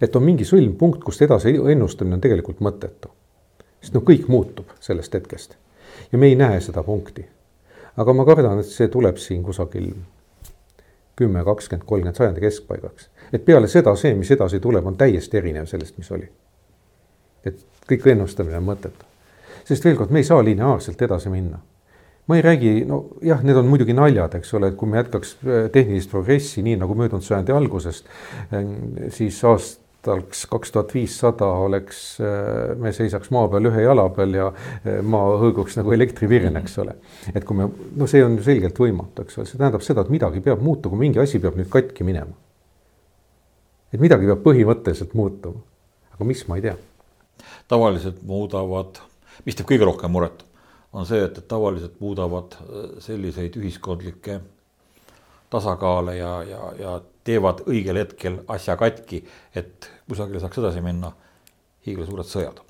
et 0.00 0.16
on 0.16 0.22
mingi 0.26 0.44
sõlmpunkt, 0.44 1.00
kust 1.04 1.22
edasi 1.22 1.56
ennustamine 1.56 2.18
on 2.18 2.20
tegelikult 2.20 2.60
mõttetu. 2.60 3.08
sest 3.80 3.96
noh, 3.96 4.04
kõik 4.04 4.28
muutub 4.28 4.76
sellest 4.80 5.14
hetkest 5.14 5.56
ja 6.12 6.18
me 6.18 6.26
ei 6.28 6.36
näe 6.36 6.60
seda 6.60 6.82
punkti 6.82 7.24
aga 7.98 8.14
ma 8.14 8.24
kardan, 8.28 8.60
et 8.62 8.70
see 8.70 8.88
tuleb 8.92 9.18
siin 9.22 9.42
kusagil 9.42 9.90
kümme, 11.18 11.42
kakskümmend, 11.44 11.86
kolmkümmend 11.86 12.16
sajandi 12.16 12.40
keskpaigaks. 12.40 13.08
et 13.32 13.44
peale 13.44 13.68
seda 13.68 13.94
see, 13.96 14.14
mis 14.14 14.30
edasi 14.30 14.60
tuleb, 14.60 14.86
on 14.86 14.96
täiesti 14.96 15.40
erinev 15.40 15.66
sellest, 15.66 15.96
mis 15.98 16.10
oli. 16.14 16.28
et 17.44 17.64
kõik 17.90 18.06
ennustamine 18.12 18.60
on 18.60 18.68
mõttetu. 18.68 19.08
sest 19.64 19.84
veel 19.84 19.98
kord, 19.98 20.14
me 20.14 20.22
ei 20.22 20.28
saa 20.28 20.44
lineaarselt 20.44 21.02
edasi 21.02 21.32
minna. 21.32 21.58
ma 22.28 22.36
ei 22.36 22.42
räägi, 22.42 22.84
nojah, 22.86 23.42
need 23.42 23.56
on 23.56 23.66
muidugi 23.66 23.96
naljad, 23.96 24.34
eks 24.38 24.54
ole, 24.54 24.68
et 24.68 24.76
kui 24.76 24.88
me 24.88 25.00
jätkaks 25.00 25.36
äh, 25.42 25.70
tehnilist 25.72 26.10
progressi 26.10 26.62
nii 26.62 26.76
nagu 26.76 26.94
möödunud 26.94 27.24
sajandi 27.24 27.52
algusest, 27.56 28.06
äh, 28.52 28.64
siis 29.08 29.40
aastaks 29.98 30.46
kaks 30.46 30.72
tuhat 30.72 30.94
viissada 30.94 31.46
oleks, 31.46 32.20
äh, 32.20 32.76
me 32.78 32.92
seisaks 32.92 33.30
maa 33.30 33.48
peal 33.48 33.66
ühe 33.68 33.82
jala 33.82 34.08
peal 34.14 34.34
ja 34.34 34.46
maa 35.02 35.36
hõõguks 35.42 35.76
nagu 35.76 35.92
elektrivirn, 35.92 36.56
eks 36.56 36.78
ole. 36.78 36.94
et 37.34 37.44
kui 37.44 37.56
me, 37.56 37.68
no 37.96 38.06
see 38.06 38.24
on 38.24 38.38
ju 38.38 38.44
selgelt 38.46 38.78
võimatu, 38.78 39.22
eks 39.22 39.38
ole, 39.38 39.46
see 39.46 39.58
tähendab 39.58 39.82
seda, 39.82 40.02
et 40.02 40.10
midagi 40.10 40.40
peab 40.40 40.62
muutuma, 40.62 40.96
mingi 40.96 41.20
asi 41.20 41.38
peab 41.38 41.56
nüüd 41.58 41.68
katki 41.68 42.04
minema. 42.04 42.32
et 43.92 44.00
midagi 44.00 44.26
peab 44.26 44.42
põhimõtteliselt 44.44 45.14
muutuma, 45.14 45.60
aga 46.14 46.24
mis, 46.24 46.46
ma 46.48 46.56
ei 46.56 46.62
tea. 46.62 46.76
tavaliselt 47.68 48.22
muudavad, 48.22 49.02
mis 49.44 49.58
teeb 49.58 49.68
kõige 49.68 49.84
rohkem 49.88 50.14
muret 50.14 50.44
on 50.92 51.04
see, 51.06 51.20
et, 51.20 51.36
et 51.36 51.48
tavaliselt 51.48 51.98
muudavad 52.00 52.54
äh, 52.62 52.86
selliseid 53.04 53.58
ühiskondlikke 53.60 54.40
tasakaale 55.50 56.16
ja, 56.16 56.32
ja, 56.44 56.72
ja 56.78 57.00
teevad 57.28 57.64
õigel 57.68 58.00
hetkel 58.00 58.40
asja 58.48 58.76
katki, 58.80 59.22
et 59.56 59.90
kusagile 60.08 60.40
saaks 60.42 60.60
edasi 60.62 60.82
minna 60.84 61.12
hiigelsuured 61.86 62.28
sõjad. 62.28 62.62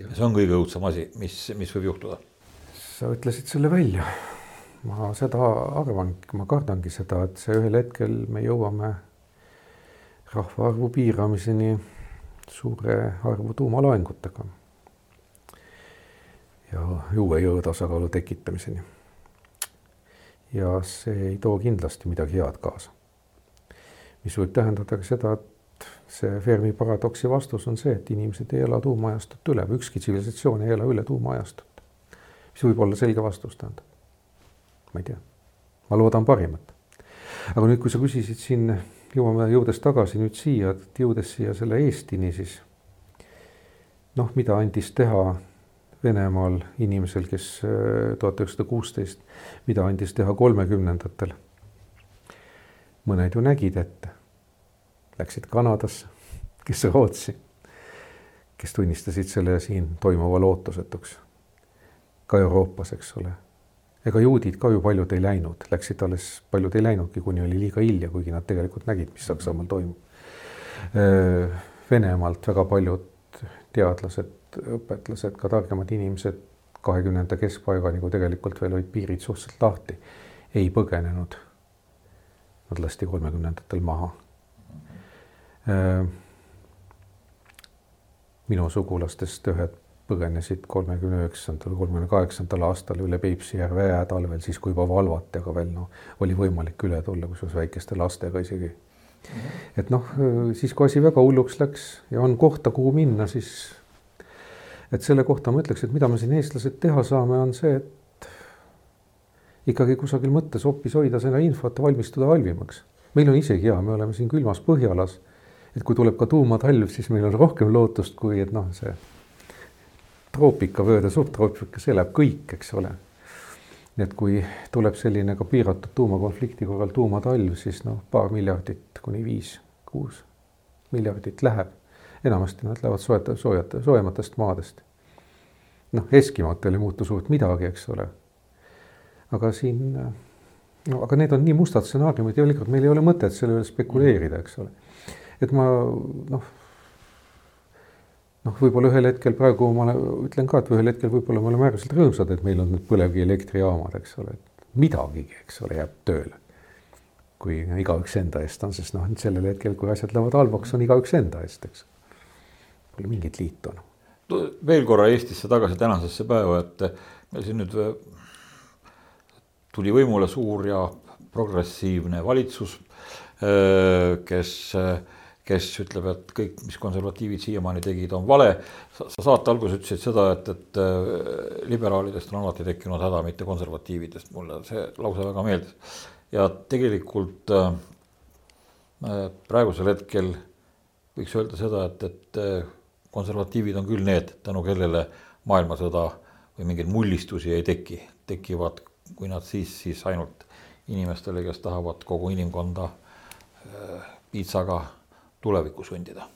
ja 0.00 0.10
see 0.12 0.24
on 0.24 0.36
kõige 0.36 0.56
õudsem 0.56 0.84
asi, 0.88 1.06
mis, 1.20 1.38
mis 1.56 1.72
võib 1.76 1.90
juhtuda. 1.90 2.20
sa 2.76 3.12
ütlesid 3.14 3.48
selle 3.48 3.70
välja. 3.72 4.04
ma 4.84 5.12
seda 5.16 5.40
arvan, 5.80 6.14
ma 6.32 6.46
kardangi 6.48 6.92
seda, 6.92 7.24
et 7.24 7.40
see 7.40 7.56
ühel 7.56 7.80
hetkel 7.80 8.24
me 8.28 8.44
jõuame 8.44 8.94
rahvaarvu 10.34 10.88
piiramiseni 10.94 11.74
suure 12.50 12.96
arvu 13.26 13.54
tuumalaengutega 13.54 14.44
ja 16.72 16.86
uue 17.18 17.40
jõutasakaalu 17.40 18.08
tekitamiseni. 18.08 18.82
ja 20.52 20.80
see 20.82 21.28
ei 21.28 21.36
too 21.38 21.58
kindlasti 21.58 22.08
midagi 22.08 22.42
head 22.42 22.58
kaasa. 22.62 22.90
Mis 24.24 24.36
võib 24.38 24.52
tähendada 24.52 24.98
ka 24.98 25.06
seda, 25.06 25.32
et 25.38 25.86
see 26.10 26.40
Fermi 26.44 26.72
paradoksi 26.76 27.30
vastus 27.30 27.66
on 27.68 27.78
see, 27.80 27.94
et 27.96 28.10
inimesed 28.10 28.52
ei 28.54 28.64
ela 28.66 28.80
tuumaajastut 28.84 29.52
üle 29.54 29.64
või 29.68 29.80
ükski 29.80 30.02
tsivilisatsioon 30.02 30.66
ei 30.66 30.74
ela 30.76 30.84
üle 30.84 31.04
tuumaajastut. 31.04 31.82
mis 32.54 32.64
võib 32.64 32.80
olla 32.84 32.96
selge 32.96 33.22
vastus, 33.22 33.56
tähendab. 33.56 33.84
ma 34.94 35.00
ei 35.00 35.04
tea, 35.04 35.16
ma 35.90 35.98
loodan 35.98 36.24
parimat. 36.24 36.72
aga 37.56 37.66
nüüd, 37.66 37.80
kui 37.80 37.90
sa 37.90 37.98
küsisid 37.98 38.38
siin, 38.38 38.74
jõuame, 39.14 39.48
jõudes 39.52 39.80
tagasi 39.80 40.18
nüüd 40.18 40.34
siia, 40.34 40.74
jõudes 40.98 41.36
siia 41.36 41.54
selle 41.54 41.80
Eestini, 41.84 42.32
siis 42.32 42.60
noh, 44.16 44.30
mida 44.34 44.58
andis 44.58 44.92
teha 44.92 45.34
Venemaal 46.04 46.62
inimesel, 46.80 47.26
kes 47.28 47.60
äh, 47.64 48.16
tuhat 48.18 48.40
üheksasada 48.40 48.64
kuusteist, 48.64 49.20
mida 49.66 49.84
andis 49.84 50.14
teha 50.16 50.32
kolmekümnendatel. 50.34 51.34
Mõned 53.06 53.34
ju 53.34 53.42
nägid 53.44 53.76
ette, 53.80 54.10
läksid 55.18 55.46
Kanadasse, 55.50 56.06
kes 56.64 56.84
Rootsi, 56.92 57.34
kes 58.60 58.76
tunnistasid 58.76 59.28
selle 59.28 59.60
siin 59.60 59.96
toimuva 60.00 60.40
lootusetuks. 60.40 61.18
ka 62.26 62.38
Euroopas, 62.38 62.92
eks 62.92 63.16
ole. 63.16 63.32
ega 64.06 64.20
juudid 64.20 64.56
ka 64.56 64.70
ju 64.70 64.80
paljud 64.80 65.12
ei 65.12 65.22
läinud, 65.22 65.64
läksid 65.70 66.02
alles, 66.02 66.42
paljud 66.50 66.74
ei 66.74 66.82
läinudki, 66.82 67.20
kuni 67.20 67.40
oli 67.40 67.58
liiga 67.58 67.80
hilja, 67.80 68.08
kuigi 68.08 68.30
nad 68.30 68.46
tegelikult 68.46 68.86
nägid, 68.86 69.10
mis 69.12 69.26
Saksamaal 69.26 69.66
toimub. 69.66 69.96
Venemaalt 71.90 72.46
väga 72.48 72.64
paljud 72.64 73.08
teadlased 73.72 74.56
õpetlased, 74.58 75.36
ka 75.36 75.48
targemad 75.48 75.90
inimesed 75.92 76.38
kahekümnenda 76.80 77.36
keskpaigani, 77.36 78.00
kui 78.00 78.10
tegelikult 78.10 78.60
veel 78.60 78.78
olid 78.78 78.88
piirid 78.92 79.20
suhteliselt 79.20 79.62
lahti, 79.62 79.98
ei 80.54 80.70
põgenenud. 80.74 81.36
Nad 82.70 82.78
lasti 82.78 83.06
kolmekümnendatel 83.06 83.80
maha. 83.82 84.10
Äh, 85.68 86.06
minu 88.50 88.68
sugulastest 88.70 89.46
ühed 89.52 89.74
põgenesid 90.10 90.66
kolmekümne 90.70 91.24
üheksandal, 91.24 91.74
kolmekümne 91.78 92.08
kaheksandal 92.10 92.66
aastal 92.70 93.02
üle 93.04 93.18
Peipsi 93.22 93.60
järve 93.60 93.86
jää 93.88 94.04
talvel, 94.10 94.40
siis 94.42 94.58
kui 94.58 94.74
juba 94.74 94.88
valvati, 94.90 95.42
aga 95.42 95.54
veel 95.60 95.70
noh, 95.74 95.90
oli 96.24 96.36
võimalik 96.38 96.82
üle 96.88 96.98
tulla, 97.06 97.28
kusjuures 97.30 97.58
väikeste 97.60 97.98
lastega 97.98 98.42
isegi. 98.42 98.72
et 99.78 99.90
noh, 99.92 100.06
siis 100.56 100.74
kui 100.74 100.88
asi 100.88 101.02
väga 101.04 101.22
hulluks 101.22 101.60
läks 101.60 101.86
ja 102.10 102.22
on 102.24 102.36
kohta, 102.40 102.72
kuhu 102.74 102.92
minna, 102.96 103.26
siis 103.30 103.52
et 104.90 105.04
selle 105.06 105.24
kohta 105.28 105.52
ma 105.52 105.62
ütleks, 105.62 105.84
et 105.84 105.94
mida 105.94 106.08
me 106.08 106.18
siin 106.18 106.32
eestlased 106.38 106.80
teha 106.82 107.04
saame, 107.06 107.38
on 107.38 107.54
see, 107.54 107.76
et 107.78 107.90
ikkagi 109.66 109.96
kusagil 109.96 110.32
mõttes 110.32 110.64
hoopis 110.64 110.94
hoida 110.94 111.20
seda 111.20 111.38
infot 111.42 111.78
ja 111.78 111.84
valmistuda 111.84 112.26
halvimaks. 112.26 112.82
meil 113.14 113.28
on 113.28 113.36
isegi 113.36 113.68
hea, 113.68 113.80
me 113.82 113.92
oleme 113.92 114.12
siin 114.12 114.28
külmas 114.28 114.60
Põhjalas. 114.60 115.18
et 115.76 115.82
kui 115.82 115.94
tuleb 115.94 116.16
ka 116.16 116.26
tuumatalv, 116.26 116.88
siis 116.88 117.10
meil 117.10 117.24
on 117.24 117.34
rohkem 117.34 117.72
lootust, 117.72 118.16
kui 118.16 118.40
et 118.40 118.52
noh, 118.52 118.66
see 118.72 118.94
troopikavööde, 120.32 121.10
subtroopika, 121.10 121.80
see 121.80 121.94
läheb 121.94 122.12
kõik, 122.12 122.54
eks 122.54 122.74
ole. 122.74 122.90
et 123.98 124.14
kui 124.14 124.44
tuleb 124.72 124.94
selline 124.94 125.36
ka 125.36 125.44
piiratud 125.44 125.90
tuumakonflikti 125.94 126.66
korral 126.66 126.88
tuumatalv, 126.88 127.54
siis 127.54 127.84
noh, 127.84 128.00
paar 128.10 128.32
miljardit 128.32 129.02
kuni 129.02 129.24
viis, 129.24 129.58
kuus 129.84 130.24
miljardit 130.90 131.42
läheb 131.42 131.76
enamasti 132.24 132.66
nad 132.66 132.76
lähevad 132.82 132.98
soeta, 132.98 133.36
soojata, 133.36 133.82
soojematest 133.82 134.36
maadest. 134.36 134.80
noh, 135.92 136.04
Eskimotel 136.12 136.72
ei 136.72 136.78
muutu 136.78 137.04
suurt 137.04 137.28
midagi, 137.28 137.64
eks 137.64 137.88
ole. 137.88 138.06
Aga 139.36 139.52
siin, 139.56 139.80
no 140.90 141.02
aga 141.04 141.18
need 141.20 141.34
on 141.36 141.44
nii 141.44 141.56
mustad 141.58 141.86
stsenaariumid 141.86 142.36
tegelikult 142.38 142.70
meil 142.72 142.86
ei 142.86 142.92
ole 142.92 143.04
mõtet 143.04 143.34
selle 143.36 143.58
üle 143.58 143.66
spekuleerida, 143.68 144.40
eks 144.40 144.58
ole. 144.62 144.70
et 145.44 145.52
ma 145.56 145.66
noh, 146.34 146.48
noh, 148.46 148.56
võib-olla 148.60 148.92
ühel 148.92 149.10
hetkel 149.10 149.36
praegu 149.38 149.70
ma 149.76 149.90
ütlen 149.94 150.48
ka, 150.50 150.62
et 150.62 150.70
ühel 150.74 150.92
hetkel 150.92 151.12
võib-olla 151.12 151.42
me 151.42 151.52
oleme 151.52 151.68
äärmiselt 151.68 151.96
rõõmsad, 151.96 152.32
et 152.34 152.44
meil 152.46 152.62
on 152.62 152.72
need 152.74 152.86
põlevkivielektrijaamad, 152.88 153.98
eks 154.00 154.16
ole, 154.22 154.36
et 154.38 154.64
midagigi, 154.80 155.42
eks 155.44 155.60
ole, 155.66 155.80
jääb 155.80 155.98
tööle. 156.08 156.38
Kui 157.40 157.62
igaüks 157.80 158.18
enda 158.20 158.42
eest 158.44 158.64
on, 158.66 158.74
sest 158.76 158.92
noh, 158.96 159.06
sellel 159.20 159.46
hetkel, 159.48 159.76
kui 159.78 159.88
asjad 159.92 160.12
lähevad 160.12 160.36
halvaks, 160.36 160.74
on 160.76 160.84
igaüks 160.84 161.14
enda 161.16 161.40
eest, 161.46 161.64
eks. 161.70 161.86
Pole 162.96 163.08
mingit 163.08 163.38
liitu 163.40 163.72
enam. 163.72 163.86
No.. 164.30 164.40
veel 164.66 164.84
korra 164.86 165.08
Eestisse 165.10 165.48
tagasi 165.50 165.78
tänasesse 165.80 166.22
päeva, 166.28 166.60
et 166.60 166.84
siin 167.42 167.58
nüüd 167.58 167.72
tuli 169.74 169.92
võimule 169.94 170.28
suur 170.30 170.66
ja 170.68 170.82
progressiivne 171.30 172.22
valitsus, 172.24 172.74
kes, 174.26 174.52
kes 175.46 175.68
ütleb, 175.84 176.08
et 176.10 176.32
kõik, 176.36 176.64
mis 176.66 176.78
konservatiivid 176.82 177.42
siiamaani 177.42 177.82
tegid, 177.84 178.12
on 178.16 178.26
vale. 178.28 178.50
sa 178.98 179.24
saate 179.30 179.52
alguses 179.52 179.78
ütlesid 179.78 180.02
seda, 180.02 180.26
et, 180.34 180.50
et 180.50 181.68
liberaalidest 181.70 182.34
on 182.34 182.42
alati 182.42 182.66
tekkinud 182.66 183.00
häda, 183.00 183.22
mitte 183.26 183.46
konservatiividest, 183.48 184.34
mulle 184.34 184.60
see 184.68 184.84
lause 184.98 185.24
väga 185.30 185.46
meeldis. 185.46 185.96
ja 186.34 186.50
tegelikult 186.50 187.54
praegusel 189.48 189.94
hetkel 189.94 190.34
võiks 191.16 191.34
öelda 191.38 191.58
seda, 191.58 191.86
et, 191.88 192.04
et 192.10 193.10
konservatiivid 193.14 193.78
on 193.80 193.88
küll 193.88 194.04
need, 194.06 194.34
tänu 194.44 194.62
kellele 194.66 195.06
maailmasõda 195.50 196.04
või 196.58 196.68
mingeid 196.68 196.90
mullistusi 196.92 197.54
ei 197.56 197.64
teki, 197.66 197.98
tekivad, 198.28 198.82
kui 199.16 199.28
nad 199.28 199.44
siis, 199.46 199.72
siis 199.82 200.02
ainult 200.06 200.46
inimestele, 200.88 201.42
kes 201.46 201.58
tahavad 201.58 202.04
kogu 202.04 202.30
inimkonda 202.34 202.84
äh, 202.84 204.10
piitsaga 204.32 204.80
tulevikku 205.40 205.84
sundida. 205.84 206.28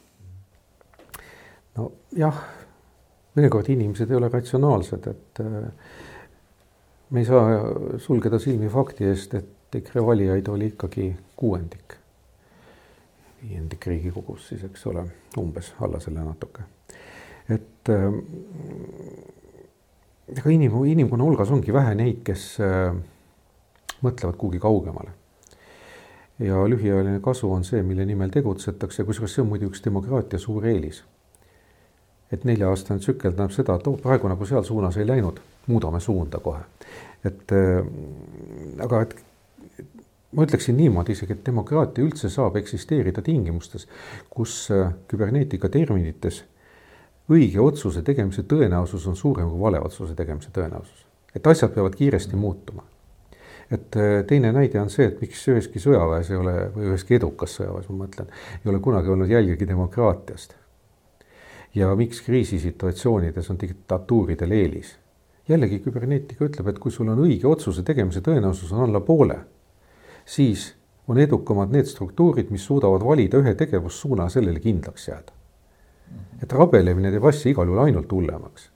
nojah, 1.76 2.38
mõnikord 3.34 3.68
inimesed 3.74 4.10
ei 4.10 4.16
ole 4.16 4.30
ratsionaalsed, 4.30 5.10
et 5.10 5.42
äh, 5.42 5.90
me 7.10 7.20
ei 7.20 7.26
saa 7.26 7.98
sulgeda 7.98 8.38
silmi 8.38 8.70
fakti 8.70 9.10
eest, 9.10 9.34
et 9.34 9.74
EKRE 9.74 10.06
valijaid 10.06 10.48
oli 10.48 10.70
ikkagi 10.74 11.10
kuuendik 11.36 11.98
viiendik 13.48 13.86
Riigikogus 13.86 14.48
siis, 14.48 14.64
eks 14.64 14.86
ole, 14.86 15.04
umbes 15.38 15.74
alla 15.80 16.00
selle 16.00 16.24
natuke. 16.24 16.62
et 17.48 17.88
äh, 17.92 18.12
ega 20.28 20.50
inim, 20.50 20.76
inimkonna 20.88 21.24
hulgas 21.24 21.50
ongi 21.52 21.72
vähe 21.74 21.94
neid, 21.98 22.22
kes 22.26 22.46
äh, 22.64 22.94
mõtlevad 24.04 24.38
kuhugi 24.40 24.60
kaugemale. 24.62 25.10
ja 26.38 26.64
lühiajaline 26.68 27.20
kasu 27.22 27.52
on 27.52 27.64
see, 27.64 27.82
mille 27.82 28.04
nimel 28.04 28.30
tegutsetakse, 28.34 29.04
kusjuures 29.04 29.34
see 29.36 29.42
on 29.42 29.52
muidu 29.52 29.68
üks 29.70 29.84
demokraatia 29.84 30.38
suur 30.38 30.66
eelis. 30.66 31.04
et 32.32 32.44
nelja-aastane 32.44 33.00
tsükkel 33.00 33.32
tähendab 33.32 33.54
seda, 33.54 33.76
et 33.78 33.86
oh, 33.86 33.98
praegu 34.00 34.28
nagu 34.28 34.46
seal 34.46 34.64
suunas 34.64 34.96
ei 34.96 35.06
läinud, 35.06 35.38
muudame 35.66 36.00
suunda 36.00 36.38
kohe. 36.38 36.64
et 37.24 37.52
äh, 37.52 37.84
aga 38.82 39.02
et 39.02 39.16
ma 40.32 40.42
ütleksin 40.42 40.76
niimoodi 40.76 41.12
isegi, 41.14 41.36
et 41.36 41.46
demokraatia 41.46 42.04
üldse 42.04 42.30
saab 42.32 42.56
eksisteerida 42.56 43.22
tingimustes, 43.22 43.86
kus 44.30 44.70
äh, 44.72 44.90
küberneetika 45.08 45.68
terminites 45.68 46.42
õige 47.30 47.60
otsuse 47.60 48.02
tegemise 48.02 48.42
tõenäosus 48.48 49.06
on 49.08 49.16
suurem 49.16 49.48
kui 49.50 49.60
vale 49.60 49.80
otsuse 49.80 50.14
tegemise 50.14 50.50
tõenäosus. 50.52 51.06
et 51.34 51.46
asjad 51.46 51.72
peavad 51.74 51.94
kiiresti 51.94 52.36
muutuma. 52.36 52.82
et 53.70 53.96
äh, 53.96 54.24
teine 54.26 54.52
näide 54.52 54.80
on 54.80 54.90
see, 54.90 55.06
et 55.06 55.20
miks 55.20 55.48
üheski 55.48 55.80
sõjaväes 55.80 56.30
ei 56.30 56.36
ole 56.36 56.56
või 56.74 56.90
üheski 56.90 57.14
edukas 57.14 57.56
sõjaväes, 57.58 57.88
ma 57.88 58.04
mõtlen, 58.04 58.28
ei 58.64 58.70
ole 58.70 58.80
kunagi 58.80 59.08
olnud 59.08 59.30
jälgegi 59.30 59.68
demokraatiast. 59.68 60.54
ja 61.74 61.94
miks 61.94 62.20
kriisisituatsioonides 62.20 63.50
on 63.50 63.58
diktatuuridel 63.60 64.52
eelis 64.52 64.98
jällegi 65.48 65.80
küberneetika 65.84 66.46
ütleb, 66.46 66.68
et 66.68 66.78
kui 66.78 66.92
sul 66.92 67.08
on 67.12 67.20
õige 67.26 67.48
otsuse 67.48 67.82
tegemise 67.82 68.22
tõenäosus 68.24 68.72
on 68.72 68.84
alla 68.86 69.00
poole, 69.04 69.38
siis 70.24 70.72
on 71.08 71.20
edukamad 71.20 71.72
need 71.72 71.88
struktuurid, 71.88 72.50
mis 72.50 72.64
suudavad 72.64 73.04
valida 73.04 73.40
ühe 73.42 73.54
tegevussuuna 73.54 74.28
sellele 74.32 74.60
kindlaks 74.60 75.08
jääda. 75.08 75.43
Et 76.42 76.52
rabelemine 76.52 77.10
teeb 77.12 77.24
asja 77.24 77.50
igal 77.50 77.68
juhul 77.68 77.84
ainult 77.86 78.12
hullemaks. 78.12 78.70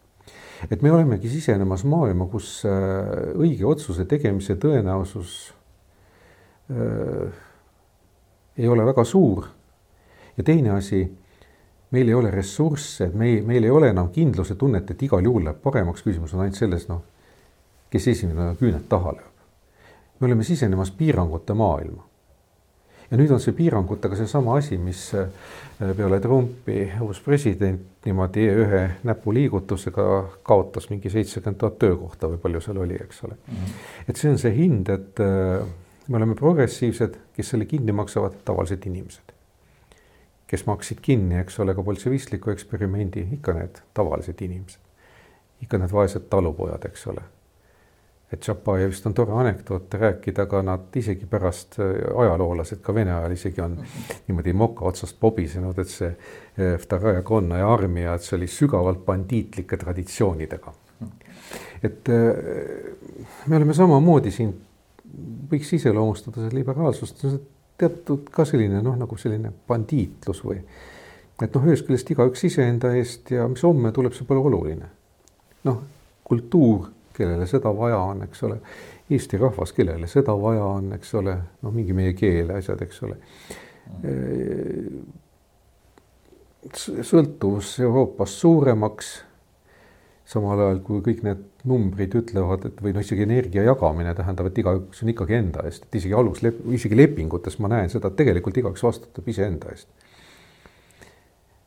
et 0.70 0.83
me 0.83 0.93
olemegi 0.93 1.29
sisenemas 1.29 1.85
maailma, 1.85 2.26
kus 2.26 2.64
äh, 2.66 3.35
õige 3.37 3.66
otsuse 3.66 4.05
tegemise 4.05 4.57
tõenäosus 4.57 5.53
äh, 6.70 7.33
ei 8.59 8.68
ole 8.68 8.85
väga 8.85 9.05
suur. 9.05 9.47
ja 10.37 10.45
teine 10.45 10.70
asi 10.70 11.05
meil 11.91 12.09
ei 12.09 12.14
ole 12.14 12.31
ressursse, 12.31 13.11
me 13.14 13.26
ei, 13.26 13.41
meil 13.43 13.64
ei 13.64 13.70
ole 13.70 13.89
enam 13.89 14.11
kindluse 14.12 14.55
tunnet, 14.55 14.91
et 14.91 15.03
igal 15.03 15.24
juhul 15.24 15.47
läheb 15.47 15.62
paremaks, 15.62 16.03
küsimus 16.05 16.35
on 16.35 16.45
ainult 16.45 16.59
selles, 16.59 16.85
noh, 16.89 17.01
kes 17.91 18.09
esimene 18.12 18.53
küüned 18.61 18.85
taha 18.89 19.14
lööb. 19.16 19.35
me 20.20 20.26
oleme 20.26 20.45
sisenemas 20.45 20.91
piirangute 20.91 21.55
maailma. 21.55 22.07
Ja 23.11 23.18
nüüd 23.20 23.30
on 23.32 23.40
see 23.40 23.54
piirangutega 23.56 24.18
seesama 24.18 24.59
asi, 24.59 24.78
mis 24.78 25.06
äh, 25.16 25.30
peale 25.96 26.20
Trumpi 26.20 26.84
uus 27.04 27.20
president 27.24 28.04
niimoodi 28.04 28.44
ühe 28.64 28.82
näpuliigutusega 29.09 30.09
kaotas 30.42 30.90
mingi 30.90 31.11
seitsekümmend 31.12 31.61
tuhat 31.61 31.78
töökohta 31.78 32.30
või 32.32 32.42
palju 32.42 32.61
seal 32.64 32.82
oli, 32.84 33.00
eks 33.00 33.24
ole. 33.24 33.38
-hmm. 33.38 33.80
et 34.09 34.16
see 34.16 34.30
on 34.30 34.38
see 34.38 34.54
hind, 34.56 34.92
et 34.92 35.24
äh, 35.24 35.64
me 36.09 36.20
oleme 36.20 36.34
progressiivsed, 36.34 37.18
kes 37.36 37.54
selle 37.54 37.64
kinni 37.68 37.92
maksavad, 37.92 38.40
tavalised 38.44 38.86
inimesed 38.86 39.34
kes 40.48 40.64
maksid 40.66 41.00
kinni, 41.04 41.36
eks 41.42 41.59
ole, 41.61 41.74
ka 41.76 41.82
bolševistliku 41.84 42.50
eksperimendi, 42.50 43.26
ikka 43.36 43.52
need 43.52 43.82
tavalised 43.94 44.40
inimesed. 44.44 44.80
ikka 45.62 45.78
need 45.78 45.92
vaesed 45.92 46.28
talupojad, 46.30 46.84
eks 46.86 47.06
ole. 47.11 47.22
Et 48.33 48.41
Tšapajevist 48.41 49.07
on 49.09 49.14
tore 49.16 49.33
anekdoote 49.41 49.99
rääkida, 49.99 50.45
aga 50.45 50.61
nad 50.62 50.97
isegi 51.01 51.26
pärast, 51.26 51.79
äh, 51.81 51.95
ajaloolased 52.24 52.83
ka 52.85 52.95
Vene 52.95 53.14
ajal 53.14 53.33
isegi 53.33 53.62
on 53.64 53.79
niimoodi 54.29 54.53
moka 54.53 54.85
otsast 54.85 55.16
pobisenud, 55.20 55.79
et 55.79 55.93
see 55.93 56.11
äh, 56.11 56.74
Vtaraja 56.83 57.22
konna 57.22 57.62
ja 57.62 57.72
armia, 57.72 58.14
et 58.14 58.26
see 58.26 58.37
oli 58.37 58.51
sügavalt 58.53 59.05
bandiitlike 59.07 59.76
traditsioonidega. 59.76 60.74
et 61.83 62.09
äh, 62.09 63.24
me 63.47 63.57
oleme 63.57 63.74
samamoodi 63.74 64.31
siin, 64.35 64.53
võiks 65.51 65.72
iseloomustada 65.79 66.45
seda 66.45 66.57
liberaalsust, 66.59 67.24
teatud 67.79 68.29
ka 68.35 68.45
selline 68.45 68.83
noh, 68.83 68.97
nagu 68.99 69.16
selline 69.16 69.53
bandiitlus 69.68 70.43
või 70.45 70.59
et 71.43 71.55
noh, 71.55 71.66
ühest 71.70 71.87
küljest 71.87 72.11
igaüks 72.12 72.45
iseenda 72.49 72.93
eest 72.99 73.31
ja 73.31 73.47
mis 73.49 73.62
homme 73.64 73.93
tuleb, 73.95 74.14
see 74.16 74.26
pole 74.29 74.43
oluline. 74.43 74.91
noh, 75.64 75.81
kultuur, 76.29 76.89
kellele 77.18 77.46
seda 77.50 77.72
vaja 77.76 77.98
on, 77.98 78.24
eks 78.28 78.42
ole, 78.48 78.60
Eesti 79.10 79.38
rahvas, 79.40 79.72
kellele 79.72 80.06
seda 80.10 80.34
vaja 80.38 80.64
on, 80.64 80.92
eks 80.98 81.14
ole, 81.20 81.36
noh, 81.64 81.72
mingi 81.74 81.96
meie 81.96 82.12
keel, 82.16 82.50
asjad, 82.56 82.82
eks 82.84 83.02
ole. 83.08 83.16
sõltuvus 87.08 87.78
Euroopast 87.80 88.42
suuremaks 88.42 89.14
samal 90.28 90.60
ajal 90.60 90.80
kui 90.84 91.00
kõik 91.04 91.22
need 91.24 91.44
numbrid 91.68 92.14
ütlevad, 92.20 92.66
et 92.68 92.80
või 92.84 92.92
noh, 92.96 93.04
isegi 93.04 93.24
energia 93.24 93.64
jagamine 93.64 94.12
tähendab, 94.16 94.50
et 94.50 94.60
igaüks 94.60 95.02
on 95.02 95.12
ikkagi 95.12 95.36
enda 95.38 95.64
eest, 95.68 95.86
et 95.88 95.98
isegi 96.00 96.16
aluslep-, 96.16 96.60
isegi 96.76 96.98
lepingutes 96.98 97.58
ma 97.62 97.70
näen 97.72 97.92
seda, 97.92 98.10
et 98.10 98.18
tegelikult 98.20 98.60
igaüks 98.60 98.84
vastutab 98.84 99.28
iseenda 99.32 99.72
eest. 99.72 99.88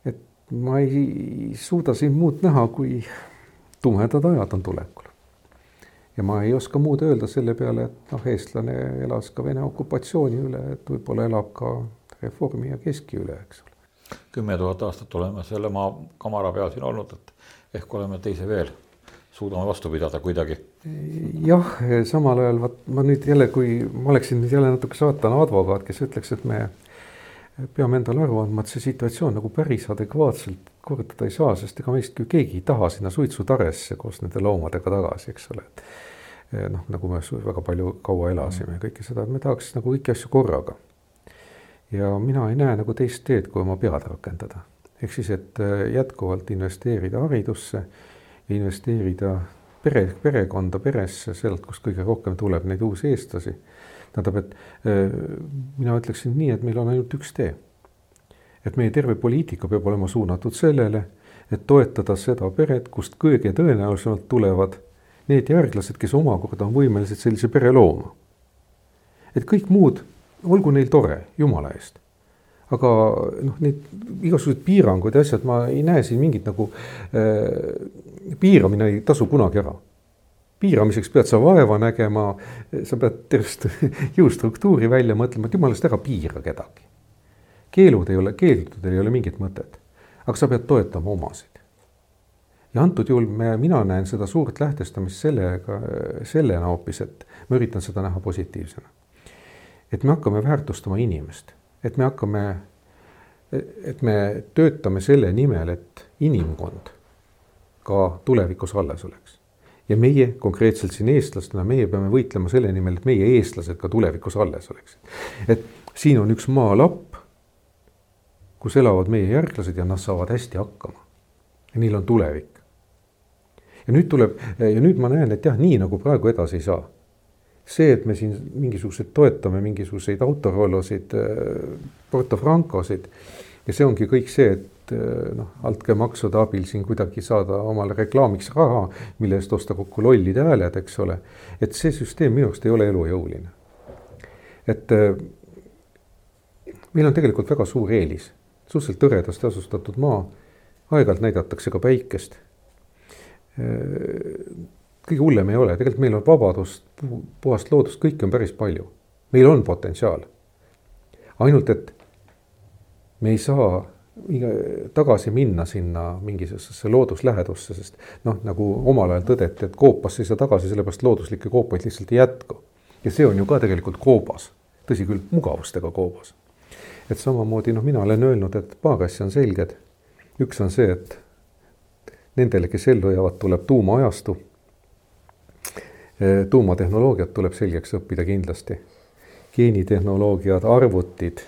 et 0.06 0.20
ma 0.50 0.78
ei 0.82 1.56
suuda 1.58 1.94
siin 1.98 2.14
muud 2.14 2.42
näha, 2.46 2.68
kui 2.74 3.00
tumedad 3.82 4.30
ajad 4.30 4.58
on 4.58 4.62
tulekul. 4.62 5.11
Ja 6.16 6.22
ma 6.22 6.42
ei 6.42 6.54
oska 6.54 6.78
muud 6.78 7.02
öelda 7.06 7.26
selle 7.30 7.54
peale, 7.58 7.88
et 7.88 8.12
noh, 8.12 8.26
eestlane 8.28 8.76
elas 9.04 9.30
ka 9.34 9.44
Vene 9.44 9.62
okupatsiooni 9.64 10.40
üle, 10.48 10.62
et 10.76 10.90
võib-olla 10.90 11.26
elab 11.30 11.52
ka 11.56 11.74
Reformi 12.22 12.70
ja 12.70 12.78
Keski 12.82 13.20
üle, 13.22 13.38
eks 13.46 13.62
ole. 13.64 14.18
kümme 14.32 14.58
tuhat 14.58 14.82
aastat 14.82 15.14
oleme 15.14 15.44
selle 15.48 15.68
maa 15.72 15.92
kamara 16.20 16.52
peal 16.52 16.70
siin 16.72 16.84
olnud, 16.84 17.16
et 17.16 17.80
ehk 17.80 17.94
oleme 17.94 18.18
teise 18.22 18.48
veel, 18.48 18.70
suudame 19.32 19.66
vastu 19.66 19.90
pidada 19.90 20.20
kuidagi. 20.20 20.58
jah, 21.46 21.74
samal 22.04 22.44
ajal 22.44 22.60
vaat 22.66 22.78
ma 22.86 23.06
nüüd 23.06 23.26
jälle, 23.26 23.48
kui 23.48 23.80
ma 23.92 24.12
oleksin 24.12 24.42
nüüd 24.42 24.52
jälle 24.52 24.74
natuke 24.76 24.98
saatana 24.98 25.40
advokaat, 25.42 25.86
kes 25.88 26.04
ütleks, 26.08 26.32
et 26.36 26.44
me 26.44 26.66
peame 27.74 28.00
endale 28.00 28.24
aru 28.24 28.40
andma, 28.42 28.62
et 28.62 28.72
see 28.72 28.80
situatsioon 28.80 29.36
nagu 29.38 29.50
päris 29.52 29.88
adekvaatselt 29.92 30.70
korraldada 30.82 31.28
ei 31.28 31.34
saa, 31.34 31.52
sest 31.56 31.80
ega 31.80 31.92
meist 31.94 32.18
ju 32.18 32.26
keegi 32.26 32.58
ei 32.58 32.64
taha 32.66 32.88
sinna 32.90 33.10
suitsutaresse 33.12 33.96
koos 34.00 34.22
nende 34.22 34.40
loomadega 34.42 34.94
tagasi, 34.96 35.30
eks 35.30 35.50
ole. 35.54 35.66
noh, 36.72 36.88
nagu 36.92 37.08
me 37.08 37.20
väga 37.20 37.62
palju 37.64 37.94
kaua 38.04 38.32
elasime 38.32 38.76
ja 38.76 38.82
kõike 38.82 39.04
seda, 39.06 39.22
et 39.22 39.32
me 39.32 39.40
tahaks 39.40 39.74
nagu 39.76 39.94
kõiki 39.94 40.16
asju 40.16 40.32
korraga. 40.32 40.74
ja 41.92 42.18
mina 42.18 42.50
ei 42.50 42.56
näe 42.56 42.76
nagu 42.76 42.94
teist 42.94 43.24
teed, 43.24 43.48
kui 43.52 43.62
oma 43.62 43.76
pead 43.76 44.08
rakendada 44.08 44.64
ehk 45.02 45.12
siis, 45.12 45.30
et 45.30 45.60
äh, 45.60 45.88
jätkuvalt 45.94 46.50
investeerida 46.50 47.20
haridusse, 47.24 47.82
investeerida 48.48 49.34
pere, 49.82 50.06
perekonda, 50.22 50.78
peresse, 50.82 51.34
sealt, 51.34 51.64
kust 51.66 51.82
kõige 51.84 52.06
rohkem 52.06 52.36
tuleb 52.38 52.66
neid 52.70 52.82
uusi 52.86 53.10
eestlasi. 53.10 53.54
Tähendab, 54.12 54.36
et 54.42 54.54
äh, 54.86 55.12
mina 55.78 55.96
ütleksin 55.98 56.36
nii, 56.36 56.50
et 56.54 56.62
meil 56.66 56.78
on 56.78 56.92
ainult 56.92 57.14
üks 57.18 57.32
tee. 57.36 57.54
et 58.64 58.76
meie 58.78 58.90
terve 58.94 59.16
poliitika 59.18 59.68
peab 59.68 59.86
olema 59.90 60.06
suunatud 60.08 60.54
sellele, 60.54 61.04
et 61.50 61.64
toetada 61.66 62.14
seda 62.16 62.50
peret, 62.54 62.88
kust 62.88 63.16
kõige 63.18 63.50
tõenäolisemalt 63.52 64.28
tulevad 64.30 64.76
need 65.28 65.50
järglased, 65.50 65.98
kes 65.98 66.14
omakorda 66.14 66.68
on 66.68 66.76
võimelised 66.76 67.18
sellise 67.18 67.48
pere 67.48 67.72
looma. 67.72 68.12
et 69.34 69.44
kõik 69.48 69.68
muud, 69.68 70.04
olgu 70.44 70.70
neil 70.70 70.88
tore, 70.92 71.24
jumala 71.38 71.74
eest 71.74 72.02
aga 72.72 72.90
noh, 73.44 73.56
neid 73.62 73.82
igasuguseid 74.24 74.62
piiranguid 74.64 75.16
ja 75.16 75.24
asjad, 75.24 75.44
ma 75.48 75.64
ei 75.68 75.82
näe 75.86 76.02
siin 76.06 76.20
mingit 76.22 76.46
nagu 76.48 76.70
äh, 76.72 78.36
piiramine 78.40 78.88
ei 78.88 79.00
tasu 79.06 79.26
kunagi 79.30 79.60
ära. 79.62 79.74
Piiramiseks 80.62 81.10
pead 81.12 81.28
sa 81.28 81.40
vaeva 81.42 81.78
nägema, 81.82 82.26
sa 82.88 82.98
pead 83.00 83.24
tervest 83.32 83.66
jõustruktuuri 84.18 84.90
välja 84.90 85.16
mõtlema, 85.18 85.50
et 85.50 85.58
jumalast 85.58 85.88
ära 85.88 85.98
piira 86.02 86.42
kedagi. 86.42 86.88
keelud 87.72 88.10
ei 88.10 88.20
ole, 88.20 88.34
keeldudel 88.38 88.92
ei 88.92 89.00
ole 89.00 89.10
mingit 89.10 89.40
mõtet, 89.42 89.80
aga 90.26 90.36
sa 90.38 90.48
pead 90.48 90.68
toetama 90.68 91.10
omasid. 91.10 91.62
ja 92.74 92.82
antud 92.82 93.08
juhul 93.08 93.26
me, 93.26 93.56
mina 93.56 93.84
näen 93.84 94.06
seda 94.06 94.26
suurt 94.26 94.60
lähtestamist 94.60 95.20
sellega, 95.26 95.80
sellena 96.22 96.66
hoopis, 96.66 97.00
et 97.00 97.26
ma 97.48 97.56
üritan 97.56 97.82
seda 97.82 98.02
näha 98.02 98.20
positiivsena. 98.20 98.88
et 99.92 100.04
me 100.04 100.16
hakkame 100.16 100.44
väärtustama 100.44 100.96
inimest 100.96 101.52
et 101.84 101.96
me 101.96 102.04
hakkame, 102.04 102.42
et 103.84 104.02
me 104.02 104.16
töötame 104.54 105.02
selle 105.04 105.32
nimel, 105.32 105.74
et 105.74 106.06
inimkond 106.20 106.92
ka 107.82 108.02
tulevikus 108.24 108.74
alles 108.78 109.04
oleks. 109.04 109.21
Ja 109.88 109.96
meie 109.96 110.32
konkreetselt 110.38 110.94
siin 110.94 111.10
eestlastena, 111.12 111.64
meie 111.64 111.86
peame 111.90 112.10
võitlema 112.12 112.50
selle 112.52 112.72
nimel, 112.72 113.00
et 113.00 113.08
meie 113.08 113.32
eestlased 113.36 113.76
ka 113.80 113.90
tulevikus 113.92 114.36
alles 114.36 114.70
oleksid. 114.70 115.00
et 115.48 115.66
siin 115.94 116.20
on 116.20 116.30
üks 116.30 116.48
maalapp, 116.48 117.18
kus 118.62 118.76
elavad 118.78 119.10
meie 119.10 119.28
järglased 119.32 119.76
ja 119.76 119.84
nad 119.84 120.00
saavad 120.00 120.30
hästi 120.30 120.58
hakkama. 120.58 121.04
ja 121.74 121.80
neil 121.80 121.94
on 121.94 122.06
tulevik. 122.06 122.58
ja 123.86 123.92
nüüd 123.92 124.08
tuleb 124.08 124.38
ja 124.58 124.80
nüüd 124.80 124.98
ma 124.98 125.08
näen, 125.12 125.32
et 125.32 125.44
jah, 125.44 125.58
nii 125.58 125.78
nagu 125.82 125.98
praegu 125.98 126.28
edasi 126.28 126.60
ei 126.60 126.66
saa 126.70 126.82
see, 127.66 127.92
et 127.92 128.04
me 128.06 128.14
siin 128.18 128.34
mingisuguseid 128.54 129.12
toetame 129.14 129.60
mingisuguseid 129.62 130.22
autorollosid, 130.22 131.14
äh, 131.14 131.78
Porto 132.10 132.36
Francosid 132.36 133.06
ja 133.66 133.74
see 133.74 133.86
ongi 133.86 134.08
kõik 134.10 134.30
see, 134.32 134.56
et 134.56 134.66
äh, 134.92 135.30
noh, 135.38 135.52
altkäemaksude 135.62 136.38
abil 136.40 136.64
siin 136.68 136.84
kuidagi 136.86 137.22
saada 137.22 137.60
omale 137.62 137.94
reklaamiks 137.98 138.50
raha, 138.56 138.88
mille 139.18 139.38
eest 139.38 139.52
osta 139.52 139.74
kokku 139.78 140.02
lollid 140.02 140.40
hääled, 140.42 140.76
eks 140.82 140.98
ole. 141.04 141.18
et 141.60 141.78
see 141.78 141.92
süsteem 141.94 142.34
minu 142.34 142.50
arust 142.50 142.66
ei 142.66 142.74
ole 142.74 142.88
elujõuline. 142.90 143.48
et 144.66 144.92
äh, 144.92 145.14
meil 146.92 147.06
on 147.06 147.14
tegelikult 147.14 147.50
väga 147.50 147.64
suur 147.64 147.92
eelis, 147.92 148.32
suhteliselt 148.66 149.08
hõredasti 149.08 149.46
asustatud 149.46 149.96
maa, 150.02 150.24
aeg-ajalt 150.90 151.22
näidatakse 151.22 151.70
ka 151.70 151.78
päikest 151.80 152.40
kõige 155.06 155.20
hullem 155.20 155.50
ei 155.50 155.58
ole, 155.58 155.76
tegelikult 155.76 156.02
meil 156.02 156.16
on 156.18 156.24
vabadust, 156.26 156.84
puhast 157.42 157.72
loodust, 157.72 158.00
kõike 158.02 158.26
on 158.26 158.32
päris 158.32 158.52
palju. 158.52 158.90
meil 159.32 159.46
on 159.46 159.62
potentsiaal. 159.62 160.24
ainult, 161.38 161.70
et 161.70 161.94
me 163.20 163.30
ei 163.30 163.38
saa 163.38 163.86
tagasi 164.94 165.30
minna 165.30 165.64
sinna 165.64 166.18
mingisugusesse 166.20 166.88
looduslähedusse, 166.88 167.74
sest 167.74 167.96
noh, 168.24 168.36
nagu 168.44 168.66
omal 168.90 169.10
ajal 169.10 169.24
tõdeti, 169.32 169.64
et 169.64 169.76
koopasse 169.76 170.22
ei 170.22 170.28
saa 170.28 170.36
tagasi, 170.36 170.68
sellepärast 170.68 171.02
looduslikke 171.02 171.48
koopaid 171.50 171.86
lihtsalt 171.86 172.12
ei 172.12 172.18
jätku. 172.18 172.60
ja 173.04 173.10
see 173.10 173.26
on 173.26 173.38
ju 173.38 173.46
ka 173.46 173.58
tegelikult 173.60 173.96
koobas, 173.98 174.50
tõsi 174.86 175.06
küll, 175.08 175.22
mugavustega 175.30 175.90
koobas. 175.90 176.34
et 177.10 177.18
samamoodi 177.18 177.72
noh, 177.72 177.84
mina 177.84 178.02
olen 178.02 178.22
öelnud, 178.22 178.56
et 178.56 178.76
paar 178.82 179.02
asja 179.02 179.24
on 179.24 179.30
selged. 179.30 179.76
üks 180.40 180.60
on 180.60 180.70
see, 180.70 180.92
et 180.92 181.18
nendele, 182.36 182.68
kes 182.68 182.88
ellu 182.88 183.10
jäävad, 183.10 183.38
tuleb 183.38 183.64
tuumaajastu. 183.66 184.36
tuumatehnoloogiat 186.50 187.34
tuleb 187.34 187.52
selgeks 187.52 187.94
õppida 187.94 188.24
kindlasti. 188.28 188.76
geenitehnoloogiad, 189.56 190.64
arvutid 190.64 191.40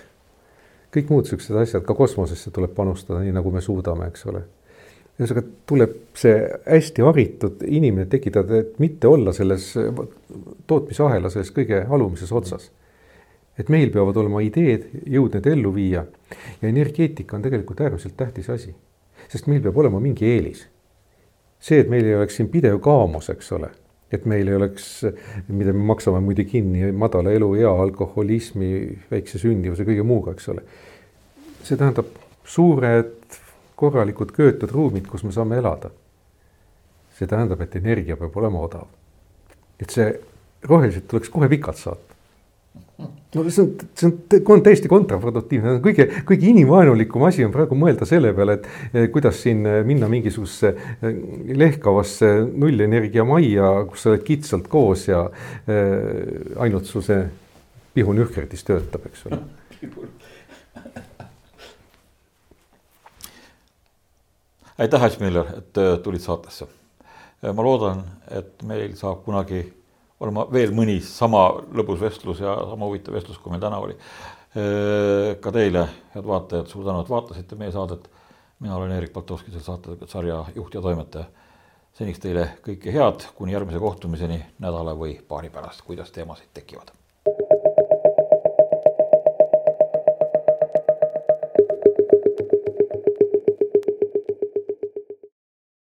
kõik 0.95 1.11
muud 1.11 1.29
siuksed 1.29 1.57
asjad, 1.59 1.83
ka 1.85 1.95
kosmosesse 1.97 2.51
tuleb 2.55 2.73
panustada, 2.75 3.21
nii 3.23 3.33
nagu 3.35 3.51
me 3.53 3.63
suudame, 3.63 4.09
eks 4.11 4.25
ole. 4.31 4.45
ühesõnaga 5.15 5.45
tuleb 5.69 5.91
see 6.19 6.39
hästi 6.65 7.03
haritud 7.05 7.61
inimene 7.63 8.09
tekitada, 8.11 8.59
et 8.63 8.79
mitte 8.83 9.07
olla 9.07 9.31
selles 9.35 9.69
tootmisahela 10.67 11.31
selles 11.31 11.53
kõige 11.55 11.85
alumises 11.87 12.31
otsas. 12.31 12.71
et 13.57 13.69
meil 13.71 13.87
peavad 13.91 14.17
olema 14.19 14.41
ideed, 14.43 14.89
jõud 15.07 15.37
need 15.37 15.45
ellu 15.47 15.71
viia 15.71 16.01
ja 16.61 16.67
energeetika 16.67 17.37
on 17.37 17.45
tegelikult 17.45 17.81
äärmiselt 17.81 18.17
tähtis 18.17 18.49
asi, 18.49 18.73
sest 19.31 19.47
meil 19.47 19.61
peab 19.63 19.77
olema 19.77 19.99
mingi 19.99 20.27
eelis. 20.27 20.67
see, 21.59 21.79
et 21.79 21.89
meil 21.89 22.05
ei 22.05 22.15
oleks 22.15 22.35
siin 22.35 22.51
pidev 22.51 22.79
kaamos, 22.83 23.29
eks 23.29 23.51
ole 23.55 23.71
et 24.13 24.25
meil 24.29 24.47
ei 24.47 24.55
oleks, 24.55 24.89
mida 25.47 25.73
me 25.73 25.85
maksame 25.89 26.21
muide 26.23 26.45
kinni 26.45 26.91
madala 26.93 27.33
eluea, 27.33 27.71
alkoholismi, 27.85 28.69
väikse 29.11 29.41
sündivuse, 29.41 29.85
kõige 29.87 30.05
muuga, 30.05 30.35
eks 30.35 30.49
ole. 30.53 30.65
see 31.65 31.77
tähendab 31.77 32.11
suured 32.45 33.39
korralikud 33.75 34.31
köetud 34.31 34.71
ruumid, 34.71 35.07
kus 35.09 35.23
me 35.25 35.33
saame 35.33 35.57
elada. 35.57 35.89
see 37.17 37.27
tähendab, 37.27 37.61
et 37.61 37.75
energia 37.75 38.17
peab 38.17 38.37
olema 38.37 38.61
odav. 38.67 38.87
et 39.79 39.89
see 39.89 40.11
roheliselt 40.63 41.07
tuleks 41.07 41.29
kohe 41.29 41.49
pikalt 41.49 41.77
saata 41.77 42.14
no 43.35 43.43
see 43.49 43.63
on, 43.63 43.71
see 43.97 44.07
on, 44.07 44.15
on 44.55 44.63
täiesti 44.65 44.89
kontraproduktiivne, 44.91 45.77
kõige, 45.83 46.07
kõige 46.27 46.49
inimvaenulikum 46.51 47.25
asi 47.27 47.45
on 47.45 47.53
praegu 47.53 47.77
mõelda 47.79 48.07
selle 48.07 48.31
peale, 48.35 48.59
et 48.59 48.93
eh, 48.93 49.07
kuidas 49.13 49.41
siin 49.43 49.65
eh, 49.69 49.81
minna 49.87 50.09
mingisugusesse 50.11 50.71
eh, 50.71 51.19
lehkavasse 51.59 52.31
nullenergia 52.47 53.25
majja, 53.27 53.71
kus 53.89 54.05
sa 54.05 54.13
oled 54.13 54.25
kitsalt 54.27 54.69
koos 54.71 55.07
ja 55.09 55.25
äh, 55.27 56.55
ainult 56.63 56.87
su 56.89 57.03
see 57.05 57.25
pihunühkerdis 57.95 58.65
töötab, 58.67 59.07
eks 59.09 59.27
ole 59.29 59.41
aitäh, 64.75 65.03
Ats 65.03 65.19
Miller, 65.21 65.47
et 65.59 65.77
tulid 66.03 66.23
saatesse. 66.23 66.67
ma 67.45 67.63
loodan, 67.63 68.01
et 68.33 68.63
meil 68.67 68.95
saab 68.99 69.21
kunagi 69.23 69.61
olema 70.25 70.45
veel 70.51 70.73
mõni 70.75 70.97
sama 71.03 71.47
lõbus 71.75 72.01
vestlus 72.01 72.41
ja 72.43 72.55
sama 72.71 72.89
huvitav 72.89 73.15
vestlus, 73.15 73.39
kui 73.41 73.53
meil 73.53 73.63
täna 73.63 73.79
oli. 73.83 73.95
ka 75.41 75.51
teile, 75.51 75.81
head 76.13 76.27
vaatajad, 76.27 76.69
suur 76.71 76.85
tänu, 76.87 77.01
et 77.03 77.09
vaatasite 77.11 77.57
meie 77.59 77.73
saadet. 77.75 78.09
mina 78.59 78.75
olen 78.75 78.91
Erik 78.91 79.13
Baltovski, 79.13 79.51
selle 79.51 79.63
saatesarja 79.63 80.45
juht 80.55 80.73
ja 80.73 80.81
toimetaja. 80.81 81.25
seniks 81.93 82.19
teile 82.19 82.49
kõike 82.63 82.91
head, 82.91 83.27
kuni 83.35 83.51
järgmise 83.51 83.79
kohtumiseni 83.79 84.45
nädala 84.59 84.95
või 84.95 85.19
paari 85.27 85.49
pärast, 85.49 85.81
kuidas 85.81 86.11
teemasid 86.11 86.53
tekivad 86.53 86.95